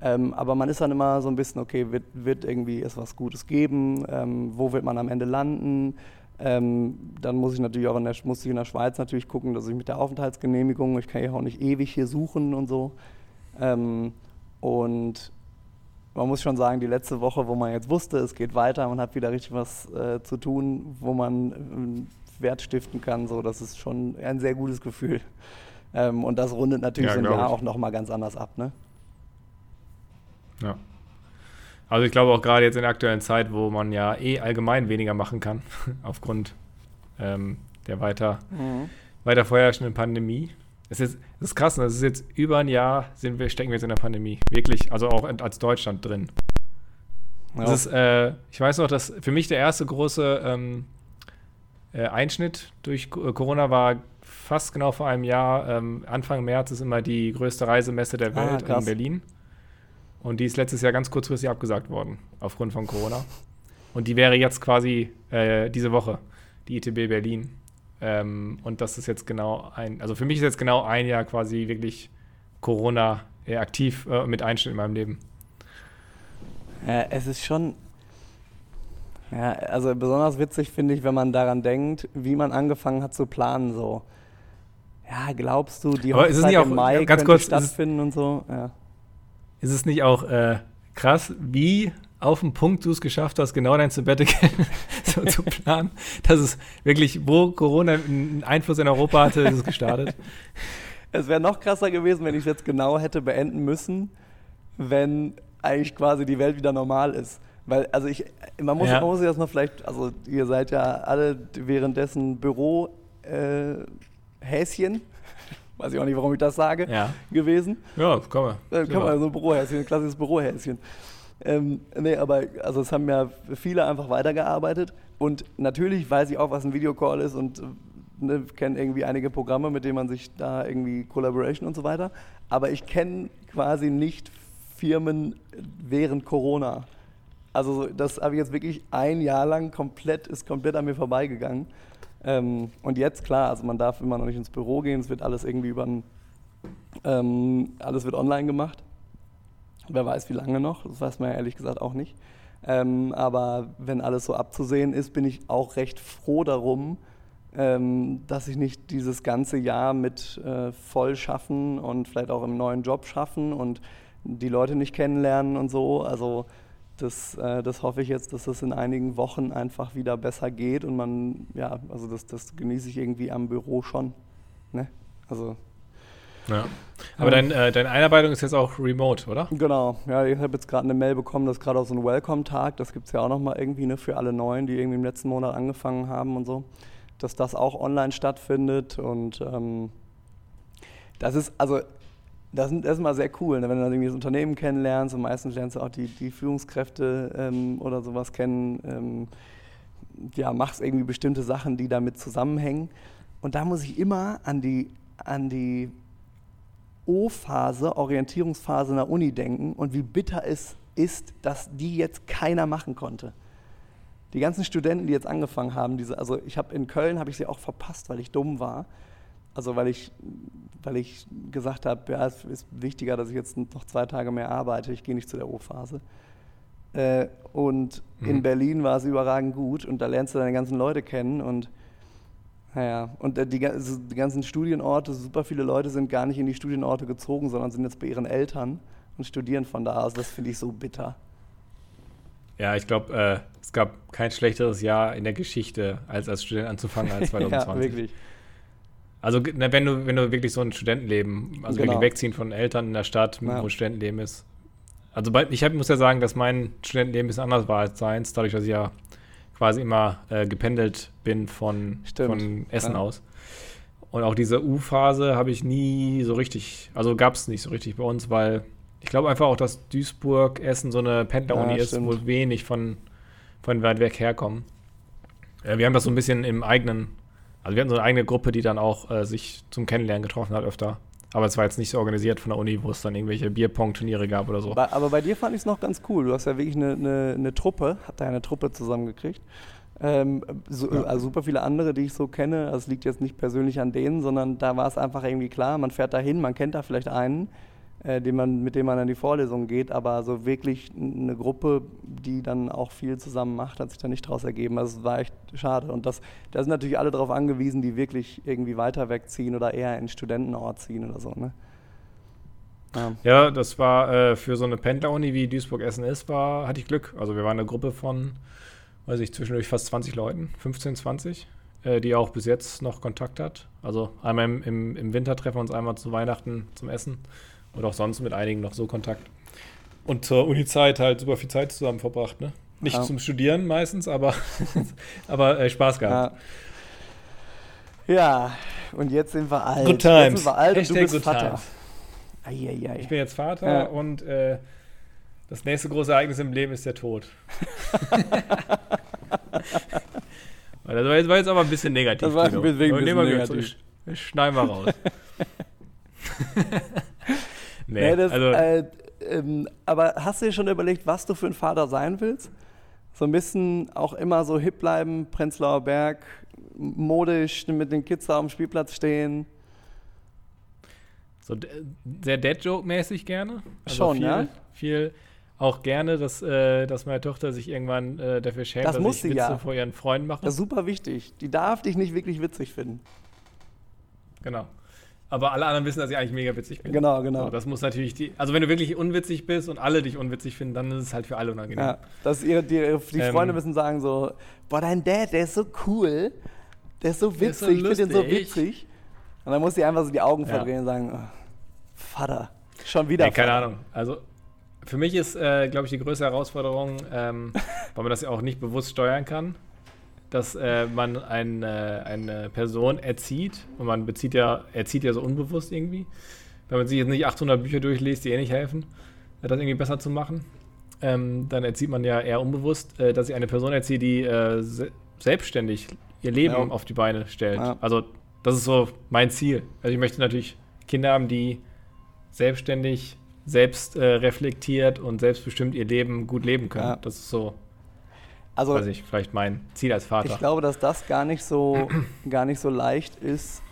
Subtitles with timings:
[0.02, 3.16] Ähm, aber man ist dann immer so ein bisschen, okay, wird, wird irgendwie es was
[3.16, 4.04] Gutes geben?
[4.08, 5.94] Ähm, wo wird man am Ende landen?
[6.38, 9.52] Ähm, dann muss ich natürlich auch in der, muss ich in der Schweiz natürlich gucken,
[9.52, 12.92] dass ich mit der Aufenthaltsgenehmigung, ich kann ja auch nicht ewig hier suchen und so.
[13.60, 14.12] Ähm,
[14.60, 15.32] und
[16.14, 19.00] man muss schon sagen, die letzte Woche, wo man jetzt wusste, es geht weiter, man
[19.00, 22.06] hat wieder richtig was äh, zu tun, wo man ähm,
[22.38, 25.20] Wert stiften kann, so, das ist schon ein sehr gutes Gefühl.
[25.92, 27.52] Ähm, und das rundet natürlich Ja, so ein Jahr ich.
[27.52, 28.56] auch nochmal ganz anders ab.
[28.56, 28.72] Ne?
[30.62, 30.76] Ja.
[31.88, 34.88] Also ich glaube auch gerade jetzt in der aktuellen Zeit, wo man ja eh allgemein
[34.88, 35.62] weniger machen kann,
[36.02, 36.54] aufgrund
[37.18, 38.38] ähm, der weiter,
[39.24, 40.50] weiter vorherrschenden Pandemie.
[40.88, 41.84] Es ist, es ist krass, ne?
[41.84, 44.38] es ist jetzt über ein Jahr sind wir, stecken wir jetzt in der Pandemie.
[44.50, 46.28] Wirklich, also auch als Deutschland drin.
[47.56, 47.64] Ja.
[47.64, 50.86] Das ist, äh, ich weiß noch, dass für mich der erste große ähm,
[51.92, 55.68] äh, Einschnitt durch äh, Corona war fast genau vor einem Jahr.
[55.68, 58.84] Ähm, Anfang März ist immer die größte Reisemesse der Ah, Welt in krass.
[58.84, 59.22] Berlin.
[60.22, 63.24] Und die ist letztes Jahr ganz kurzfristig abgesagt worden, aufgrund von Corona.
[63.94, 66.18] Und die wäre jetzt quasi äh, diese Woche,
[66.68, 67.56] die ITB Berlin.
[68.00, 71.24] Ähm, und das ist jetzt genau ein, also für mich ist jetzt genau ein Jahr
[71.24, 72.10] quasi wirklich
[72.60, 75.18] Corona äh, aktiv äh, mit Einschnitt in meinem Leben.
[76.86, 77.74] Ja, es ist schon.
[79.30, 83.26] Ja, also besonders witzig finde ich, wenn man daran denkt, wie man angefangen hat zu
[83.26, 83.74] planen.
[83.74, 84.02] So,
[85.08, 88.44] ja, glaubst du, die ist Hochzeit im Mai ganz könnte kurz, ist stattfinden und so?
[88.48, 88.70] Ja.
[89.60, 90.58] Ist es nicht auch äh,
[90.94, 94.50] krass, wie auf den Punkt du es geschafft hast, genau dein Sabbatical
[95.04, 95.90] so zu planen?
[96.26, 100.14] Das ist wirklich, wo Corona einen Einfluss in Europa hatte, ist es gestartet.
[101.12, 104.10] Es wäre noch krasser gewesen, wenn ich es jetzt genau hätte beenden müssen,
[104.78, 107.40] wenn eigentlich quasi die Welt wieder normal ist.
[107.66, 108.24] Weil, also ich,
[108.62, 109.00] man muss, Ja.
[109.00, 112.90] man muss sich das noch vielleicht, also ihr seid ja alle währenddessen Büro
[113.22, 113.74] äh,
[114.38, 115.00] Häschen,
[115.80, 117.78] weiß ich auch nicht, warum ich das sage, Ja, gewesen.
[117.96, 120.78] ja komm Äh, kann man so ein Bürohäschen, ein klassisches Bürohäschen.
[121.42, 126.50] Ähm, nee, aber also es haben ja viele einfach weitergearbeitet und natürlich weiß ich auch,
[126.50, 127.62] was ein Videocall ist und
[128.18, 132.10] ne, kenne irgendwie einige Programme, mit denen man sich da irgendwie Collaboration und so weiter.
[132.48, 134.30] Aber ich kenne quasi nicht
[134.76, 135.36] Firmen
[135.78, 136.84] während Corona.
[137.52, 140.94] Also so, das habe ich jetzt wirklich ein Jahr lang komplett, ist komplett an mir
[140.94, 141.66] vorbeigegangen.
[142.24, 145.22] Ähm, und jetzt klar, also man darf immer noch nicht ins Büro gehen, es wird
[145.22, 145.86] alles irgendwie über
[147.04, 148.82] ähm, alles wird online gemacht.
[149.88, 152.14] Wer weiß, wie lange noch, das weiß man ja ehrlich gesagt auch nicht.
[152.66, 156.98] Ähm, aber wenn alles so abzusehen ist, bin ich auch recht froh darum,
[157.56, 162.56] ähm, dass ich nicht dieses ganze Jahr mit äh, voll schaffen und vielleicht auch im
[162.56, 163.80] neuen Job schaffen und
[164.24, 166.02] die Leute nicht kennenlernen und so.
[166.02, 166.46] Also
[167.02, 170.84] das, äh, das hoffe ich jetzt, dass das in einigen Wochen einfach wieder besser geht
[170.84, 174.14] und man, ja, also das, das genieße ich irgendwie am Büro schon.
[174.72, 174.88] Ne?
[175.28, 175.56] Also
[176.48, 176.66] Ja.
[177.18, 179.48] Aber dein, äh, deine Einarbeitung ist jetzt auch remote, oder?
[179.50, 182.76] Genau, ja, ich habe jetzt gerade eine Mail bekommen, dass gerade auch so ein Welcome-Tag,
[182.76, 185.28] das gibt es ja auch nochmal irgendwie ne, für alle Neuen, die irgendwie im letzten
[185.28, 186.64] Monat angefangen haben und so,
[187.18, 189.90] dass das auch online stattfindet und ähm,
[191.18, 191.80] das ist, also,
[192.52, 195.54] das, ist- mal sehr cool, ne, wenn du dann irgendwie das Unternehmen kennenlernst und meistens
[195.54, 199.28] lernst du auch die, die Führungskräfte ähm, oder sowas kennen, ähm,
[200.34, 202.88] ja, machst irgendwie bestimmte Sachen, die damit zusammenhängen
[203.40, 204.88] und da muss ich immer an die,
[205.24, 205.90] an die
[207.06, 212.66] O-Phase, Orientierungsphase in der Uni denken und wie bitter es ist, dass die jetzt keiner
[212.66, 213.32] machen konnte.
[214.32, 217.36] Die ganzen Studenten, die jetzt angefangen haben, diese, also ich habe in Köln habe ich
[217.36, 218.84] sie auch verpasst, weil ich dumm war.
[219.54, 220.12] Also weil ich,
[220.82, 224.50] weil ich gesagt habe, ja, es ist wichtiger, dass ich jetzt noch zwei Tage mehr
[224.50, 224.92] arbeite.
[224.92, 226.00] Ich gehe nicht zu der O-Phase.
[226.92, 228.42] Äh, und in Mhm.
[228.42, 231.68] Berlin war es überragend gut und da lernst du deine ganzen Leute kennen und
[232.74, 236.54] naja, und äh, die, die ganzen Studienorte, super viele Leute sind gar nicht in die
[236.54, 238.78] Studienorte gezogen, sondern sind jetzt bei ihren Eltern
[239.18, 240.14] und studieren von da aus.
[240.14, 241.16] Das finde ich so bitter.
[242.58, 246.68] Ja, ich glaube, äh, es gab kein schlechteres Jahr in der Geschichte, als als Student
[246.68, 247.66] anzufangen als 2020.
[247.90, 248.12] ja, wirklich.
[249.22, 251.92] Also na, wenn du, wenn du wirklich so ein Studentenleben, also Genau.
[251.92, 253.62] wirklich wegziehen von Eltern in der Stadt, Ja.
[253.62, 254.44] wo Studentenleben ist.
[255.12, 257.98] Also bei, ich hab, muss ja sagen, dass mein Studentenleben ein bisschen anders war als
[257.98, 258.90] seins, dadurch, dass ich ja
[259.58, 262.28] quasi immer äh, gependelt bin von, Stimmt.
[262.42, 262.98] von Essen Ja.
[262.98, 263.22] aus.
[264.10, 267.96] Und auch diese U-Phase habe ich nie so richtig, also gab es nicht so richtig
[267.96, 268.64] bei uns, weil
[269.02, 272.96] ich glaube einfach auch, dass Duisburg, Essen so eine Pendleruni Ja, ist, wo wenig von,
[273.62, 274.64] von weit weg herkommen.
[275.62, 277.08] Äh, wir haben das so ein bisschen im eigenen,
[277.62, 280.54] also wir hatten so eine eigene Gruppe, die dann auch äh, sich zum Kennenlernen getroffen
[280.54, 280.98] hat öfter.
[281.32, 284.26] Aber es war jetzt nicht so organisiert von der Uni, wo es dann irgendwelche Bierpong-Turniere
[284.26, 284.76] gab oder so.
[284.76, 286.24] Aber bei dir fand ich es noch ganz cool.
[286.24, 289.40] Du hast ja wirklich eine, eine, eine Truppe, habt ihr eine Truppe zusammengekriegt.
[290.00, 291.02] Ähm, so, Ja.
[291.02, 292.66] Also super viele andere, die ich so kenne.
[292.66, 295.78] Also es liegt jetzt nicht persönlich an denen, sondern da war es einfach irgendwie klar,
[295.78, 297.48] man fährt dahin, man kennt da vielleicht einen,
[298.04, 302.42] äh, man, mit dem man an die Vorlesung geht, aber so wirklich eine Gruppe, die
[302.42, 304.78] dann auch viel zusammen macht, hat sich da nicht draus ergeben.
[304.78, 305.92] Also es war echt schade.
[305.92, 306.20] Und das,
[306.50, 310.78] da sind natürlich alle darauf angewiesen, die wirklich irgendwie weiter wegziehen oder eher in Studentenort
[310.78, 311.32] ziehen oder so.
[311.36, 311.52] Ne?
[312.94, 313.12] Ja.
[313.22, 317.14] Ja, das war äh, für so eine Pendleruni, wie Duisburg-Essen ist, war, hatte ich Glück.
[317.18, 318.32] Also wir waren eine Gruppe von,
[319.06, 321.46] weiß ich, zwischendurch fast 20 Leuten, 15, 20,
[321.84, 323.68] äh, die auch bis jetzt noch Kontakt hat.
[323.82, 327.18] Also einmal im, im, im Winter treffen wir uns einmal zu Weihnachten zum Essen
[327.72, 329.22] und auch sonst mit einigen noch so Kontakt.
[330.04, 332.52] Und zur Uni-Zeit halt super viel Zeit zusammen verbracht, ne?
[332.80, 333.02] Nicht Ja.
[333.02, 334.34] zum Studieren meistens, aber,
[335.28, 336.36] aber äh, Spaß gehabt.
[338.06, 338.14] Ja.
[338.14, 338.56] ja,
[338.92, 339.84] und jetzt sind wir alt.
[339.86, 340.22] Good times.
[340.24, 341.60] Jetzt sind wir alt und du bist Vater.
[342.50, 343.82] Ich bin jetzt Vater Ja.
[343.84, 344.58] und äh,
[345.50, 347.28] das nächste große Ereignis im Leben ist der Tod.
[350.82, 352.20] Das war jetzt, war jetzt aber ein bisschen negativ.
[352.20, 353.76] Das war ein bisschen- ein bisschen negativ.
[354.14, 354.88] schneiden wir raus.
[357.90, 358.84] nee, Nee, das, also, äh,
[359.28, 362.50] ähm, aber hast du dir schon überlegt, was du für ein Vater sein willst?
[363.12, 366.24] So ein bisschen auch immer so hip bleiben, Prenzlauer Berg,
[366.76, 369.46] modisch mit den Kids da am Spielplatz stehen.
[371.40, 371.56] so
[372.24, 373.62] sehr Dad-Joke-mäßig gerne.
[373.84, 374.48] Also Schon, viel, ja?
[374.72, 375.14] Viel
[375.58, 379.16] auch gerne, dass, äh, dass meine Tochter sich irgendwann äh, dafür schämt, Das dass muss
[379.16, 379.58] ich sie Witze ja.
[379.58, 380.40] vor ihren Freunden mache.
[380.42, 381.34] Das ist super wichtig.
[381.38, 383.00] Die darf dich nicht wirklich witzig finden.
[384.42, 384.66] Genau.
[385.32, 386.92] Aber alle anderen wissen, dass ich eigentlich mega witzig bin.
[386.92, 387.44] Genau, genau.
[387.44, 388.32] So, das muss natürlich die.
[388.36, 391.26] Also wenn du wirklich unwitzig bist und alle dich unwitzig finden, dann ist es halt
[391.26, 391.84] für alle unangenehm.
[391.84, 393.32] Ja, dass ihre, die, die Ähm.
[393.32, 394.32] Freunde müssen sagen so,
[394.68, 396.32] boah, dein Dad, der ist so cool,
[397.02, 398.86] der ist so Der ist so witzig, ich finde den so lustig." witzig.
[399.44, 400.48] Und dann muss sie einfach so die Augen Ja.
[400.48, 401.28] verdrehen und sagen, oh,
[401.94, 402.50] Vater,
[402.84, 403.52] schon wieder Nee, keine.
[403.52, 403.74] Ahnung.
[403.92, 404.18] Also
[404.84, 407.52] für mich ist, äh, glaube ich, die größte Herausforderung, ähm,
[407.94, 409.54] weil man das ja auch nicht bewusst steuern kann,
[410.30, 411.66] dass äh, man ein, äh,
[412.04, 416.06] eine Person erzieht und man bezieht ja, erzieht ja so unbewusst irgendwie.
[416.68, 418.84] Wenn man sich jetzt nicht 800 Bücher durchliest, die eh nicht helfen,
[419.42, 420.42] äh, das irgendwie besser zu machen,
[421.02, 424.62] ähm, dann erzieht man ja eher unbewusst, äh, dass ich eine Person erziehe, die äh,
[424.62, 425.86] se selbstständig
[426.22, 426.60] ihr Leben Ja.
[426.60, 427.58] auf die Beine stellt.
[427.58, 427.76] Ja.
[427.80, 428.04] Also
[428.42, 429.62] das ist so mein Ziel.
[429.82, 430.56] Also ich möchte natürlich
[430.86, 431.60] Kinder haben, die
[432.30, 436.84] selbstständig, selbst äh, reflektiert und selbstbestimmt ihr Leben gut leben können.
[436.88, 436.96] Ja.
[436.96, 437.54] Das ist so,
[438.54, 440.30] Also weiß ich, vielleicht mein Ziel als Vater.
[440.30, 441.88] ich glaube, dass das gar nicht so,
[442.28, 443.62] gar nicht so leicht ist,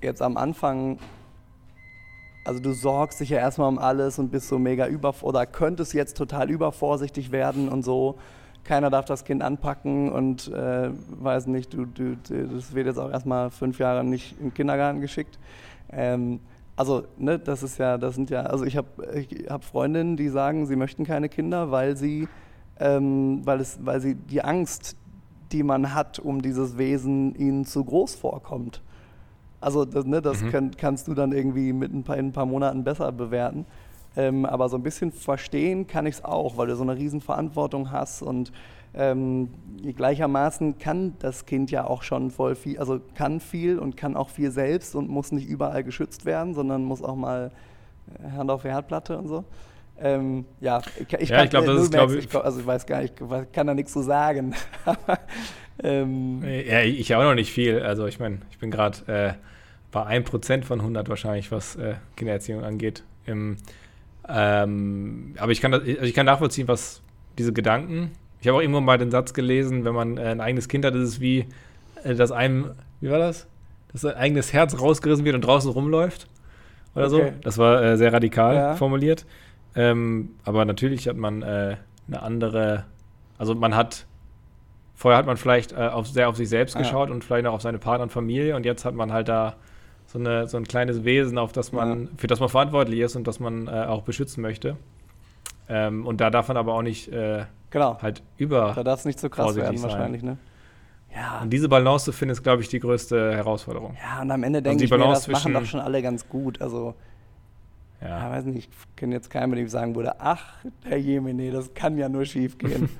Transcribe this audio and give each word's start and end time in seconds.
jetzt 0.00 0.22
am 0.22 0.36
Anfang. 0.36 0.98
Also 2.44 2.60
du 2.60 2.72
sorgst 2.72 3.20
dich 3.20 3.28
ja 3.30 3.38
erstmal 3.38 3.68
um 3.68 3.78
alles 3.78 4.18
und 4.18 4.30
bist 4.30 4.48
so 4.48 4.58
mega 4.58 4.86
über 4.86 5.14
oder 5.20 5.44
könntest 5.44 5.92
jetzt 5.92 6.16
total 6.16 6.50
übervorsichtig 6.50 7.30
werden 7.30 7.68
und 7.68 7.82
so. 7.84 8.18
Keiner 8.64 8.90
darf 8.90 9.04
das 9.04 9.24
Kind 9.24 9.42
anpacken 9.42 10.10
und 10.10 10.48
äh, 10.48 10.90
weiß 10.90 11.46
nicht, 11.46 11.74
du, 11.74 11.84
du, 11.84 12.16
das 12.28 12.74
wird 12.74 12.86
jetzt 12.86 12.98
auch 12.98 13.10
erstmal 13.10 13.50
fünf 13.50 13.78
Jahre 13.78 14.04
nicht 14.04 14.38
in 14.38 14.46
den 14.46 14.54
Kindergarten 14.54 15.00
geschickt. 15.00 15.38
Ähm, 15.90 16.40
also, 16.78 17.02
ne, 17.16 17.40
das 17.40 17.64
ist 17.64 17.78
ja, 17.78 17.98
das 17.98 18.14
sind 18.14 18.30
ja, 18.30 18.42
also 18.42 18.64
ich 18.64 18.76
habe 18.76 18.86
ich 19.12 19.50
hab 19.50 19.64
Freundinnen, 19.64 20.16
die 20.16 20.28
sagen, 20.28 20.64
sie 20.66 20.76
möchten 20.76 21.04
keine 21.04 21.28
Kinder, 21.28 21.72
weil 21.72 21.96
sie, 21.96 22.28
ähm, 22.80 23.40
weil 23.44 23.60
es, 23.60 23.78
weil 23.84 24.00
sie 24.00 24.14
die 24.14 24.42
Angst, 24.42 24.96
die 25.52 25.62
man 25.62 25.94
hat 25.94 26.18
um 26.18 26.42
dieses 26.42 26.76
Wesen, 26.78 27.34
ihnen 27.34 27.64
zu 27.64 27.84
groß 27.84 28.14
vorkommt. 28.14 28.82
Also, 29.60 29.84
das, 29.84 30.04
ne, 30.04 30.22
das 30.22 30.42
Mhm. 30.42 30.50
könnt, 30.50 30.78
kannst 30.78 31.08
du 31.08 31.14
dann 31.14 31.32
irgendwie 31.32 31.72
mit 31.72 31.92
ein 31.92 32.04
paar, 32.04 32.16
in 32.16 32.26
ein 32.26 32.32
paar 32.32 32.46
Monaten 32.46 32.84
besser 32.84 33.10
bewerten. 33.12 33.66
Ähm, 34.16 34.44
aber 34.46 34.68
so 34.68 34.76
ein 34.76 34.82
bisschen 34.82 35.12
verstehen 35.12 35.86
kann 35.86 36.06
ich 36.06 36.16
es 36.16 36.24
auch, 36.24 36.56
weil 36.56 36.66
du 36.68 36.76
so 36.76 36.82
eine 36.82 36.96
riesen 36.96 37.20
Verantwortung 37.20 37.90
hast 37.92 38.22
und 38.22 38.52
ähm, 38.94 39.50
gleichermaßen 39.96 40.78
kann 40.78 41.14
das 41.18 41.44
Kind 41.46 41.70
ja 41.70 41.86
auch 41.86 42.02
schon 42.02 42.30
voll 42.30 42.54
viel, 42.54 42.78
also 42.78 43.00
kann 43.14 43.38
viel 43.38 43.78
und 43.78 43.96
kann 43.96 44.16
auch 44.16 44.30
viel 44.30 44.50
selbst 44.50 44.94
und 44.96 45.08
muss 45.08 45.30
nicht 45.30 45.46
überall 45.48 45.84
geschützt 45.84 46.24
werden, 46.24 46.54
sondern 46.54 46.84
muss 46.84 47.02
auch 47.02 47.16
mal 47.16 47.52
äh, 48.18 48.30
Hand 48.36 48.50
auf 48.50 48.62
die 48.62 48.68
Herdplatte 48.68 49.18
und 49.18 49.28
so. 49.28 49.44
Ähm, 50.00 50.44
ja, 50.60 50.80
ich, 50.98 51.12
ich, 51.20 51.28
Ja, 51.28 51.42
ich 51.44 51.50
glaub, 51.50 51.64
das 51.66 51.76
du 51.76 51.82
ist, 51.82 51.92
merkst, 51.92 52.08
glaub 52.08 52.10
ich- 52.12 52.24
ich, 52.26 52.34
also 52.36 52.60
ich 52.60 52.66
weiß 52.66 52.86
gar 52.86 53.02
nicht, 53.02 53.14
ich 53.20 53.52
kann 53.52 53.66
da 53.66 53.74
nichts 53.74 53.92
zu 53.92 54.02
sagen. 54.02 54.54
Aber, 54.84 55.18
ähm, 55.82 56.42
Ja, 56.44 56.82
ich 56.82 57.14
auch 57.14 57.22
noch 57.22 57.34
nicht 57.34 57.52
viel. 57.52 57.80
Also 57.82 58.06
ich 58.06 58.20
meine, 58.20 58.38
ich 58.50 58.58
bin 58.58 58.70
gerade 58.70 58.98
äh, 59.06 59.32
bei 59.90 60.04
1% 60.06 60.64
von 60.64 60.80
100 60.80 61.08
wahrscheinlich, 61.08 61.50
was 61.50 61.76
äh, 61.76 61.94
Kindererziehung 62.16 62.62
angeht. 62.64 63.02
Im, 63.26 63.56
ähm, 64.28 65.34
aber 65.38 65.52
ich 65.52 65.60
kann, 65.60 65.72
das, 65.72 65.82
also 65.82 66.02
ich 66.02 66.14
kann 66.14 66.26
nachvollziehen, 66.26 66.68
was 66.68 67.02
diese 67.38 67.52
Gedanken. 67.52 68.12
Ich 68.40 68.46
habe 68.48 68.58
auch 68.58 68.62
irgendwann 68.62 68.84
mal 68.84 68.98
den 68.98 69.10
Satz 69.10 69.32
gelesen, 69.32 69.84
wenn 69.84 69.94
man 69.94 70.16
äh, 70.16 70.22
ein 70.22 70.40
eigenes 70.40 70.68
Kind 70.68 70.84
hat, 70.84 70.94
ist 70.94 71.08
es 71.08 71.20
wie, 71.20 71.46
äh, 72.04 72.14
dass 72.14 72.30
einem, 72.30 72.72
wie 73.00 73.10
war 73.10 73.18
das? 73.18 73.46
Dass 73.92 74.04
ein 74.04 74.14
eigenes 74.16 74.52
Herz 74.52 74.78
rausgerissen 74.78 75.24
wird 75.24 75.34
und 75.34 75.40
draußen 75.42 75.70
rumläuft. 75.70 76.28
Oder 76.94 77.06
Okay. 77.06 77.32
so. 77.34 77.40
Das 77.42 77.58
war 77.58 77.82
äh, 77.82 77.96
sehr 77.96 78.12
radikal 78.12 78.54
Ja. 78.54 78.74
formuliert. 78.76 79.24
Ähm, 79.78 80.30
aber 80.44 80.64
natürlich 80.64 81.08
hat 81.08 81.16
man 81.16 81.42
äh, 81.42 81.76
eine 82.08 82.22
andere, 82.22 82.84
also 83.38 83.54
man 83.54 83.74
hat 83.76 84.06
Vorher 84.98 85.16
hat 85.16 85.26
man 85.26 85.36
vielleicht 85.36 85.70
äh, 85.70 85.76
auf, 85.76 86.08
sehr 86.08 86.28
auf 86.28 86.36
sich 86.36 86.48
selbst 86.48 86.74
Ja. 86.74 86.80
geschaut 86.80 87.08
und 87.10 87.22
vielleicht 87.22 87.46
auch 87.46 87.52
auf 87.52 87.62
seine 87.62 87.78
Partner 87.78 88.02
und 88.02 88.10
Familie 88.10 88.56
und 88.56 88.66
jetzt 88.66 88.84
hat 88.84 88.96
man 88.96 89.12
halt 89.12 89.28
da 89.28 89.54
so, 90.06 90.18
eine, 90.18 90.48
so 90.48 90.56
ein 90.56 90.64
kleines 90.64 91.04
Wesen, 91.04 91.38
auf 91.38 91.52
das 91.52 91.70
man, 91.70 92.08
für 92.16 92.26
das 92.26 92.40
man 92.40 92.48
verantwortlich 92.48 92.98
ist 92.98 93.14
und 93.14 93.28
das 93.28 93.38
man 93.38 93.68
äh, 93.68 93.70
auch 93.70 94.02
beschützen 94.02 94.42
möchte. 94.42 94.76
Ähm, 95.68 96.04
und 96.04 96.20
da 96.20 96.30
darf 96.30 96.48
man 96.48 96.56
aber 96.56 96.74
auch 96.74 96.82
nicht 96.82 97.12
äh, 97.12 97.44
genau, 97.70 97.96
halt 98.02 98.24
über. 98.38 98.72
da 98.74 98.82
darf 98.82 98.98
es 98.98 99.04
nicht 99.04 99.20
zu 99.20 99.30
krass 99.30 99.44
vorsichtig 99.44 99.70
werden 99.70 99.82
wahrscheinlich. 99.84 100.24
Ne? 100.24 100.36
Ja. 101.14 101.42
Und 101.42 101.50
diese 101.50 101.68
Balance 101.68 102.06
zu 102.06 102.12
finden, 102.12 102.32
ist, 102.32 102.42
glaube 102.42 102.62
ich, 102.62 102.68
die 102.68 102.80
größte 102.80 103.36
Herausforderung. 103.36 103.96
Ja, 104.02 104.22
und 104.22 104.32
am 104.32 104.42
Ende 104.42 104.58
Also 104.58 104.64
denke 104.64 104.78
die 104.78 104.84
ich 104.86 104.90
mir, 104.90 104.98
das 104.98 105.28
machen 105.28 105.54
doch 105.54 105.64
schon 105.64 105.78
alle 105.78 106.02
ganz 106.02 106.28
gut. 106.28 106.60
Also, 106.60 106.94
ja, 108.00 108.08
Ja. 108.08 108.30
weiß 108.30 108.44
nicht, 108.46 108.68
ich 108.70 108.96
kenne 108.96 109.14
jetzt 109.14 109.30
keinen, 109.30 109.50
mit 109.50 109.58
dem 109.58 109.66
ich 109.66 109.72
sagen 109.72 109.94
würde, 109.94 110.20
ach, 110.20 110.54
Herr 110.84 110.96
Jemine, 110.98 111.50
das 111.50 111.72
kann 111.74 111.96
ja 111.98 112.08
nur 112.08 112.24
schief 112.24 112.58
gehen. 112.58 112.88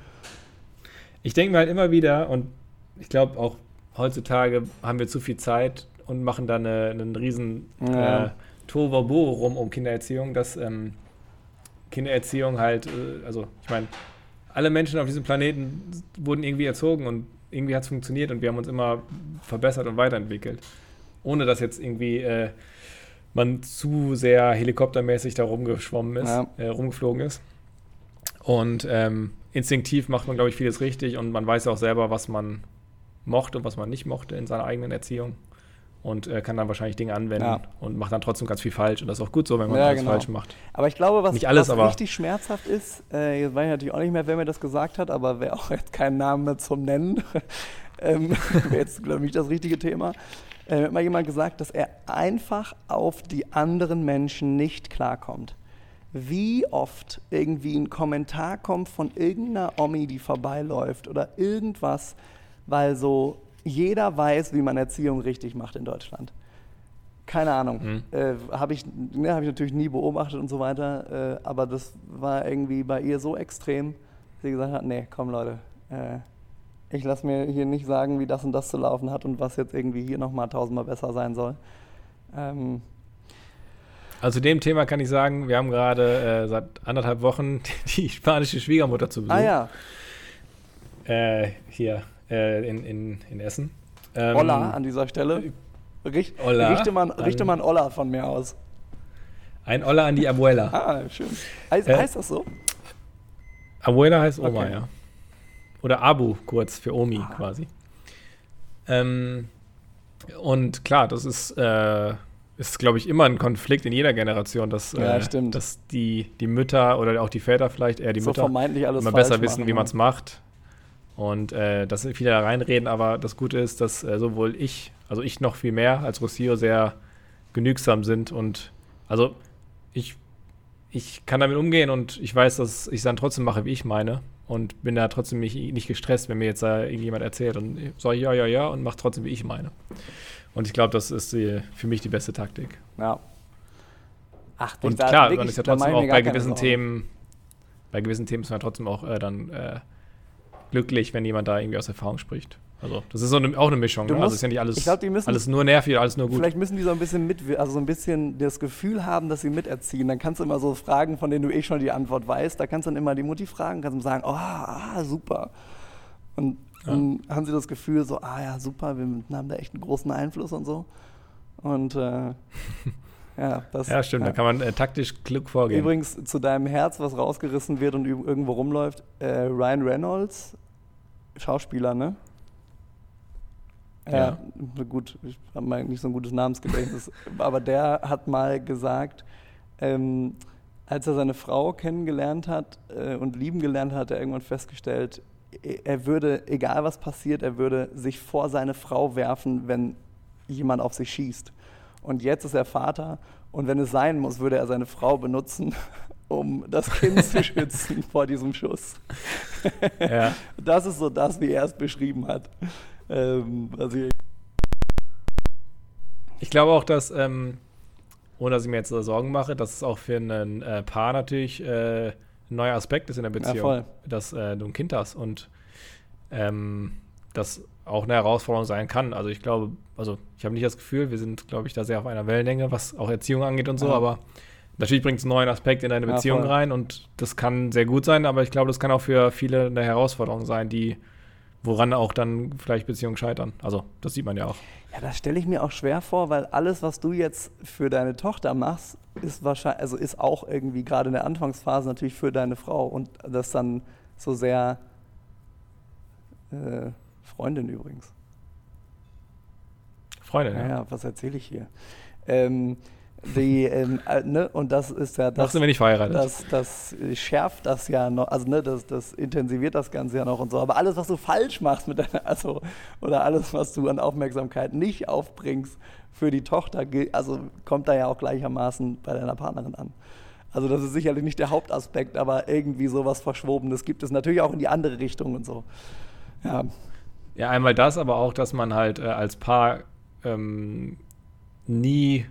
Ich 1.21 1.33
denke 1.33 1.51
mir 1.51 1.57
halt 1.57 1.69
immer 1.69 1.91
wieder, 1.91 2.29
und 2.29 2.47
ich 2.97 3.09
glaube 3.09 3.37
auch 3.37 3.57
heutzutage 3.97 4.63
haben 4.81 4.99
wir 4.99 5.07
zu 5.07 5.19
viel 5.19 5.35
Zeit 5.35 5.85
und 6.07 6.23
machen 6.23 6.47
da 6.47 6.55
eine, 6.55 6.91
einen 6.91 7.13
riesen 7.13 7.69
Ja. 7.85 8.27
äh, 8.27 8.29
Tohuwabohu 8.67 9.31
rum 9.31 9.57
um 9.57 9.69
Kindererziehung, 9.69 10.33
dass 10.33 10.55
ähm, 10.55 10.93
Kindererziehung 11.91 12.57
halt, 12.59 12.87
äh, 12.87 13.25
also 13.25 13.47
ich 13.63 13.69
meine, 13.69 13.87
alle 14.53 14.69
Menschen 14.69 14.97
auf 14.99 15.07
diesem 15.07 15.23
Planeten 15.23 15.91
wurden 16.17 16.43
irgendwie 16.43 16.65
erzogen 16.65 17.05
und 17.05 17.27
irgendwie 17.51 17.75
hat 17.75 17.83
es 17.83 17.89
funktioniert 17.89 18.31
und 18.31 18.41
wir 18.41 18.47
haben 18.49 18.57
uns 18.57 18.69
immer 18.69 19.01
verbessert 19.41 19.87
und 19.87 19.97
weiterentwickelt. 19.97 20.59
Ohne 21.23 21.45
dass 21.45 21.59
jetzt 21.59 21.81
irgendwie 21.83 22.19
äh, 22.19 22.49
man 23.33 23.61
zu 23.63 24.15
sehr 24.15 24.51
helikoptermäßig 24.51 25.33
da 25.35 25.43
rumgeschwommen 25.43 26.17
ist, 26.17 26.29
Ja. 26.29 26.47
äh, 26.57 26.67
rumgeflogen 26.67 27.21
ist. 27.21 27.41
Und 28.43 28.87
ähm, 28.89 29.31
instinktiv 29.51 30.09
macht 30.09 30.27
man, 30.27 30.35
glaube 30.35 30.49
ich, 30.49 30.55
vieles 30.55 30.81
richtig 30.81 31.17
und 31.17 31.31
man 31.31 31.45
weiß 31.45 31.67
auch 31.67 31.77
selber, 31.77 32.09
was 32.09 32.27
man 32.27 32.63
mochte 33.25 33.59
und 33.59 33.63
was 33.63 33.77
man 33.77 33.89
nicht 33.89 34.05
mochte 34.05 34.35
in 34.35 34.47
seiner 34.47 34.63
eigenen 34.63 34.91
Erziehung. 34.91 35.35
Und 36.01 36.27
äh, 36.27 36.41
kann 36.41 36.55
dann 36.55 36.69
wahrscheinlich 36.69 36.95
Dinge 36.95 37.13
anwenden 37.13 37.43
Ja. 37.45 37.59
und 37.81 37.97
macht 37.97 38.13
dann 38.13 38.21
trotzdem 38.21 38.47
ganz 38.47 38.61
viel 38.61 38.71
falsch. 38.71 39.01
Und 39.01 39.09
das 39.09 39.19
ist 39.19 39.21
auch 39.25 39.33
gut 39.33 39.49
so, 39.49 39.59
wenn 39.59 39.69
man 39.69 39.77
Ja, 39.79 39.91
genau. 39.93 40.11
falsch 40.11 40.29
macht. 40.29 40.55
Aber 40.71 40.87
ich 40.87 40.95
glaube, 40.95 41.23
was, 41.23 41.43
alles, 41.43 41.67
was 41.67 41.89
richtig 41.89 42.13
schmerzhaft 42.13 42.67
ist, 42.67 43.03
äh, 43.11 43.41
jetzt 43.41 43.53
weiß 43.53 43.65
ich 43.65 43.69
natürlich 43.71 43.93
auch 43.93 43.99
nicht 43.99 44.13
mehr, 44.13 44.25
wer 44.25 44.37
mir 44.37 44.45
das 44.45 44.61
gesagt 44.61 44.97
hat, 44.97 45.11
aber 45.11 45.41
wäre 45.41 45.51
auch 45.53 45.71
jetzt 45.71 45.91
kein 45.91 46.15
Name 46.15 46.43
mehr 46.45 46.57
zum 46.57 46.83
Nennen. 46.83 47.21
Ähm, 48.01 48.35
jetzt, 48.71 49.03
glaube 49.03 49.25
ich, 49.25 49.31
das 49.31 49.49
richtige 49.49 49.77
Thema. 49.77 50.13
Äh, 50.67 50.83
hat 50.83 50.91
mal 50.91 51.01
jemand 51.01 51.25
gesagt, 51.25 51.61
dass 51.61 51.71
er 51.71 51.89
einfach 52.05 52.75
auf 52.87 53.21
die 53.21 53.51
anderen 53.51 54.05
Menschen 54.05 54.55
nicht 54.55 54.89
klarkommt. 54.89 55.55
Wie 56.11 56.65
oft 56.71 57.21
irgendwie 57.29 57.75
ein 57.75 57.89
Kommentar 57.89 58.57
kommt 58.57 58.89
von 58.89 59.11
irgendeiner 59.15 59.73
Omi, 59.77 60.07
die 60.07 60.19
vorbeiläuft 60.19 61.07
oder 61.07 61.29
irgendwas, 61.37 62.15
weil 62.65 62.95
so 62.95 63.37
jeder 63.63 64.15
weiß, 64.15 64.53
wie 64.53 64.61
man 64.61 64.77
Erziehung 64.77 65.21
richtig 65.21 65.55
macht 65.55 65.75
in 65.75 65.85
Deutschland. 65.85 66.33
Keine 67.25 67.53
Ahnung. 67.53 67.79
Mhm. 67.83 68.03
Äh, 68.11 68.35
habe 68.51 68.73
ich, 68.73 68.83
ne, 68.85 69.33
hab 69.33 69.41
ich 69.41 69.47
natürlich 69.47 69.73
nie 69.73 69.89
beobachtet 69.89 70.39
und 70.39 70.49
so 70.49 70.59
weiter, 70.59 71.37
äh, 71.43 71.47
aber 71.47 71.67
das 71.67 71.93
war 72.07 72.47
irgendwie 72.47 72.81
bei 72.83 73.01
ihr 73.01 73.19
so 73.19 73.37
extrem, 73.37 73.93
dass 73.93 74.41
sie 74.41 74.51
gesagt 74.51 74.73
hat, 74.73 74.83
nee, 74.83 75.07
komm 75.11 75.29
Leute, 75.29 75.59
äh, 75.89 76.19
ich 76.91 77.03
lasse 77.03 77.25
mir 77.25 77.45
hier 77.45 77.65
nicht 77.65 77.85
sagen, 77.85 78.19
wie 78.19 78.25
das 78.25 78.43
und 78.43 78.51
das 78.51 78.69
zu 78.69 78.77
laufen 78.77 79.11
hat 79.11 79.25
und 79.25 79.39
was 79.39 79.55
jetzt 79.57 79.73
irgendwie 79.73 80.05
hier 80.05 80.17
nochmal 80.17 80.49
tausendmal 80.49 80.85
besser 80.85 81.13
sein 81.13 81.35
soll. 81.35 81.55
Ähm, 82.35 82.81
Also 84.21 84.37
zu 84.39 84.41
dem 84.41 84.59
Thema 84.59 84.85
kann 84.85 84.99
ich 84.99 85.07
sagen, 85.09 85.47
wir 85.47 85.57
haben 85.57 85.69
gerade 85.69 86.43
äh, 86.43 86.47
seit 86.47 86.65
anderthalb 86.85 87.21
Wochen 87.21 87.61
die 87.97 88.09
spanische 88.09 88.59
Schwiegermutter 88.59 89.09
zu 89.09 89.21
Besuch. 89.21 89.33
ah 89.35 89.41
ja, 89.41 89.69
Äh, 91.05 91.51
hier 91.69 92.01
äh, 92.29 92.67
in, 92.67 92.83
in, 92.83 93.19
in 93.31 93.39
Essen. 93.39 93.71
Ähm, 94.15 94.35
Olla 94.35 94.71
an 94.71 94.83
dieser 94.83 95.07
Stelle. 95.07 95.51
Richt, 96.05 96.33
Olla 96.43 96.69
richte, 96.69 96.91
man, 96.91 97.11
an- 97.11 97.19
richte 97.23 97.45
man 97.45 97.61
Olla 97.61 97.89
von 97.89 98.09
mir 98.09 98.25
aus. 98.25 98.55
Ein 99.65 99.83
Olla 99.83 100.07
an 100.07 100.15
die 100.15 100.27
Abuela. 100.27 100.69
Ah, 100.73 101.09
schön. 101.09 101.27
Heißt, 101.69 101.87
Äh, 101.87 101.95
heißt 101.97 102.15
das 102.15 102.27
so? 102.29 102.43
Abuela 103.81 104.21
heißt 104.21 104.39
Oma, 104.39 104.61
Okay. 104.61 104.71
ja. 104.71 104.87
Oder 105.81 106.01
Abu 106.01 106.35
kurz 106.45 106.77
für 106.79 106.93
Omi 106.93 107.19
Ah. 107.19 107.33
quasi. 107.35 107.67
Ähm, 108.87 109.47
und 110.41 110.83
klar, 110.83 111.07
das 111.07 111.25
ist, 111.25 111.51
äh, 111.51 112.13
ist 112.57 112.77
glaube 112.79 112.97
ich, 112.97 113.07
immer 113.07 113.23
ein 113.25 113.37
Konflikt 113.37 113.85
in 113.85 113.93
jeder 113.93 114.13
Generation, 114.13 114.69
dass, 114.69 114.93
Ja, 114.93 115.17
äh, 115.17 115.49
dass 115.49 115.79
die, 115.87 116.29
die 116.39 116.47
Mütter 116.47 116.99
oder 116.99 117.21
auch 117.21 117.29
die 117.29 117.39
Väter 117.39 117.69
vielleicht, 117.69 117.99
eher 117.99 118.13
die 118.13 118.19
so 118.19 118.31
Mütter, 118.31 118.45
immer 118.45 119.11
besser 119.11 119.41
wissen, 119.41 119.61
machen, 119.61 119.67
wie 119.67 119.73
man 119.73 119.85
es 119.85 119.93
macht. 119.93 120.41
Und 121.15 121.51
äh, 121.51 121.85
dass 121.85 122.07
viele 122.13 122.29
da 122.31 122.41
reinreden, 122.41 122.87
aber 122.87 123.17
das 123.17 123.35
Gute 123.35 123.59
ist, 123.59 123.81
dass 123.81 124.03
äh, 124.03 124.19
sowohl 124.19 124.55
ich, 124.55 124.91
also 125.09 125.21
ich 125.21 125.41
noch 125.41 125.55
viel 125.55 125.71
mehr 125.71 125.99
als 126.01 126.21
Rossio 126.21 126.55
sehr 126.55 126.93
genügsam 127.53 128.03
sind 128.03 128.31
und 128.31 128.71
also 129.07 129.35
ich, 129.93 130.15
ich 130.91 131.25
kann 131.25 131.39
damit 131.39 131.57
umgehen 131.57 131.89
und 131.89 132.19
ich 132.21 132.33
weiß, 132.33 132.57
dass 132.57 132.87
ich 132.87 132.97
es 132.97 133.03
dann 133.03 133.15
trotzdem 133.17 133.43
mache, 133.43 133.65
wie 133.65 133.71
ich 133.71 133.83
meine 133.83 134.21
und 134.49 134.81
bin 134.81 134.95
da 134.95 135.07
trotzdem 135.09 135.39
nicht, 135.39 135.55
nicht 135.55 135.87
gestresst, 135.87 136.27
wenn 136.27 136.39
mir 136.39 136.45
jetzt 136.45 136.63
da 136.63 136.83
irgendjemand 136.83 137.23
erzählt 137.23 137.55
und 137.55 137.77
ich 137.77 137.91
sage 137.99 138.17
ja, 138.17 138.33
ja, 138.33 138.47
ja 138.47 138.67
und 138.67 138.81
mache 138.81 138.97
trotzdem, 138.97 139.23
wie 139.23 139.29
ich 139.29 139.43
meine. 139.43 139.69
Und 140.55 140.65
ich 140.65 140.73
glaube, 140.73 140.91
das 140.91 141.11
ist 141.11 141.33
die, 141.33 141.61
für 141.75 141.85
mich 141.85 142.01
die 142.01 142.09
beste 142.09 142.33
Taktik. 142.33 142.79
Ja. 142.97 143.19
Ach, 144.57 144.75
Und 144.81 144.97
klar, 144.97 145.33
man 145.35 145.47
ist 145.47 145.57
ja 145.57 145.63
trotzdem 145.63 145.93
auch 145.93 146.07
bei 146.07 146.23
gewissen. 146.23 146.55
Themen, 146.55 147.07
bei 147.91 148.01
gewissen 148.01 148.25
Themen 148.25 148.41
ist 148.41 148.49
man 148.49 148.59
trotzdem 148.59 148.87
auch 148.87 149.03
äh, 149.03 149.19
dann 149.19 149.51
äh, 149.51 149.81
glücklich, 150.71 151.13
wenn 151.13 151.23
jemand 151.25 151.47
da 151.47 151.59
irgendwie 151.59 151.77
aus 151.77 151.87
Erfahrung 151.87 152.17
spricht. 152.17 152.57
Also 152.81 153.03
das 153.11 153.21
ist 153.21 153.29
so 153.29 153.37
eine, 153.37 153.57
auch 153.57 153.67
eine 153.67 153.75
Mischung. 153.75 154.05
Ne? 154.05 154.13
musst- 154.13 154.23
Also 154.23 154.35
ist 154.35 154.41
ja 154.41 154.47
nicht 154.47 154.59
alles, 154.59 154.77
ich 154.77 154.83
glaub, 154.83 154.99
die 154.99 155.09
müssen- 155.09 155.27
alles 155.29 155.47
nur 155.47 155.63
nervig 155.63 155.99
alles 155.99 156.15
nur 156.17 156.27
gut. 156.27 156.37
Vielleicht 156.37 156.55
müssen 156.57 156.77
die 156.77 156.83
so 156.83 156.91
ein 156.91 156.99
bisschen 156.99 157.27
mit, 157.27 157.41
also 157.59 157.73
so 157.73 157.79
ein 157.79 157.85
bisschen 157.85 158.37
das 158.37 158.59
Gefühl 158.59 159.05
haben, 159.05 159.27
dass 159.29 159.41
sie 159.41 159.49
miterziehen. 159.49 160.07
Dann 160.07 160.17
kannst 160.19 160.39
du 160.39 160.43
immer 160.45 160.59
so 160.59 160.75
Fragen, 160.75 161.17
von 161.17 161.29
denen 161.29 161.43
du 161.43 161.53
eh 161.53 161.61
schon 161.61 161.79
die 161.79 161.91
Antwort 161.91 162.27
weißt, 162.27 162.59
da 162.59 162.67
kannst 162.67 162.85
du 162.85 162.91
dann 162.91 162.97
immer 162.97 163.15
die 163.15 163.23
Mutti 163.23 163.45
fragen, 163.47 163.81
kannst 163.81 163.97
du 163.97 164.01
sagen, 164.01 164.23
oh, 164.25 164.29
ah, 164.31 165.03
super. 165.03 165.49
Und 166.35 166.57
dann 166.85 167.19
haben 167.29 167.45
sie 167.45 167.51
das 167.51 167.67
Gefühl 167.67 168.05
so, 168.05 168.21
ah 168.21 168.41
ja, 168.41 168.59
super, 168.59 168.97
wir 168.97 169.03
haben 169.37 169.49
da 169.49 169.55
echt 169.55 169.73
einen 169.73 169.81
großen 169.81 170.09
Einfluss 170.11 170.53
und 170.53 170.63
so. 170.65 170.85
Und 171.57 171.95
äh, 171.95 171.99
ja, 173.37 173.63
das. 173.73 173.89
ja, 173.89 174.01
stimmt, 174.01 174.25
da 174.25 174.31
kann 174.31 174.45
man 174.45 174.61
äh, 174.61 174.71
taktisch 174.71 175.13
klug 175.25 175.49
vorgehen. 175.49 175.81
Übrigens 175.81 176.17
zu 176.23 176.39
deinem 176.39 176.65
Herz, 176.67 176.99
was 177.01 177.17
rausgerissen 177.17 177.81
wird 177.81 177.95
und 177.95 178.05
irgendwo 178.05 178.53
rumläuft, 178.53 179.03
äh, 179.19 179.27
Ryan 179.47 179.81
Reynolds, 179.81 180.55
Schauspieler, 181.35 181.93
ne? 181.93 182.15
Ja. 184.11 184.37
Ja, 184.77 184.83
gut, 184.83 185.17
ich 185.23 185.37
habe 185.55 185.65
mal 185.65 185.83
nicht 185.83 186.01
so 186.01 186.07
ein 186.07 186.13
gutes 186.13 186.31
Namensgedächtnis, 186.31 187.11
aber 187.37 187.59
der 187.59 188.01
hat 188.03 188.27
mal 188.27 188.59
gesagt, 188.63 189.23
ähm, 189.79 190.35
als 190.85 191.05
er 191.07 191.13
seine 191.13 191.33
Frau 191.33 191.73
kennengelernt 191.73 192.47
hat 192.47 192.79
äh, 192.89 193.15
und 193.15 193.35
lieben 193.35 193.59
gelernt 193.59 193.91
hat, 193.91 193.99
hat 193.99 194.11
er 194.11 194.19
irgendwann 194.19 194.41
festgestellt, 194.41 195.21
e- 195.63 195.79
er 195.83 196.05
würde, 196.05 196.47
egal 196.47 196.83
was 196.83 196.97
passiert, 196.97 197.43
er 197.43 197.57
würde 197.57 197.89
sich 197.93 198.19
vor 198.19 198.49
seine 198.49 198.73
Frau 198.73 199.15
werfen, 199.15 199.67
wenn 199.67 199.95
jemand 200.47 200.81
auf 200.81 200.93
sich 200.93 201.11
schießt. 201.13 201.51
Und 202.01 202.23
jetzt 202.23 202.43
ist 202.45 202.55
er 202.55 202.65
Vater 202.65 203.19
und 203.51 203.67
wenn 203.67 203.79
es 203.79 203.91
sein 203.91 204.19
muss, 204.19 204.39
würde 204.39 204.57
er 204.57 204.67
seine 204.67 204.85
Frau 204.85 205.17
benutzen, 205.17 205.75
um 206.27 206.65
das 206.69 206.89
Kind 206.89 207.23
zu 207.23 207.43
schützen 207.43 208.03
vor 208.03 208.25
diesem 208.25 208.53
Schuss. 208.53 208.95
ja. 209.99 210.33
Das 210.57 210.85
ist 210.85 210.97
so 210.99 211.09
das, 211.09 211.39
wie 211.39 211.51
er 211.51 211.65
es 211.65 211.73
beschrieben 211.73 212.27
hat. 212.27 212.49
Ähm, 213.09 213.69
also 213.77 213.97
ich, 216.39 216.49
glaube 216.49 216.71
auch, 216.71 216.83
dass, 216.83 217.11
ähm, 217.11 217.57
ohne 218.37 218.55
dass 218.55 218.63
ich 218.63 218.69
mir 218.69 218.77
jetzt 218.77 218.89
so 218.89 219.01
Sorgen 219.01 219.31
mache, 219.31 219.55
dass 219.55 219.73
es 219.73 219.83
auch 219.83 219.97
für 219.97 220.17
ein 220.17 220.61
äh, 220.61 220.83
Paar 220.83 221.13
natürlich 221.13 221.61
äh, 221.63 222.09
ein 222.09 222.13
neuer 222.55 222.75
Aspekt 222.75 223.09
ist 223.09 223.17
in 223.17 223.23
der 223.23 223.29
Beziehung, 223.29 223.59
voll. 223.61 223.85
dass 224.05 224.33
äh, 224.33 224.55
du 224.55 224.65
ein 224.65 224.73
Kind 224.73 224.93
hast 224.93 225.15
und 225.15 225.49
ähm, 226.31 226.93
das 227.33 227.61
auch 227.85 228.03
eine 228.03 228.13
Herausforderung 228.13 228.65
sein 228.65 228.87
kann. 228.87 229.13
Also 229.13 229.29
ich 229.29 229.41
glaube, 229.41 229.71
also 229.97 230.17
ich 230.37 230.45
habe 230.45 230.53
nicht 230.53 230.65
das 230.65 230.77
Gefühl, 230.77 231.11
wir 231.11 231.17
sind, 231.17 231.47
glaube 231.47 231.67
ich, 231.67 231.73
da 231.73 231.83
sehr 231.83 231.99
auf 231.99 232.05
einer 232.05 232.27
Wellenlänge, 232.27 232.71
was 232.71 232.97
auch 232.97 233.09
Erziehung 233.09 233.43
angeht 233.43 233.67
und 233.67 233.77
so, 233.79 233.87
Ja. 233.87 233.93
aber 233.95 234.19
natürlich 234.77 235.03
bringt 235.03 235.19
es 235.19 235.25
einen 235.25 235.29
neuen 235.33 235.49
Aspekt 235.49 235.83
in 235.83 235.89
deine 235.89 236.07
Ja, 236.07 236.13
Beziehung 236.13 236.41
voll. 236.41 236.49
rein 236.51 236.71
und 236.71 237.07
das 237.17 237.35
kann 237.35 237.71
sehr 237.71 237.85
gut 237.85 238.05
sein, 238.05 238.25
aber 238.25 238.43
ich 238.43 238.51
glaube, 238.51 238.67
das 238.67 238.79
kann 238.79 238.91
auch 238.91 239.01
für 239.01 239.31
viele 239.31 239.65
eine 239.67 239.83
Herausforderung 239.83 240.45
sein, 240.45 240.69
die 240.69 240.97
woran 241.63 241.93
auch 241.93 242.13
dann 242.13 242.53
vielleicht 242.57 242.87
Beziehungen 242.87 243.17
scheitern. 243.17 243.53
Also 243.61 243.83
das 244.01 244.13
sieht 244.13 244.25
man 244.25 244.37
ja 244.37 244.45
auch. 244.45 244.55
ja, 244.93 245.01
das 245.01 245.17
stelle 245.17 245.39
ich 245.39 245.45
mir 245.45 245.63
auch 245.63 245.71
schwer 245.71 246.01
vor, 246.01 246.29
weil 246.29 246.45
alles, 246.47 246.81
was 246.81 246.99
du 246.99 247.11
jetzt 247.11 247.51
für 247.63 247.89
deine 247.89 248.15
Tochter 248.15 248.53
machst, 248.53 248.97
ist 249.21 249.43
wahrscheinlich, 249.43 249.81
also 249.81 249.97
ist 249.97 250.19
auch 250.19 250.47
irgendwie 250.47 250.83
gerade 250.83 251.09
in 251.09 251.13
der 251.13 251.25
Anfangsphase 251.25 251.87
natürlich 251.87 252.13
für 252.13 252.31
deine 252.31 252.55
Frau 252.55 252.87
und 252.87 253.09
das 253.27 253.51
dann 253.51 253.81
so 254.17 254.33
sehr 254.33 254.77
äh, 256.51 256.91
Freundin 257.23 257.69
übrigens. 257.69 258.13
Freundin, 260.21 260.55
Ja, 260.55 260.67
ja. 260.67 260.85
was 260.89 261.03
erzähle 261.03 261.37
ich 261.37 261.45
hier? 261.45 261.67
Ähm, 262.27 262.77
die, 263.35 263.65
äh, 263.65 263.85
ne, 264.23 264.49
und 264.49 264.71
das 264.71 264.91
ist 264.91 265.17
ja 265.17 265.31
das, 265.31 265.51
sind 265.51 265.61
wir 265.61 265.67
nicht 265.67 265.77
verheiratet. 265.77 266.15
das, 266.15 266.45
das 266.49 266.95
schärft 267.13 267.65
das 267.65 267.87
ja 267.87 268.09
noch, 268.09 268.27
also 268.29 268.47
ne, 268.47 268.63
das, 268.63 268.85
das 268.85 269.13
intensiviert 269.13 269.75
das 269.75 269.91
Ganze 269.91 270.17
ja 270.17 270.25
noch 270.25 270.39
und 270.39 270.51
so. 270.51 270.59
Aber 270.59 270.77
alles, 270.77 270.95
was 270.95 271.07
du 271.07 271.17
falsch 271.17 271.61
machst 271.61 271.87
mit 271.87 271.99
deiner, 271.99 272.25
also, 272.25 272.61
oder 273.01 273.23
alles, 273.23 273.53
was 273.53 273.73
du 273.73 273.89
an 273.89 273.99
Aufmerksamkeit 273.99 274.73
nicht 274.73 275.09
aufbringst 275.09 275.77
für 276.11 276.31
die 276.31 276.43
Tochter, 276.43 276.85
also 277.11 277.39
kommt 277.65 277.87
da 277.87 277.93
ja 277.93 278.07
auch 278.07 278.17
gleichermaßen 278.17 278.99
bei 279.01 279.13
deiner 279.13 279.35
Partnerin 279.35 279.75
an. 279.75 279.93
Also 280.51 280.67
das 280.67 280.81
ist 280.81 280.93
sicherlich 280.93 281.23
nicht 281.23 281.39
der 281.39 281.49
Hauptaspekt, 281.49 282.17
aber 282.17 282.47
irgendwie 282.47 282.87
sowas 282.87 283.21
Verschwobenes 283.21 283.85
gibt 283.85 284.01
es 284.01 284.11
natürlich 284.11 284.41
auch 284.41 284.51
in 284.53 284.59
die 284.59 284.67
andere 284.67 284.99
Richtung 284.99 285.35
und 285.35 285.45
so. 285.45 285.63
Ja, 286.43 286.63
Ja, 287.35 287.49
einmal 287.49 287.75
das, 287.75 287.97
aber 287.97 288.15
auch, 288.15 288.33
dass 288.33 288.53
man 288.53 288.73
halt 288.73 288.99
äh, 288.99 289.03
als 289.03 289.35
Paar 289.35 289.81
ähm, 290.23 290.97
nie 291.67 292.25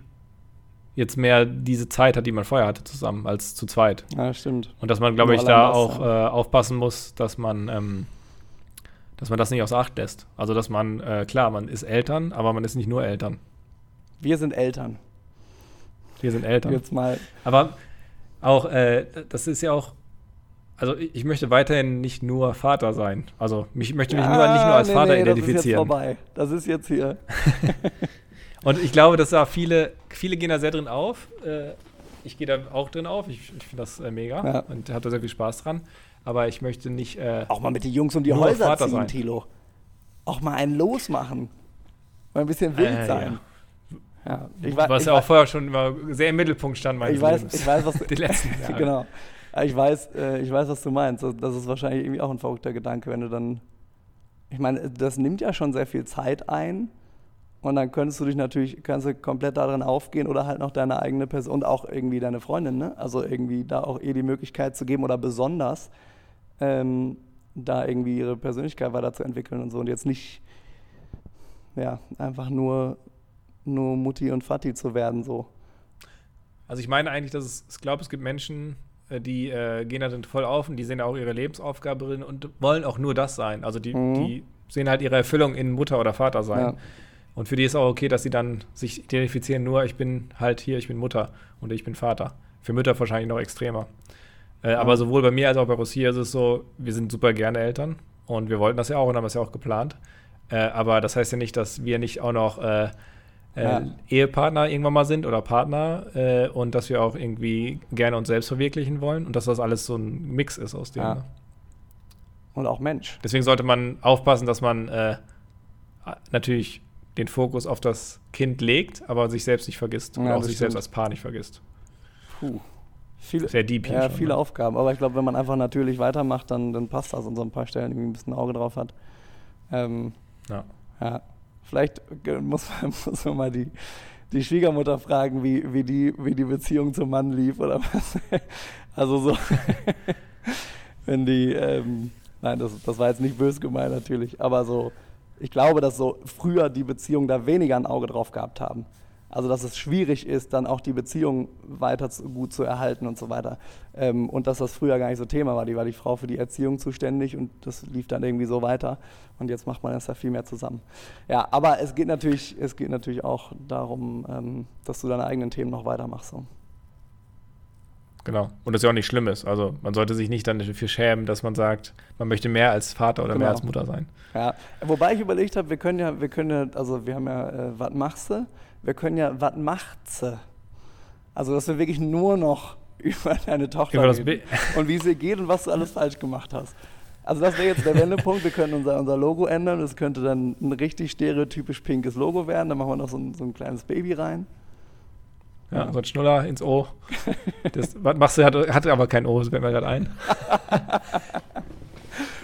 jetzt 0.99 1.15
mehr 1.15 1.45
diese 1.45 1.87
Zeit 1.87 2.17
hat, 2.17 2.27
die 2.27 2.31
man 2.31 2.43
vorher 2.43 2.67
hatte, 2.67 2.83
zusammen, 2.83 3.25
als 3.25 3.55
zu 3.55 3.65
zweit. 3.65 4.05
Ja, 4.15 4.33
stimmt. 4.33 4.75
Und 4.81 4.91
dass 4.91 4.99
man, 4.99 5.15
glaube 5.15 5.33
ich, 5.33 5.41
da 5.43 5.69
auch 5.69 5.99
äh, 5.99 6.03
aufpassen 6.03 6.77
muss, 6.77 7.15
dass 7.15 7.37
man, 7.37 7.69
ähm, 7.69 8.05
dass 9.17 9.29
man 9.29 9.39
das 9.39 9.49
nicht 9.49 9.63
aus 9.63 9.71
Acht 9.71 9.97
lässt. 9.97 10.27
Also, 10.35 10.53
dass 10.53 10.69
man, 10.69 10.99
äh, 10.99 11.25
klar, 11.27 11.49
man 11.51 11.69
ist 11.69 11.83
Eltern, 11.83 12.33
aber 12.33 12.51
man 12.51 12.65
ist 12.65 12.75
nicht 12.75 12.87
nur 12.87 13.03
Eltern. 13.03 13.39
Wir 14.19 14.37
sind 14.37 14.51
Eltern. 14.51 14.99
Wir 16.19 16.31
sind 16.31 16.43
Eltern. 16.43 16.73
Jetzt 16.73 16.91
mal. 16.91 17.17
Aber 17.45 17.77
auch, 18.41 18.65
äh, 18.65 19.05
das 19.29 19.47
ist 19.47 19.61
ja 19.61 19.71
auch, 19.71 19.93
also 20.75 20.95
ich 20.97 21.23
möchte 21.23 21.49
weiterhin 21.49 22.01
nicht 22.01 22.23
nur 22.23 22.53
Vater 22.53 22.91
sein. 22.93 23.23
Also 23.37 23.67
ich 23.73 23.93
möchte 23.93 24.17
mich 24.17 24.25
nur, 24.25 24.35
nicht 24.35 24.65
nur 24.65 24.75
als 24.75 24.89
nee, 24.89 24.93
Vater 24.93 25.13
nee, 25.13 25.23
Das 25.23 25.29
ist 25.29 25.37
jetzt 25.37 25.47
identifizieren. 25.47 25.77
vorbei. 25.77 26.17
Das 26.33 26.51
ist 26.51 26.67
jetzt 26.67 26.87
hier. 26.87 27.17
Und 28.63 28.79
ich 28.79 28.91
glaube, 28.91 29.17
dass 29.17 29.29
da 29.29 29.45
viele, 29.45 29.93
viele 30.09 30.35
gehen 30.37 30.49
da 30.49 30.59
sehr 30.59 30.71
drin 30.71 30.87
auf. 30.87 31.27
Äh, 31.45 31.71
ich 32.23 32.37
gehe 32.37 32.45
da 32.47 32.57
auch 32.73 32.89
drin 32.89 33.05
auf. 33.05 33.27
Ich, 33.27 33.53
ich 33.57 33.63
finde 33.63 33.83
das 33.83 33.99
äh, 33.99 34.11
mega 34.11 34.43
Ja. 34.45 34.59
und 34.67 34.89
habe 34.89 35.01
da 35.01 35.09
sehr 35.09 35.19
viel 35.21 35.29
Spaß 35.29 35.63
dran. 35.63 35.81
Aber 36.25 36.47
ich 36.47 36.61
möchte 36.61 36.89
nicht. 36.89 37.17
Äh, 37.17 37.45
Auch 37.47 37.61
mal 37.61 37.71
mit 37.71 37.83
den 37.85 37.93
Jungs 37.93 38.15
um 38.15 38.23
die 38.23 38.33
Häuser 38.33 38.65
Vater 38.65 38.85
ziehen, 38.87 38.95
sein. 38.95 39.07
Tilo. 39.07 39.45
Auch 40.25 40.41
mal 40.41 40.53
einen 40.55 40.75
losmachen. 40.75 41.49
Mal 42.33 42.41
ein 42.41 42.47
bisschen 42.47 42.75
wild 42.77 42.89
Äh, 42.99 43.05
sein. 43.05 43.39
Ja. 44.25 44.49
Ich, 44.61 44.75
wei- 44.75 44.89
was 44.89 45.03
ich, 45.03 45.07
ja 45.07 45.13
auch 45.13 45.23
vorher 45.23 45.47
schon 45.47 45.67
immer 45.67 45.93
sehr 46.11 46.29
im 46.29 46.35
Mittelpunkt 46.35 46.77
stand 46.77 46.99
meines 46.99 47.15
ich 47.15 47.21
weiß, 47.21 47.41
Lebens. 47.41 47.53
ich 47.61 47.65
weiß, 47.65 47.85
was 47.85 47.99
Die 48.09 48.15
letzten 48.15 48.49
Jahre. 48.61 48.73
genau. 48.73 49.05
Ja, 49.55 49.63
Ich 49.63 49.75
weiß, 49.75 50.09
äh, 50.15 50.39
ich 50.41 50.51
weiß, 50.51 50.67
was 50.67 50.81
du 50.81 50.91
meinst. 50.91 51.23
Das- 51.23 51.37
Das 51.37 51.55
ist 51.55 51.65
wahrscheinlich 51.67 52.03
irgendwie 52.03 52.19
auch 52.21 52.29
ein 52.29 52.37
verrückter 52.39 52.73
Gedanke, 52.73 53.09
wenn 53.09 53.21
du 53.21 53.29
dann. 53.29 53.61
Ich 54.49 54.59
meine, 54.59 54.89
das 54.89 55.17
nimmt 55.17 55.39
ja 55.41 55.53
schon 55.53 55.71
sehr 55.73 55.87
viel 55.87 56.03
Zeit 56.03 56.49
ein. 56.49 56.89
Und 57.61 57.75
dann 57.75 57.91
könntest 57.91 58.19
du 58.21 58.25
dich 58.25 58.35
natürlich, 58.37 58.83
kannst 58.83 59.05
du 59.05 59.13
komplett 59.13 59.57
darin 59.57 59.83
aufgehen 59.83 60.27
oder 60.27 60.45
halt 60.45 60.59
noch 60.59 60.71
deine 60.71 61.01
eigene 61.01 61.27
Person 61.27 61.55
und 61.55 61.65
auch 61.65 61.83
irgendwie 61.85 62.21
deine 62.21 62.39
Freundin, 62.39 62.77
ne? 62.77 62.97
Also 62.97 63.21
irgendwie 63.23 63.65
da 63.65 63.83
auch 63.83 63.99
ihr 63.99 64.13
die 64.13 64.23
Möglichkeit 64.23 64.77
zu 64.77 64.85
geben 64.85 65.03
oder 65.03 65.17
besonders 65.17 65.89
ähm, 66.61 67.17
da 67.55 67.85
irgendwie 67.85 68.17
ihre 68.17 68.37
Persönlichkeit 68.37 68.93
weiterzuentwickeln 68.93 69.61
und 69.61 69.71
so. 69.71 69.79
Und 69.79 69.87
jetzt 69.87 70.05
nicht, 70.05 70.41
ja, 71.75 71.99
einfach 72.17 72.49
nur, 72.49 72.97
nur 73.65 73.97
Mutti 73.97 74.31
und 74.31 74.43
Vati 74.47 74.73
zu 74.73 74.93
werden, 74.93 75.23
so. 75.23 75.45
Also 76.67 76.81
ich 76.81 76.87
meine 76.87 77.09
eigentlich, 77.11 77.31
dass 77.31 77.43
es, 77.43 77.65
ich 77.69 77.81
glaube, 77.81 78.01
es 78.03 78.09
gibt 78.09 78.23
Menschen, 78.23 78.75
äh, 79.09 79.19
die 79.19 79.49
äh, 79.49 79.83
gehen 79.85 80.01
da 80.01 80.07
dann 80.07 80.23
voll 80.23 80.45
auf 80.45 80.69
und 80.69 80.77
die 80.77 80.83
sehen 80.83 81.01
auch 81.01 81.17
ihre 81.17 81.33
Lebensaufgabe 81.33 82.05
drin 82.05 82.23
und 82.23 82.49
wollen 82.61 82.83
auch 82.85 82.97
nur 82.99 83.13
das 83.13 83.35
sein. 83.35 83.63
Also 83.65 83.79
die, 83.79 83.93
Mhm. 83.95 84.13
die 84.13 84.43
sehen 84.69 84.87
halt 84.87 85.01
ihre 85.01 85.17
Erfüllung 85.17 85.55
in 85.55 85.71
Mutter 85.71 85.99
oder 85.99 86.13
Vater 86.13 86.43
sein. 86.43 86.59
Ja. 86.59 86.73
Und 87.39 87.47
für 87.47 87.55
die 87.55 87.63
ist 87.63 87.73
auch 87.73 87.87
okay, 87.87 88.09
dass 88.09 88.23
sie 88.23 88.29
dann 88.29 88.65
sich 88.73 89.05
identifizieren, 89.05 89.63
nur 89.63 89.85
ich 89.85 89.95
bin 89.95 90.27
halt 90.37 90.59
hier, 90.59 90.77
ich 90.77 90.89
bin 90.89 90.97
Mutter 90.97 91.29
und 91.61 91.71
ich 91.71 91.85
bin 91.85 91.95
Vater. 91.95 92.33
Für 92.61 92.73
Mütter 92.73 92.99
wahrscheinlich 92.99 93.29
noch 93.29 93.39
extremer. 93.39 93.87
Äh, 94.61 94.73
Aber 94.73 94.97
sowohl 94.97 95.21
bei 95.21 95.31
mir 95.31 95.47
als 95.47 95.55
auch 95.55 95.65
bei 95.65 95.73
Rossier 95.73 96.09
ist 96.09 96.17
es 96.17 96.33
so, 96.33 96.65
wir 96.77 96.91
sind 96.91 97.09
super 97.09 97.31
gerne 97.31 97.59
Eltern 97.59 97.95
und 98.25 98.49
wir 98.49 98.59
wollten 98.59 98.75
das 98.75 98.89
ja 98.89 98.97
auch 98.97 99.07
und 99.07 99.15
haben 99.15 99.23
das 99.23 99.35
ja 99.35 99.41
auch 99.41 99.53
geplant. 99.53 99.95
Äh, 100.49 100.57
aber 100.57 100.99
das 100.99 101.15
heißt 101.15 101.31
ja 101.31 101.37
nicht, 101.37 101.55
dass 101.55 101.85
wir 101.85 101.97
nicht 101.97 102.19
auch 102.19 102.33
noch 102.33 102.61
äh, 102.61 102.89
äh, 103.55 103.63
Ja. 103.63 103.81
Ehepartner 104.09 104.67
irgendwann 104.67 104.91
mal 104.91 105.05
sind 105.05 105.25
oder 105.25 105.41
Partner 105.41 106.07
äh, 106.15 106.49
und 106.49 106.75
dass 106.75 106.89
wir 106.89 107.01
auch 107.01 107.15
irgendwie 107.15 107.79
gerne 107.93 108.17
uns 108.17 108.27
selbst 108.27 108.49
verwirklichen 108.49 108.99
wollen 108.99 109.25
und 109.25 109.37
dass 109.37 109.45
das 109.45 109.61
alles 109.61 109.85
so 109.85 109.95
ein 109.95 110.25
Mix 110.35 110.57
ist 110.57 110.75
aus 110.75 110.91
dem. 110.91 111.03
Ja. 111.03 111.15
Ne? 111.15 111.23
Und 112.53 112.67
auch 112.67 112.81
Mensch. 112.81 113.17
Deswegen 113.23 113.43
sollte 113.45 113.63
man 113.63 113.97
aufpassen, 114.01 114.45
dass 114.45 114.59
man 114.59 114.89
äh, 114.89 115.15
natürlich 116.33 116.81
den 117.17 117.27
Fokus 117.27 117.65
auf 117.67 117.79
das 117.79 118.19
Kind 118.31 118.61
legt, 118.61 119.07
aber 119.09 119.29
sich 119.29 119.43
selbst 119.43 119.67
nicht 119.67 119.77
vergisst. 119.77 120.17
Ja, 120.17 120.23
oder 120.23 120.35
auch 120.37 120.43
sich 120.43 120.53
stimmt. 120.55 120.59
selbst 120.59 120.75
als 120.75 120.87
Paar 120.87 121.09
nicht 121.09 121.21
vergisst. 121.21 121.61
Puh. 122.39 122.59
Viele, 123.21 123.49
Sehr 123.49 123.63
deep 123.63 123.85
hier 123.87 123.95
ja, 123.97 124.03
schon, 124.03 124.17
viele 124.17 124.29
ne? 124.29 124.37
Aufgaben. 124.37 124.77
Aber 124.77 124.93
ich 124.93 124.97
glaube, 124.97 125.15
wenn 125.15 125.25
man 125.25 125.35
einfach 125.35 125.57
natürlich 125.57 125.99
weitermacht, 125.99 126.49
dann, 126.51 126.71
dann 126.71 126.87
passt 126.87 127.11
das 127.11 127.25
und 127.25 127.35
so 127.35 127.41
ein 127.41 127.51
paar 127.51 127.67
Stellen 127.67 127.91
irgendwie 127.91 128.07
ein 128.09 128.13
bisschen 128.13 128.33
Auge 128.33 128.53
drauf 128.53 128.77
hat. 128.77 128.93
Ähm, 129.71 130.13
Ja. 130.49 130.63
ja. 131.01 131.21
Vielleicht 131.63 132.01
muss 132.41 132.69
man, 132.81 132.93
muss 133.05 133.25
man 133.25 133.37
mal 133.37 133.51
die, 133.51 133.67
die 134.31 134.43
Schwiegermutter 134.43 134.97
fragen, 134.99 135.43
wie, 135.43 135.73
wie, 135.73 135.83
die, 135.83 136.13
wie 136.17 136.33
die 136.33 136.45
Beziehung 136.45 136.93
zum 136.93 137.09
Mann 137.09 137.33
lief 137.33 137.59
oder 137.59 137.81
was. 137.93 138.17
Also 138.95 139.17
so, 139.19 139.37
wenn 141.05 141.25
die, 141.25 141.53
ähm, 141.53 142.11
nein, 142.41 142.59
das, 142.59 142.71
das 142.83 142.97
war 142.97 143.07
jetzt 143.07 143.21
nicht 143.21 143.37
böse 143.37 143.59
gemeint 143.61 143.93
natürlich, 143.93 144.41
aber 144.41 144.65
so, 144.65 144.91
ich 145.39 145.51
glaube, 145.51 145.81
dass 145.81 145.97
so 145.97 146.17
früher 146.25 146.69
die 146.69 146.83
Beziehungen 146.83 147.27
da 147.27 147.45
weniger 147.45 147.75
ein 147.75 147.85
Auge 147.85 148.07
drauf 148.07 148.31
gehabt 148.31 148.61
haben. 148.61 148.85
Also 149.31 149.47
dass 149.47 149.63
es 149.63 149.77
schwierig 149.77 150.25
ist, 150.25 150.53
dann 150.53 150.65
auch 150.65 150.81
die 150.81 150.91
Beziehung 150.91 151.49
weiter 151.61 152.09
zu, 152.09 152.23
gut 152.29 152.51
zu 152.51 152.63
erhalten 152.63 153.05
und 153.05 153.17
so 153.17 153.29
weiter. 153.29 153.59
Ähm, 153.95 154.27
und 154.27 154.47
dass 154.47 154.57
das 154.57 154.73
früher 154.73 154.97
gar 154.97 155.09
nicht 155.09 155.19
so 155.19 155.25
Thema 155.25 155.55
war. 155.55 155.65
Die 155.65 155.75
war 155.75 155.85
die 155.85 155.93
Frau 155.93 156.15
für 156.15 156.25
die 156.25 156.37
Erziehung 156.37 156.79
zuständig 156.79 157.37
und 157.37 157.51
das 157.61 157.85
lief 157.85 158.07
dann 158.07 158.23
irgendwie 158.23 158.45
so 158.45 158.63
weiter. 158.63 158.97
Und 159.37 159.49
jetzt 159.49 159.67
macht 159.67 159.83
man 159.83 159.93
das 159.93 160.07
ja 160.07 160.15
viel 160.15 160.31
mehr 160.31 160.45
zusammen. 160.45 160.81
Ja, 161.27 161.47
aber 161.51 161.79
es 161.79 161.93
geht 161.93 162.07
natürlich, 162.07 162.55
es 162.59 162.75
geht 162.75 162.89
natürlich 162.89 163.23
auch 163.23 163.51
darum, 163.67 164.25
ähm, 164.27 164.65
dass 164.83 164.99
du 165.01 165.07
deine 165.07 165.25
eigenen 165.25 165.51
Themen 165.51 165.69
noch 165.69 165.85
weitermachst. 165.85 166.31
So. 166.31 166.45
Genau. 168.29 168.49
Und 168.63 168.73
das 168.73 168.83
ja 168.83 168.89
auch 168.89 168.93
nicht 168.93 169.07
schlimm 169.07 169.27
ist. 169.27 169.43
Also 169.45 169.73
man 169.81 169.95
sollte 169.95 170.13
sich 170.13 170.29
nicht 170.29 170.45
dann 170.45 170.59
dafür 170.59 170.87
schämen, 170.87 171.25
dass 171.25 171.41
man 171.41 171.55
sagt, 171.55 171.95
man 172.19 172.27
möchte 172.27 172.47
mehr 172.47 172.71
als 172.71 172.93
Vater 172.93 173.23
oder 173.23 173.33
mehr 173.33 173.47
Genau. 173.47 173.51
als 173.51 173.63
Mutter 173.63 173.85
sein. 173.87 174.07
Ja, 174.35 174.53
wobei 174.81 175.15
ich 175.15 175.19
überlegt 175.19 175.55
habe, 175.55 175.71
wir 175.71 175.77
können 175.77 175.97
ja, 175.97 176.21
wir 176.21 176.27
können 176.27 176.49
ja, 176.51 176.77
also 176.77 177.07
wir 177.07 177.15
haben 177.15 177.25
ja, 177.25 177.49
äh, 177.49 177.79
was 177.79 177.91
machst 177.91 178.29
du? 178.29 178.45
Wir 178.83 178.93
können 178.93 179.17
ja, 179.17 179.33
was 179.41 179.55
macht's? 179.55 180.23
Also, 181.33 181.55
dass 181.55 181.67
wir 181.67 181.79
wirklich 181.79 181.99
nur 181.99 182.37
noch 182.37 182.77
über 182.99 183.35
deine 183.47 183.67
Tochter 183.67 183.97
Über 184.03 184.15
reden 184.15 184.41
und 184.75 184.87
wie 184.87 184.95
es 184.97 185.05
ihr 185.07 185.15
geht 185.15 185.39
und 185.39 185.47
was 185.47 185.63
du 185.63 185.71
alles 185.71 185.89
falsch 185.91 186.19
gemacht 186.19 186.53
hast. 186.53 186.75
Also 187.23 187.41
das 187.41 187.57
wäre 187.57 187.69
jetzt 187.69 187.85
der 187.85 187.95
Wendepunkt. 187.95 188.43
Wir 188.43 188.51
können 188.51 188.73
unser, 188.75 188.99
unser 188.99 189.17
Logo 189.17 189.47
ändern. 189.47 189.79
Das 189.81 189.95
könnte 189.95 190.21
dann 190.21 190.55
ein 190.61 190.73
richtig 190.73 191.11
stereotypisch 191.11 191.81
pinkes 191.81 192.15
Logo 192.15 192.47
werden. 192.47 192.69
Dann 192.69 192.77
machen 192.77 192.89
wir 192.91 192.95
noch 192.95 193.09
so 193.09 193.17
ein, 193.17 193.33
so 193.33 193.43
ein 193.43 193.53
kleines 193.55 193.83
Baby 193.83 194.13
rein. 194.13 194.45
Ja, 195.71 195.91
so 195.93 195.99
ein 195.99 196.05
Schnuller 196.05 196.45
ins 196.45 196.61
O. 196.61 196.87
Das, 197.73 197.95
was 198.03 198.17
machst 198.17 198.37
du? 198.37 198.43
Hatte, 198.45 198.73
hatte 198.73 198.91
aber 198.91 199.07
kein 199.07 199.25
O, 199.25 199.39
das 199.39 199.49
fällt 199.49 199.61
mir 199.61 199.71
gerade 199.71 199.87
ein. 199.87 200.09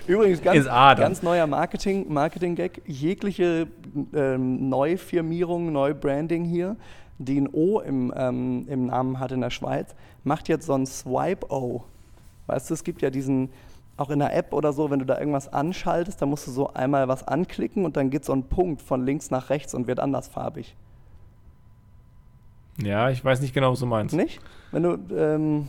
Übrigens, 0.07 0.41
ganz, 0.43 0.57
ganz 0.99 1.23
neuer 1.23 1.47
Marketing- 1.47 2.11
Marketing-Gag. 2.13 2.83
Jegliche 2.85 3.67
ähm, 4.13 4.69
Neufirmierung, 4.69 5.71
Neubranding 5.71 6.45
hier, 6.45 6.75
die 7.17 7.41
ein 7.41 7.49
O 7.51 7.79
im, 7.79 8.13
ähm, 8.15 8.67
im 8.69 8.85
Namen 8.85 9.19
hat 9.19 9.31
in 9.31 9.41
der 9.41 9.49
Schweiz, 9.49 9.95
macht 10.23 10.47
jetzt 10.47 10.67
so 10.67 10.73
ein 10.73 10.85
Swipe-O. 10.85 11.83
Weißt 12.45 12.69
du, 12.69 12.75
es 12.75 12.83
gibt 12.83 13.01
ja 13.01 13.09
diesen, 13.09 13.49
auch 13.97 14.11
in 14.11 14.19
der 14.19 14.35
App 14.35 14.53
oder 14.53 14.71
so, 14.73 14.91
wenn 14.91 14.99
du 14.99 15.05
da 15.05 15.17
irgendwas 15.17 15.51
anschaltest, 15.51 16.21
dann 16.21 16.29
musst 16.29 16.45
du 16.45 16.51
so 16.51 16.73
einmal 16.75 17.07
was 17.07 17.27
anklicken 17.27 17.85
und 17.85 17.97
dann 17.97 18.11
geht 18.11 18.25
so 18.25 18.33
ein 18.33 18.43
Punkt 18.43 18.83
von 18.83 19.03
links 19.03 19.31
nach 19.31 19.49
rechts 19.49 19.73
und 19.73 19.87
wird 19.87 19.99
andersfarbig. 19.99 20.75
Ja, 22.77 23.09
ich 23.09 23.23
weiß 23.23 23.41
nicht 23.41 23.53
genau, 23.53 23.71
was 23.71 23.79
du 23.79 23.85
meinst. 23.85 24.15
Nicht? 24.15 24.39
Wenn 24.71 24.83
du, 24.83 24.97
ähm, 25.15 25.67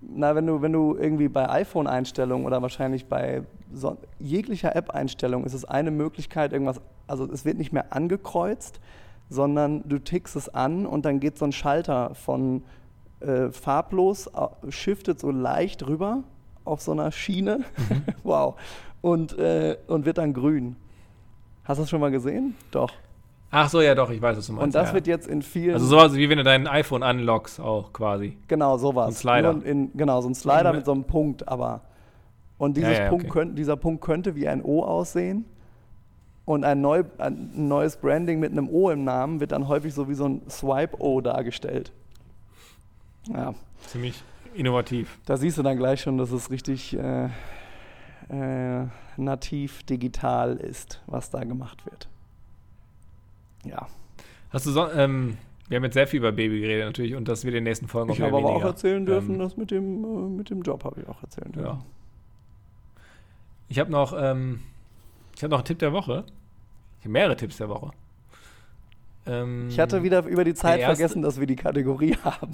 na, 0.00 0.34
wenn 0.34 0.46
du, 0.46 0.62
wenn 0.62 0.72
du 0.72 0.96
irgendwie 0.96 1.28
bei 1.28 1.48
iPhone-Einstellungen 1.48 2.46
oder 2.46 2.62
wahrscheinlich 2.62 3.06
bei 3.06 3.42
so, 3.72 3.96
jeglicher 4.18 4.74
App-Einstellung 4.74 5.44
ist 5.44 5.54
es 5.54 5.64
eine 5.64 5.90
Möglichkeit, 5.90 6.52
irgendwas, 6.52 6.80
also 7.06 7.30
es 7.30 7.44
wird 7.44 7.58
nicht 7.58 7.72
mehr 7.72 7.92
angekreuzt, 7.94 8.80
sondern 9.28 9.88
du 9.88 9.98
tickst 9.98 10.36
es 10.36 10.48
an 10.48 10.86
und 10.86 11.04
dann 11.04 11.20
geht 11.20 11.38
so 11.38 11.44
ein 11.44 11.52
Schalter 11.52 12.14
von 12.14 12.62
äh, 13.20 13.50
farblos, 13.50 14.30
shiftet 14.68 15.20
so 15.20 15.30
leicht 15.30 15.86
rüber 15.86 16.24
auf 16.64 16.80
so 16.80 16.92
einer 16.92 17.12
Schiene. 17.12 17.60
wow. 18.22 18.56
Und, 19.00 19.38
äh, 19.38 19.76
und 19.86 20.04
wird 20.04 20.18
dann 20.18 20.34
grün. 20.34 20.76
Hast 21.64 21.78
du 21.78 21.82
das 21.82 21.90
schon 21.90 22.00
mal 22.00 22.10
gesehen? 22.10 22.56
Doch. 22.70 22.92
Ach 23.52 23.68
so, 23.68 23.80
ja 23.80 23.94
doch, 23.96 24.10
ich 24.10 24.22
weiß, 24.22 24.36
was 24.38 24.46
du 24.46 24.52
meinst. 24.52 24.64
Und 24.64 24.74
das 24.74 24.88
ja. 24.90 24.94
wird 24.94 25.06
jetzt 25.08 25.26
in 25.26 25.42
vielen. 25.42 25.74
Also 25.74 25.86
sowas 25.86 26.14
wie 26.14 26.28
wenn 26.28 26.38
du 26.38 26.44
dein 26.44 26.66
iPhone 26.68 27.02
unlockst 27.02 27.60
auch 27.60 27.92
quasi. 27.92 28.38
Genau, 28.46 28.78
sowas. 28.78 29.06
So 29.06 29.10
ein 29.28 29.42
Slider. 29.42 29.64
In, 29.64 29.90
genau, 29.96 30.20
so 30.20 30.28
ein 30.28 30.34
Slider 30.34 30.70
Und- 30.70 30.76
mit 30.76 30.84
so 30.86 30.92
einem 30.92 31.04
Punkt, 31.04 31.48
aber. 31.48 31.82
Und 32.58 32.76
dieses 32.76 32.96
Ja, 32.98 33.04
ja, 33.04 33.08
Punkt 33.08 33.24
okay. 33.24 33.32
könnt, 33.32 33.58
dieser 33.58 33.76
Punkt 33.76 34.02
könnte 34.04 34.36
wie 34.36 34.46
ein 34.46 34.62
O 34.62 34.82
aussehen. 34.84 35.46
Und 36.44 36.64
ein, 36.64 36.80
neu, 36.80 37.04
ein 37.18 37.50
neues 37.68 37.96
Branding 37.96 38.38
mit 38.38 38.52
einem 38.52 38.68
O 38.68 38.90
im 38.90 39.02
Namen 39.04 39.40
wird 39.40 39.52
dann 39.52 39.66
häufig 39.68 39.94
so 39.94 40.08
wie 40.08 40.14
so 40.14 40.26
ein 40.26 40.42
Swipe-O 40.48 41.20
dargestellt. 41.20 41.92
Ja, 43.32 43.54
Ziemlich 43.86 44.22
innovativ. 44.54 45.18
da 45.26 45.36
siehst 45.36 45.58
du 45.58 45.62
dann 45.62 45.76
gleich 45.76 46.00
schon, 46.00 46.18
dass 46.18 46.32
es 46.32 46.50
richtig 46.50 46.96
äh, 46.98 47.28
äh, 48.30 48.86
nativ 49.16 49.82
digital 49.84 50.56
ist, 50.56 51.00
was 51.06 51.30
da 51.30 51.44
gemacht 51.44 51.84
wird. 51.86 52.08
Ja. 53.64 53.86
Hast 54.50 54.66
du 54.66 54.70
so, 54.70 54.90
ähm, 54.90 55.36
wir 55.68 55.76
haben 55.76 55.84
jetzt 55.84 55.94
sehr 55.94 56.06
viel 56.06 56.18
über 56.18 56.32
Baby 56.32 56.60
geredet 56.60 56.86
natürlich 56.86 57.14
und 57.14 57.28
das 57.28 57.44
wird 57.44 57.54
in 57.54 57.58
den 57.58 57.64
nächsten 57.64 57.88
Folgen 57.88 58.10
Ich 58.10 58.18
wieder 58.18 58.26
habe 58.26 58.38
aber 58.38 58.50
auch 58.50 58.64
erzählen 58.64 59.06
dürfen, 59.06 59.34
Ähm, 59.34 59.38
das 59.38 59.56
mit 59.56 59.70
dem, 59.70 60.04
äh, 60.04 60.28
mit 60.36 60.50
dem 60.50 60.62
Job 60.62 60.84
habe 60.84 61.00
ich 61.00 61.08
auch 61.08 61.22
erzählen 61.22 61.52
dürfen. 61.52 61.66
Ja. 61.66 61.84
Ich 63.68 63.78
habe 63.78 63.90
noch 63.90 64.12
ähm, 64.20 64.60
ich 65.40 65.42
habe 65.42 65.52
noch 65.52 65.60
einen 65.60 65.64
Tipp 65.64 65.78
der 65.78 65.92
Woche. 65.94 66.24
Ich 66.98 67.04
habe 67.04 67.12
mehrere 67.12 67.34
Tipps 67.34 67.56
der 67.56 67.70
Woche. 67.70 67.92
Ähm, 69.26 69.68
ich 69.70 69.80
hatte 69.80 70.02
wieder 70.02 70.22
über 70.26 70.44
die 70.44 70.52
Zeit 70.52 70.82
vergessen, 70.82 71.22
dass 71.22 71.40
wir 71.40 71.46
die 71.46 71.56
Kategorie 71.56 72.14
haben. 72.24 72.52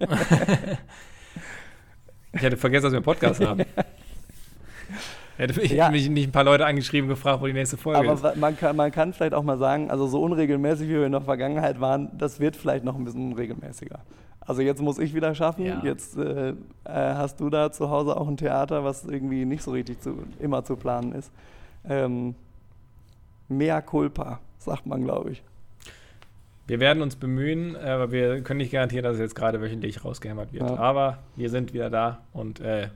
ich 2.32 2.42
hatte 2.42 2.56
vergessen, 2.56 2.82
dass 2.84 2.92
wir 2.92 2.96
einen 2.96 3.04
Podcast 3.04 3.40
haben. 3.44 3.62
Hätte 5.40 5.58
ich 5.62 5.72
ja. 5.72 5.88
mich 5.88 6.10
nicht 6.10 6.28
ein 6.28 6.32
paar 6.32 6.44
Leute 6.44 6.66
angeschrieben, 6.66 7.08
gefragt, 7.08 7.40
wo 7.40 7.46
die 7.46 7.54
nächste 7.54 7.78
Folge 7.78 7.98
Aber 7.98 8.12
ist. 8.12 8.22
Aber 8.22 8.36
man 8.36 8.58
kann, 8.58 8.76
man 8.76 8.90
kann 8.90 9.14
vielleicht 9.14 9.32
auch 9.32 9.42
mal 9.42 9.56
sagen, 9.56 9.90
also 9.90 10.06
so 10.06 10.20
unregelmäßig, 10.20 10.86
wie 10.86 10.92
wir 10.92 11.06
in 11.06 11.12
der 11.12 11.22
Vergangenheit 11.22 11.80
waren, 11.80 12.10
das 12.18 12.40
wird 12.40 12.56
vielleicht 12.56 12.84
noch 12.84 12.94
ein 12.94 13.04
bisschen 13.06 13.32
unregelmäßiger. 13.32 14.00
Also 14.40 14.60
jetzt 14.60 14.82
muss 14.82 14.98
ich 14.98 15.14
wieder 15.14 15.34
schaffen. 15.34 15.64
Ja. 15.64 15.80
Jetzt 15.82 16.18
äh, 16.18 16.50
äh, 16.50 16.54
hast 16.84 17.40
du 17.40 17.48
da 17.48 17.72
zu 17.72 17.88
Hause 17.88 18.18
auch 18.18 18.28
ein 18.28 18.36
Theater, 18.36 18.84
was 18.84 19.06
irgendwie 19.06 19.46
nicht 19.46 19.62
so 19.62 19.70
richtig 19.70 20.02
zu, 20.02 20.24
immer 20.40 20.62
zu 20.62 20.76
planen 20.76 21.12
ist. 21.12 21.32
Ähm, 21.88 22.34
mea 23.48 23.80
culpa, 23.80 24.40
sagt 24.58 24.84
man, 24.84 25.02
glaube 25.04 25.30
ich. 25.30 25.42
Wir 26.66 26.80
werden 26.80 27.02
uns 27.02 27.16
bemühen, 27.16 27.76
aber 27.76 28.12
wir 28.12 28.42
können 28.42 28.58
nicht 28.58 28.72
garantieren, 28.72 29.04
dass 29.04 29.14
es 29.14 29.20
jetzt 29.20 29.34
gerade 29.34 29.62
wöchentlich 29.62 30.04
rausgehämmert 30.04 30.52
wird. 30.52 30.68
Ja. 30.68 30.76
Aber 30.76 31.20
wir 31.34 31.48
sind 31.48 31.72
wieder 31.72 31.88
da 31.88 32.18
und 32.34 32.60
äh, 32.60 32.88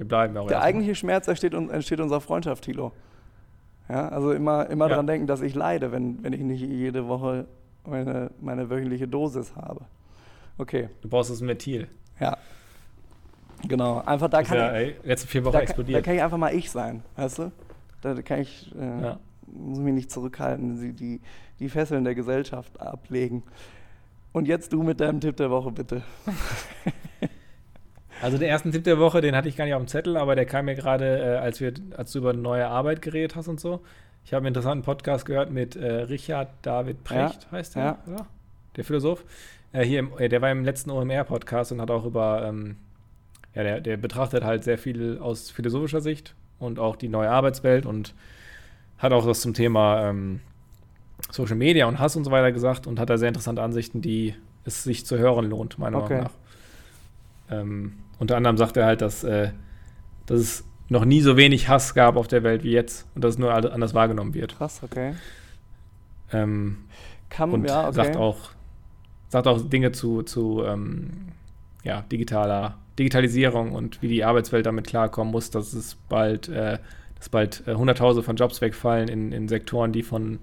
wir 0.00 0.08
bleiben 0.08 0.34
auch. 0.38 0.46
Der 0.46 0.62
eigentliche 0.62 0.94
Schmerz 0.94 1.28
entsteht, 1.28 1.52
entsteht 1.52 2.00
unserer 2.00 2.22
Freundschaft, 2.22 2.64
Thilo. 2.64 2.92
Ja, 3.86 4.08
also 4.08 4.32
immer, 4.32 4.70
immer 4.70 4.86
ja. 4.86 4.88
daran 4.88 5.06
denken, 5.06 5.26
dass 5.26 5.42
ich 5.42 5.54
leide, 5.54 5.92
wenn, 5.92 6.24
wenn 6.24 6.32
ich 6.32 6.40
nicht 6.40 6.62
jede 6.62 7.06
Woche 7.06 7.46
meine, 7.84 8.30
meine 8.40 8.70
wöchentliche 8.70 9.06
Dosis 9.06 9.54
habe. 9.56 9.84
Okay. 10.56 10.88
Du 11.02 11.08
brauchst 11.10 11.30
das 11.30 11.42
Metil. 11.42 11.86
Ja. 12.18 12.38
Genau. 13.68 14.00
Einfach 14.06 14.30
da 14.30 14.42
kann 14.42 14.56
ja, 14.56 14.72
ich. 14.72 14.88
Ey, 14.88 14.96
letzte 15.04 15.28
vier 15.28 15.44
Wochen 15.44 15.52
da, 15.52 15.60
explodiert. 15.60 15.98
Da 15.98 16.02
kann 16.02 16.14
ich 16.14 16.22
einfach 16.22 16.38
mal 16.38 16.54
ich 16.54 16.70
sein, 16.70 17.02
weißt 17.16 17.40
du? 17.40 17.52
Da 18.00 18.14
kann 18.22 18.40
ich. 18.40 18.74
Äh, 18.74 19.02
ja. 19.02 19.18
Muss 19.52 19.80
mich 19.80 19.92
nicht 19.92 20.10
zurückhalten, 20.10 20.96
die, 20.96 21.20
die 21.58 21.68
Fesseln 21.68 22.04
der 22.04 22.14
Gesellschaft 22.14 22.80
ablegen. 22.80 23.42
Und 24.32 24.48
jetzt 24.48 24.72
du 24.72 24.82
mit 24.82 25.00
deinem 25.00 25.20
Tipp 25.20 25.36
der 25.36 25.50
Woche, 25.50 25.72
bitte. 25.72 26.02
Also 28.22 28.38
den 28.38 28.48
ersten 28.48 28.72
Tipp 28.72 28.84
der 28.84 28.98
Woche, 28.98 29.20
den 29.20 29.34
hatte 29.34 29.48
ich 29.48 29.56
gar 29.56 29.64
nicht 29.64 29.74
auf 29.74 29.82
dem 29.82 29.88
Zettel, 29.88 30.16
aber 30.16 30.34
der 30.34 30.46
kam 30.46 30.66
mir 30.66 30.74
gerade, 30.74 31.18
äh, 31.18 31.36
als, 31.38 31.62
als 31.96 32.12
du 32.12 32.18
über 32.18 32.32
neue 32.32 32.66
Arbeit 32.66 33.02
geredet 33.02 33.36
hast 33.36 33.48
und 33.48 33.60
so. 33.60 33.80
Ich 34.24 34.34
habe 34.34 34.40
einen 34.40 34.48
interessanten 34.48 34.84
Podcast 34.84 35.24
gehört 35.24 35.50
mit 35.50 35.76
äh, 35.76 36.02
Richard 36.02 36.48
David 36.62 37.02
Precht, 37.04 37.44
ja, 37.44 37.52
heißt 37.52 37.76
der, 37.76 37.82
ja. 37.82 37.98
oder? 38.06 38.26
Der 38.76 38.84
Philosoph. 38.84 39.24
Äh, 39.72 39.84
hier 39.84 40.00
im, 40.00 40.10
äh, 40.18 40.28
der 40.28 40.42
war 40.42 40.50
im 40.50 40.64
letzten 40.64 40.90
OMR-Podcast 40.90 41.72
und 41.72 41.80
hat 41.80 41.90
auch 41.90 42.04
über, 42.04 42.44
ähm, 42.46 42.76
ja, 43.54 43.62
der, 43.62 43.80
der 43.80 43.96
betrachtet 43.96 44.44
halt 44.44 44.64
sehr 44.64 44.78
viel 44.78 45.18
aus 45.18 45.50
philosophischer 45.50 46.00
Sicht 46.00 46.34
und 46.58 46.78
auch 46.78 46.96
die 46.96 47.08
neue 47.08 47.30
Arbeitswelt 47.30 47.86
und 47.86 48.14
hat 48.98 49.12
auch 49.12 49.26
was 49.26 49.40
zum 49.40 49.54
Thema 49.54 50.08
ähm, 50.08 50.40
Social 51.30 51.56
Media 51.56 51.86
und 51.86 51.98
Hass 51.98 52.16
und 52.16 52.24
so 52.24 52.30
weiter 52.30 52.52
gesagt 52.52 52.86
und 52.86 53.00
hat 53.00 53.10
da 53.10 53.18
sehr 53.18 53.28
interessante 53.28 53.62
Ansichten, 53.62 54.02
die 54.02 54.34
es 54.64 54.84
sich 54.84 55.06
zu 55.06 55.18
hören 55.18 55.48
lohnt, 55.48 55.78
meiner 55.78 55.98
okay. 55.98 56.14
Meinung 56.14 56.24
nach. 56.24 56.39
Ähm, 57.50 57.94
unter 58.18 58.36
anderem 58.36 58.56
sagt 58.56 58.76
er 58.76 58.86
halt, 58.86 59.00
dass, 59.00 59.24
äh, 59.24 59.50
dass 60.26 60.38
es 60.38 60.64
noch 60.88 61.04
nie 61.04 61.20
so 61.20 61.36
wenig 61.36 61.68
Hass 61.68 61.94
gab 61.94 62.16
auf 62.16 62.28
der 62.28 62.42
Welt 62.42 62.64
wie 62.64 62.72
jetzt 62.72 63.06
und 63.14 63.22
dass 63.22 63.34
es 63.34 63.38
nur 63.38 63.52
anders 63.52 63.94
wahrgenommen 63.94 64.34
wird. 64.34 64.56
Krass, 64.56 64.82
okay. 64.82 65.14
Ähm, 66.32 66.78
Kann, 67.28 67.50
und 67.50 67.68
ja, 67.68 67.88
okay. 67.88 67.94
sagt 67.94 68.16
auch 68.16 68.50
sagt 69.30 69.46
auch 69.46 69.60
Dinge 69.62 69.92
zu, 69.92 70.22
zu 70.22 70.62
ähm, 70.66 71.28
ja, 71.84 72.02
digitaler 72.12 72.76
Digitalisierung 72.98 73.72
und 73.72 74.02
wie 74.02 74.08
die 74.08 74.24
Arbeitswelt 74.24 74.66
damit 74.66 74.86
klarkommen 74.86 75.32
muss, 75.32 75.50
dass 75.50 75.72
es 75.72 75.94
bald, 76.08 76.48
äh, 76.48 76.78
dass 77.16 77.28
bald 77.30 77.62
äh, 77.66 77.74
Hunderttausende 77.74 78.22
von 78.24 78.36
Jobs 78.36 78.60
wegfallen 78.60 79.08
in, 79.08 79.32
in 79.32 79.48
Sektoren, 79.48 79.92
die 79.92 80.02
von, 80.02 80.38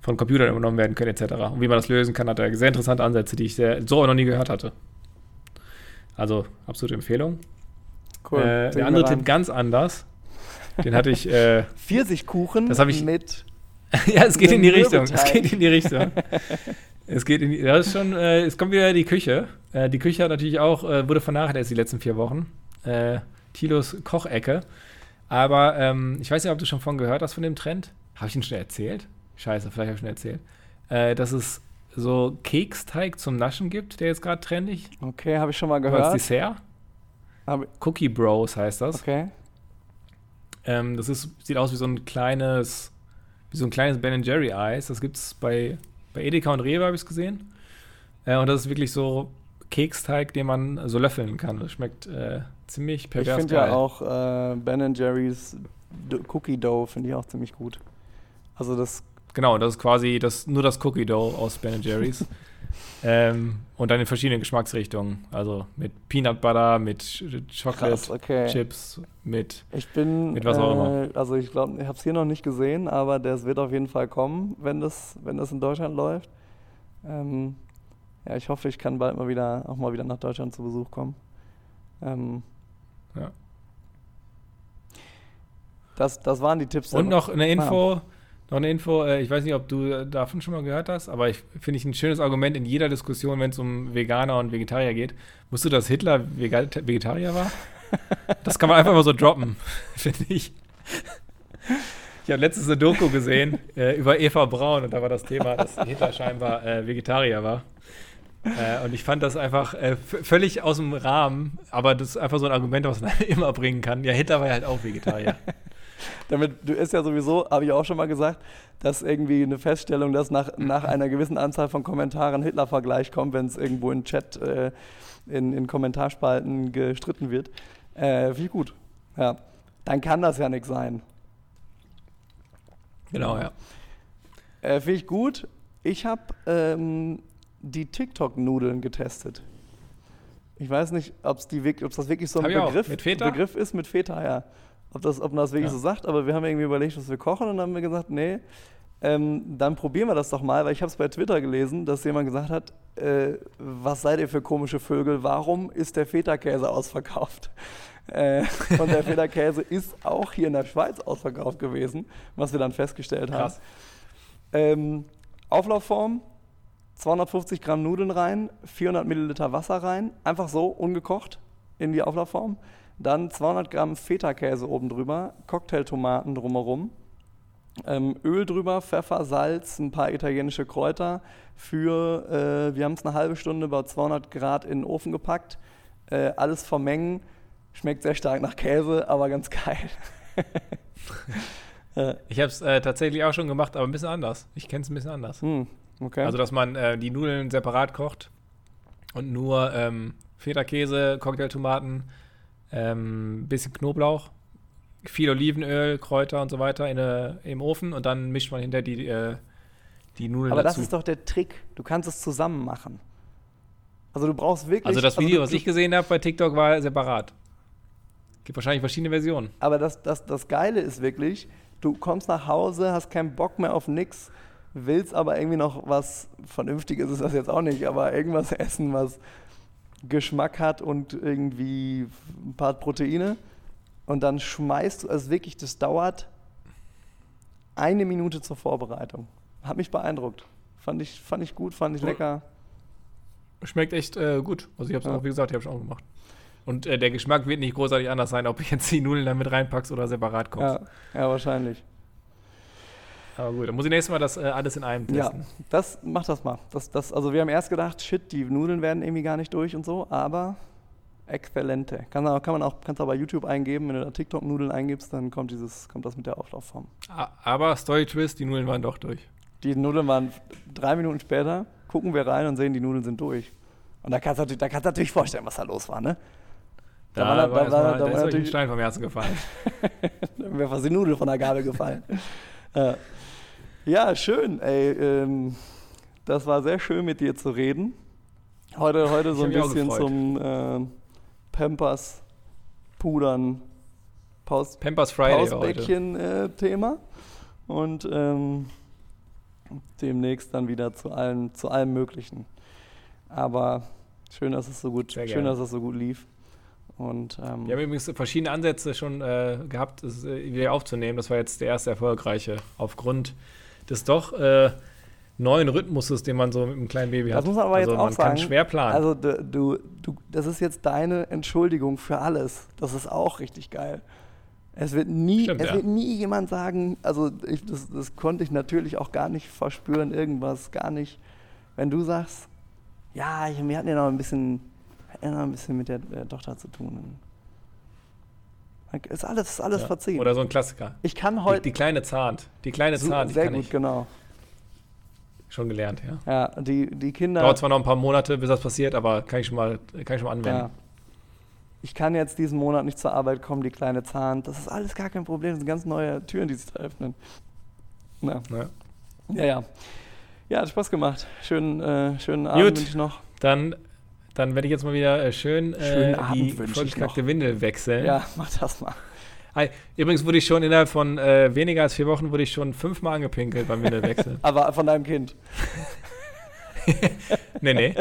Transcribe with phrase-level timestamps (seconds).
[0.00, 1.34] von Computern übernommen werden können, etc.
[1.52, 4.06] Und wie man das lösen kann, hat er sehr interessante Ansätze, die ich sehr, so
[4.06, 4.72] noch nie gehört hatte.
[6.16, 7.38] Also absolute Empfehlung.
[8.30, 8.40] Cool.
[8.40, 10.06] Äh, der andere Tipp ganz anders.
[10.82, 11.28] Den hatte ich.
[11.28, 13.44] Äh, Pfirsichkuchen das ich, mit.
[14.06, 15.04] ja, es geht in die Richtung.
[15.04, 16.10] Es geht in die Richtung.
[17.06, 19.48] es geht in die, das ist schon, äh, es kommt wieder die Küche.
[19.72, 22.50] Äh, die Küche hat natürlich auch, äh, wurde vernachlässigt die letzten vier Wochen.
[22.84, 23.20] Äh,
[23.52, 24.62] Tilos Kochecke.
[25.28, 27.92] Aber ähm, ich weiß nicht, ob du schon von gehört hast von dem Trend.
[28.16, 29.06] Habe ich ihn schon erzählt?
[29.36, 30.40] Scheiße, vielleicht habe ich schon erzählt.
[30.88, 31.60] Äh, dass es
[31.96, 34.90] so Keksteig zum Naschen gibt, der jetzt gerade trendig.
[35.00, 36.02] Okay, habe ich schon mal gehört.
[36.02, 36.56] Als Dessert.
[37.80, 39.02] Cookie Bros heißt das.
[39.02, 39.28] Okay.
[40.64, 42.90] Ähm, das ist, sieht aus wie so ein kleines,
[43.50, 44.86] wie so ein kleines Ben Jerry Eis.
[44.86, 45.78] Das gibt es bei,
[46.14, 47.52] bei Edeka und Rewe, habe ich es gesehen.
[48.24, 49.30] Äh, und das ist wirklich so
[49.70, 51.58] Keksteig, den man so löffeln kann.
[51.58, 55.56] Das schmeckt äh, ziemlich pervers Ich finde ja auch äh, Ben Jerry's
[56.28, 57.78] Cookie Dough finde ich auch ziemlich gut.
[58.56, 59.02] Also das
[59.34, 62.24] Genau, das ist quasi das, nur das Cookie Dough aus Ben Jerry's.
[63.02, 65.24] ähm, und dann in verschiedenen Geschmacksrichtungen.
[65.32, 67.24] Also mit Peanut Butter, mit
[67.62, 68.46] Chocolate Krass, okay.
[68.46, 71.02] Chips, mit, ich bin, mit was auch immer.
[71.04, 73.72] Äh, also ich glaube, ich habe es hier noch nicht gesehen, aber das wird auf
[73.72, 76.30] jeden Fall kommen, wenn das, wenn das in Deutschland läuft.
[77.04, 77.56] Ähm,
[78.26, 80.90] ja, ich hoffe, ich kann bald mal wieder auch mal wieder nach Deutschland zu Besuch
[80.92, 81.16] kommen.
[82.02, 82.42] Ähm,
[83.16, 83.32] ja.
[85.96, 86.94] Das, das waren die Tipps.
[86.94, 87.94] Und noch eine Info.
[87.94, 88.02] Ah.
[88.50, 91.28] Noch eine Info, äh, ich weiß nicht, ob du davon schon mal gehört hast, aber
[91.28, 94.94] ich finde ich ein schönes Argument in jeder Diskussion, wenn es um Veganer und Vegetarier
[94.94, 95.14] geht.
[95.50, 97.50] Wusstest du, dass Hitler Vegetarier war?
[98.42, 99.56] Das kann man einfach mal so droppen,
[99.96, 100.52] finde ich.
[102.24, 105.56] Ich habe letztens eine Doku gesehen äh, über Eva Braun und da war das Thema,
[105.56, 107.62] dass Hitler scheinbar äh, Vegetarier war.
[108.44, 112.38] Äh, und ich fand das einfach äh, völlig aus dem Rahmen, aber das ist einfach
[112.38, 114.04] so ein Argument, was man immer bringen kann.
[114.04, 115.36] Ja, Hitler war ja halt auch Vegetarier.
[116.28, 118.42] Damit du ist ja sowieso, habe ich auch schon mal gesagt,
[118.80, 123.46] dass irgendwie eine Feststellung, dass nach, nach einer gewissen Anzahl von Kommentaren Hitler-Vergleich kommt, wenn
[123.46, 124.72] es irgendwo in Chat, äh,
[125.26, 127.50] in, in Kommentarspalten gestritten wird.
[127.94, 128.74] Äh, Wie gut.
[129.16, 129.36] Ja.
[129.84, 131.02] Dann kann das ja nichts sein.
[133.12, 133.52] Genau, ja.
[134.62, 135.46] Äh, Finde ich gut.
[135.82, 137.22] Ich habe ähm,
[137.60, 139.42] die TikTok-Nudeln getestet.
[140.56, 141.48] Ich weiß nicht, ob es
[141.96, 144.44] das wirklich so ein Begriff, Begriff, ist mit Feta, ja
[144.94, 145.76] ob, das, ob man das wirklich ja.
[145.76, 148.10] so sagt, aber wir haben irgendwie überlegt, was wir kochen und dann haben wir gesagt,
[148.10, 148.38] nee,
[149.02, 152.04] ähm, dann probieren wir das doch mal, weil ich habe es bei Twitter gelesen, dass
[152.04, 157.50] jemand gesagt hat, äh, was seid ihr für komische Vögel, warum ist der Feta-Käse ausverkauft?
[158.06, 158.44] Äh,
[158.78, 163.30] und der Feta-Käse ist auch hier in der Schweiz ausverkauft gewesen, was wir dann festgestellt
[163.30, 163.60] Krass.
[164.52, 164.60] haben.
[164.60, 165.04] Ähm,
[165.50, 166.22] Auflaufform,
[166.94, 171.38] 250 Gramm Nudeln rein, 400 Milliliter Wasser rein, einfach so, ungekocht
[171.78, 172.56] in die Auflaufform.
[173.04, 176.90] Dann 200 Gramm Feta-Käse oben drüber, Cocktailtomaten drumherum,
[177.86, 181.20] ähm, Öl drüber, Pfeffer, Salz, ein paar italienische Kräuter.
[181.54, 185.58] Für, äh, wir haben es eine halbe Stunde bei 200 Grad in den Ofen gepackt.
[186.10, 187.20] Äh, alles vermengen.
[187.74, 189.90] Schmeckt sehr stark nach Käse, aber ganz geil.
[192.28, 194.48] Ich habe es äh, tatsächlich auch schon gemacht, aber ein bisschen anders.
[194.56, 195.40] Ich kenne es ein bisschen anders.
[195.42, 195.68] Hm,
[196.00, 196.24] okay.
[196.24, 198.32] Also, dass man äh, die Nudeln separat kocht
[199.14, 202.02] und nur ähm, Feta-Käse, Cocktailtomaten,
[202.72, 204.30] ähm, bisschen Knoblauch,
[205.04, 208.82] viel Olivenöl, Kräuter und so weiter in, äh, im Ofen und dann mischt man hinter
[208.82, 209.36] die, äh,
[210.18, 210.76] die Nudeln aber dazu.
[210.76, 211.54] das ist doch der Trick.
[211.74, 213.00] Du kannst es zusammen machen.
[214.12, 214.86] Also du brauchst wirklich.
[214.86, 217.32] also das Video, du, was ich gesehen habe bei TikTok, war separat.
[218.44, 219.50] Gibt wahrscheinlich verschiedene Versionen.
[219.58, 221.48] Aber das, das, das Geile ist wirklich,
[221.80, 224.30] du kommst nach Hause, hast keinen Bock mehr auf nix,
[224.74, 229.18] willst aber irgendwie noch was Vernünftiges ist das jetzt auch nicht, aber irgendwas essen, was
[230.08, 232.06] Geschmack hat und irgendwie
[232.46, 233.36] ein paar Proteine.
[234.06, 236.28] Und dann schmeißt du, also wirklich, das dauert
[237.74, 239.26] eine Minute zur Vorbereitung.
[239.62, 240.44] Hat mich beeindruckt.
[240.78, 242.42] Fand ich, fand ich gut, fand ich lecker.
[243.62, 244.68] Schmeckt echt äh, gut.
[244.76, 245.16] Also ich habe es Ja.
[245.18, 246.04] auch, wie gesagt, ich habe es auch gemacht.
[246.66, 249.38] Und äh, der Geschmack wird nicht großartig anders sein, ob ich jetzt die Nudeln dann
[249.38, 250.80] mit reinpackst oder separat kochst.
[251.14, 251.82] Ja, ja, wahrscheinlich.
[253.36, 255.46] Aber gut, dann muss ich nächstes Mal das äh, alles in einem Ja, testen.
[255.70, 256.58] das, mach das mal.
[256.70, 259.74] Das, das, also wir haben erst gedacht, shit, die Nudeln werden irgendwie gar nicht durch
[259.74, 260.56] und so, aber
[261.26, 262.06] exzellente.
[262.10, 265.12] Kann, kann man auch, kannst du auch bei YouTube eingeben, wenn du da TikTok-Nudeln eingibst,
[265.12, 266.86] dann kommt dieses, kommt das mit der Auflaufform.
[267.42, 269.20] Aber Story Twist, die Nudeln waren doch durch.
[269.62, 270.30] Die Nudeln waren
[270.72, 273.50] drei Minuten später, gucken wir rein und sehen, die Nudeln sind durch.
[274.02, 276.16] Und da kannst du natürlich, da kannst du natürlich vorstellen, was da los war, ne?
[277.14, 278.78] Da war- da war, erst war- mal- da da ist euch ein natürlich- Stein vom
[278.78, 279.36] Herzen gefallen.
[280.36, 282.02] Da wäre fast die Nudel von der Gabel gefallen.
[282.76, 282.96] ja.
[283.84, 284.90] ja, schön, ey.
[284.92, 285.56] Ähm,
[286.24, 287.94] das war sehr schön, mit dir zu reden.
[288.76, 290.90] Heute, heute so ein bisschen zum ähm,
[291.52, 292.22] Pampers,
[292.98, 293.62] Pudern,
[294.44, 295.50] Paus, Pampers Friday heute.
[295.50, 296.98] Pausbäckchen-Thema.
[297.66, 298.66] Und ähm,
[300.00, 302.46] demnächst dann wieder zu allem, zu allem Möglichen.
[303.28, 303.82] Aber
[304.30, 305.50] schön, dass es so gut, Sehr schön, gerne.
[305.50, 306.26] dass es so gut lief.
[306.96, 311.16] Und ähm, Wir haben übrigens verschiedene Ansätze schon äh, gehabt, es äh, wieder aufzunehmen.
[311.16, 312.56] Das war jetzt der erste erfolgreiche.
[312.78, 313.34] Aufgrund
[313.88, 314.70] des doch äh,
[315.38, 317.38] neuen Rhythmuses, den man so mit einem kleinen Baby hat.
[317.38, 318.28] Das muss man aber also jetzt auch man sagen.
[318.30, 318.94] kann schwer planen.
[318.94, 322.68] Also du, du, du, das ist jetzt deine Entschuldigung für alles.
[322.78, 324.00] Das ist auch richtig geil.
[324.76, 325.74] Es wird nie, Stimmt, es ja.
[325.74, 330.12] wird nie jemand sagen, also ich, das, das konnte ich natürlich auch gar nicht verspüren,
[330.12, 331.20] irgendwas, gar nicht.
[331.76, 332.48] Wenn du sagst,
[333.14, 334.60] ja, ich, wir hatten ja noch ein bisschen,
[335.08, 337.16] hatten ja noch ein bisschen mit der, der Tochter zu tun.
[339.08, 339.86] Ist alles, ist alles ja.
[339.86, 340.20] verziehen.
[340.20, 340.94] Oder so ein Klassiker.
[341.02, 342.48] ich kann Die, heute die kleine Zahnt.
[342.64, 344.06] Die kleine Su- Zahnt, die sehr kann gut, ich genau.
[345.48, 346.50] schon gelernt, ja.
[346.54, 347.42] Ja, die, die Kinder.
[347.42, 350.16] Dauert zwar noch ein paar Monate, bis das passiert, aber kann ich schon mal, kann
[350.16, 350.58] ich schon mal anwenden.
[350.58, 350.70] Ja.
[351.82, 354.42] Ich kann jetzt diesen Monat nicht zur Arbeit kommen, die kleine Zahn.
[354.42, 355.50] Das ist alles gar kein Problem.
[355.52, 357.14] Das sind ganz neue Türen, die sich da öffnen.
[358.22, 358.68] Na, Ja.
[359.34, 359.64] ja, ja.
[360.48, 361.26] Ja, hat Spaß gemacht.
[361.42, 362.94] Schönen, äh, schönen Abend Gut.
[362.94, 363.20] noch.
[363.40, 363.74] Dann,
[364.34, 368.04] dann werde ich jetzt mal wieder äh, schön äh, die vollgeknackte Windel wechseln.
[368.04, 368.94] Ja, mach das mal.
[369.54, 369.70] Hi.
[369.96, 373.14] Übrigens wurde ich schon innerhalb von äh, weniger als vier Wochen wurde ich schon fünfmal
[373.14, 374.38] angepinkelt beim Windelwechsel.
[374.42, 375.36] Aber von deinem Kind.
[377.60, 377.94] nee, nee.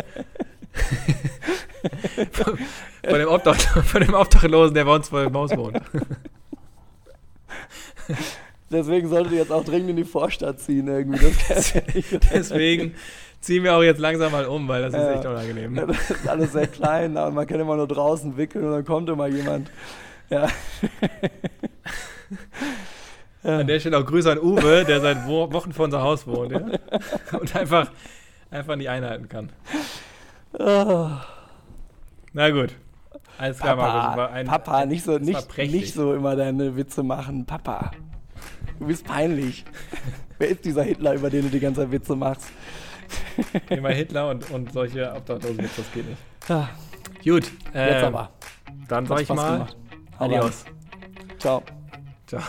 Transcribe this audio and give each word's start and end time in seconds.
von, 2.31 2.57
von, 3.07 3.19
dem 3.19 3.27
Obdach, 3.29 3.55
von 3.85 4.01
dem 4.01 4.15
Obdachlosen, 4.15 4.73
der 4.73 4.85
bei 4.85 4.95
uns 4.95 5.09
vor 5.09 5.23
dem 5.23 5.33
Haus 5.35 5.55
wohnt. 5.55 5.79
Deswegen 8.71 9.07
solltet 9.07 9.33
ihr 9.33 9.39
jetzt 9.39 9.51
auch 9.51 9.63
dringend 9.63 9.91
in 9.91 9.97
die 9.97 10.03
Vorstadt 10.03 10.59
ziehen 10.59 10.87
irgendwie. 10.87 11.31
Das 11.47 11.73
kann 11.73 11.83
ja 11.87 11.93
nicht- 11.93 12.33
Deswegen 12.33 12.95
ziehen 13.43 13.63
wir 13.63 13.75
auch 13.75 13.83
jetzt 13.83 13.99
langsam 13.99 14.31
mal 14.31 14.45
um, 14.45 14.67
weil 14.67 14.81
das 14.83 14.93
ist 14.93 14.99
Ja. 14.99 15.11
echt 15.13 15.25
unangenehm. 15.25 15.75
Ja, 15.75 15.85
Das 15.87 16.09
ist 16.11 16.27
alles 16.27 16.53
sehr 16.53 16.67
klein, 16.67 17.17
aber 17.17 17.31
man 17.31 17.45
kann 17.47 17.59
immer 17.59 17.75
nur 17.75 17.87
draußen 17.87 18.37
wickeln 18.37 18.65
und 18.65 18.71
dann 18.71 18.85
kommt 18.85 19.09
immer 19.09 19.27
jemand. 19.27 19.69
Ja. 20.29 20.47
An 23.43 23.67
der 23.67 23.79
Stelle 23.81 23.97
auch 23.97 24.05
Grüße 24.05 24.31
an 24.31 24.39
Uwe, 24.39 24.85
der 24.85 25.01
seit 25.01 25.27
Wo 25.27 25.51
Wochen 25.51 25.73
vor 25.73 25.85
unser 25.85 26.01
Haus 26.01 26.25
wohnt 26.25 26.53
ja? 26.53 26.61
und 27.39 27.53
einfach, 27.55 27.91
einfach 28.49 28.75
nicht 28.77 28.87
einhalten 28.89 29.27
kann. 29.27 29.51
Oh. 30.57 31.09
Na 32.31 32.49
gut. 32.51 32.69
Alles 33.37 33.59
klar, 33.59 33.75
Markus. 33.75 33.93
Papa, 34.01 34.17
War 34.17 34.31
ein- 34.31 34.47
Papa, 34.47 34.85
nicht 34.85 35.03
so, 35.03 35.17
nicht, 35.17 35.57
nicht 35.57 35.93
so 35.93 36.13
immer 36.13 36.35
deine 36.37 36.77
Witze 36.77 37.03
machen. 37.03 37.45
Papa, 37.45 37.91
du 38.79 38.85
bist 38.87 39.05
peinlich. 39.05 39.65
Wer 40.39 40.47
ist 40.49 40.63
dieser 40.63 40.83
Hitler, 40.83 41.13
über 41.15 41.29
den 41.29 41.41
du 41.43 41.49
die 41.49 41.59
ganze 41.59 41.81
Zeit 41.81 41.91
Witze 41.91 42.15
machst? 42.15 42.47
Immer 43.69 43.89
Hitler 43.89 44.29
und, 44.29 44.49
und 44.51 44.71
solche 44.71 45.13
Obdachlosen, 45.13 45.57
das 45.57 45.91
geht 45.93 46.07
nicht. 46.07 46.21
Ah, 46.49 46.69
Gut. 47.23 47.45
Jetzt 47.45 47.53
ähm, 47.73 48.05
aber. 48.05 48.31
Dann 48.87 49.05
sag 49.05 49.21
ich 49.21 49.25
Spaß 49.27 49.37
mal. 49.37 49.53
gemacht. 49.53 49.77
Adios. 50.19 50.65
Ciao. 51.39 51.63
Ciao. 52.27 52.41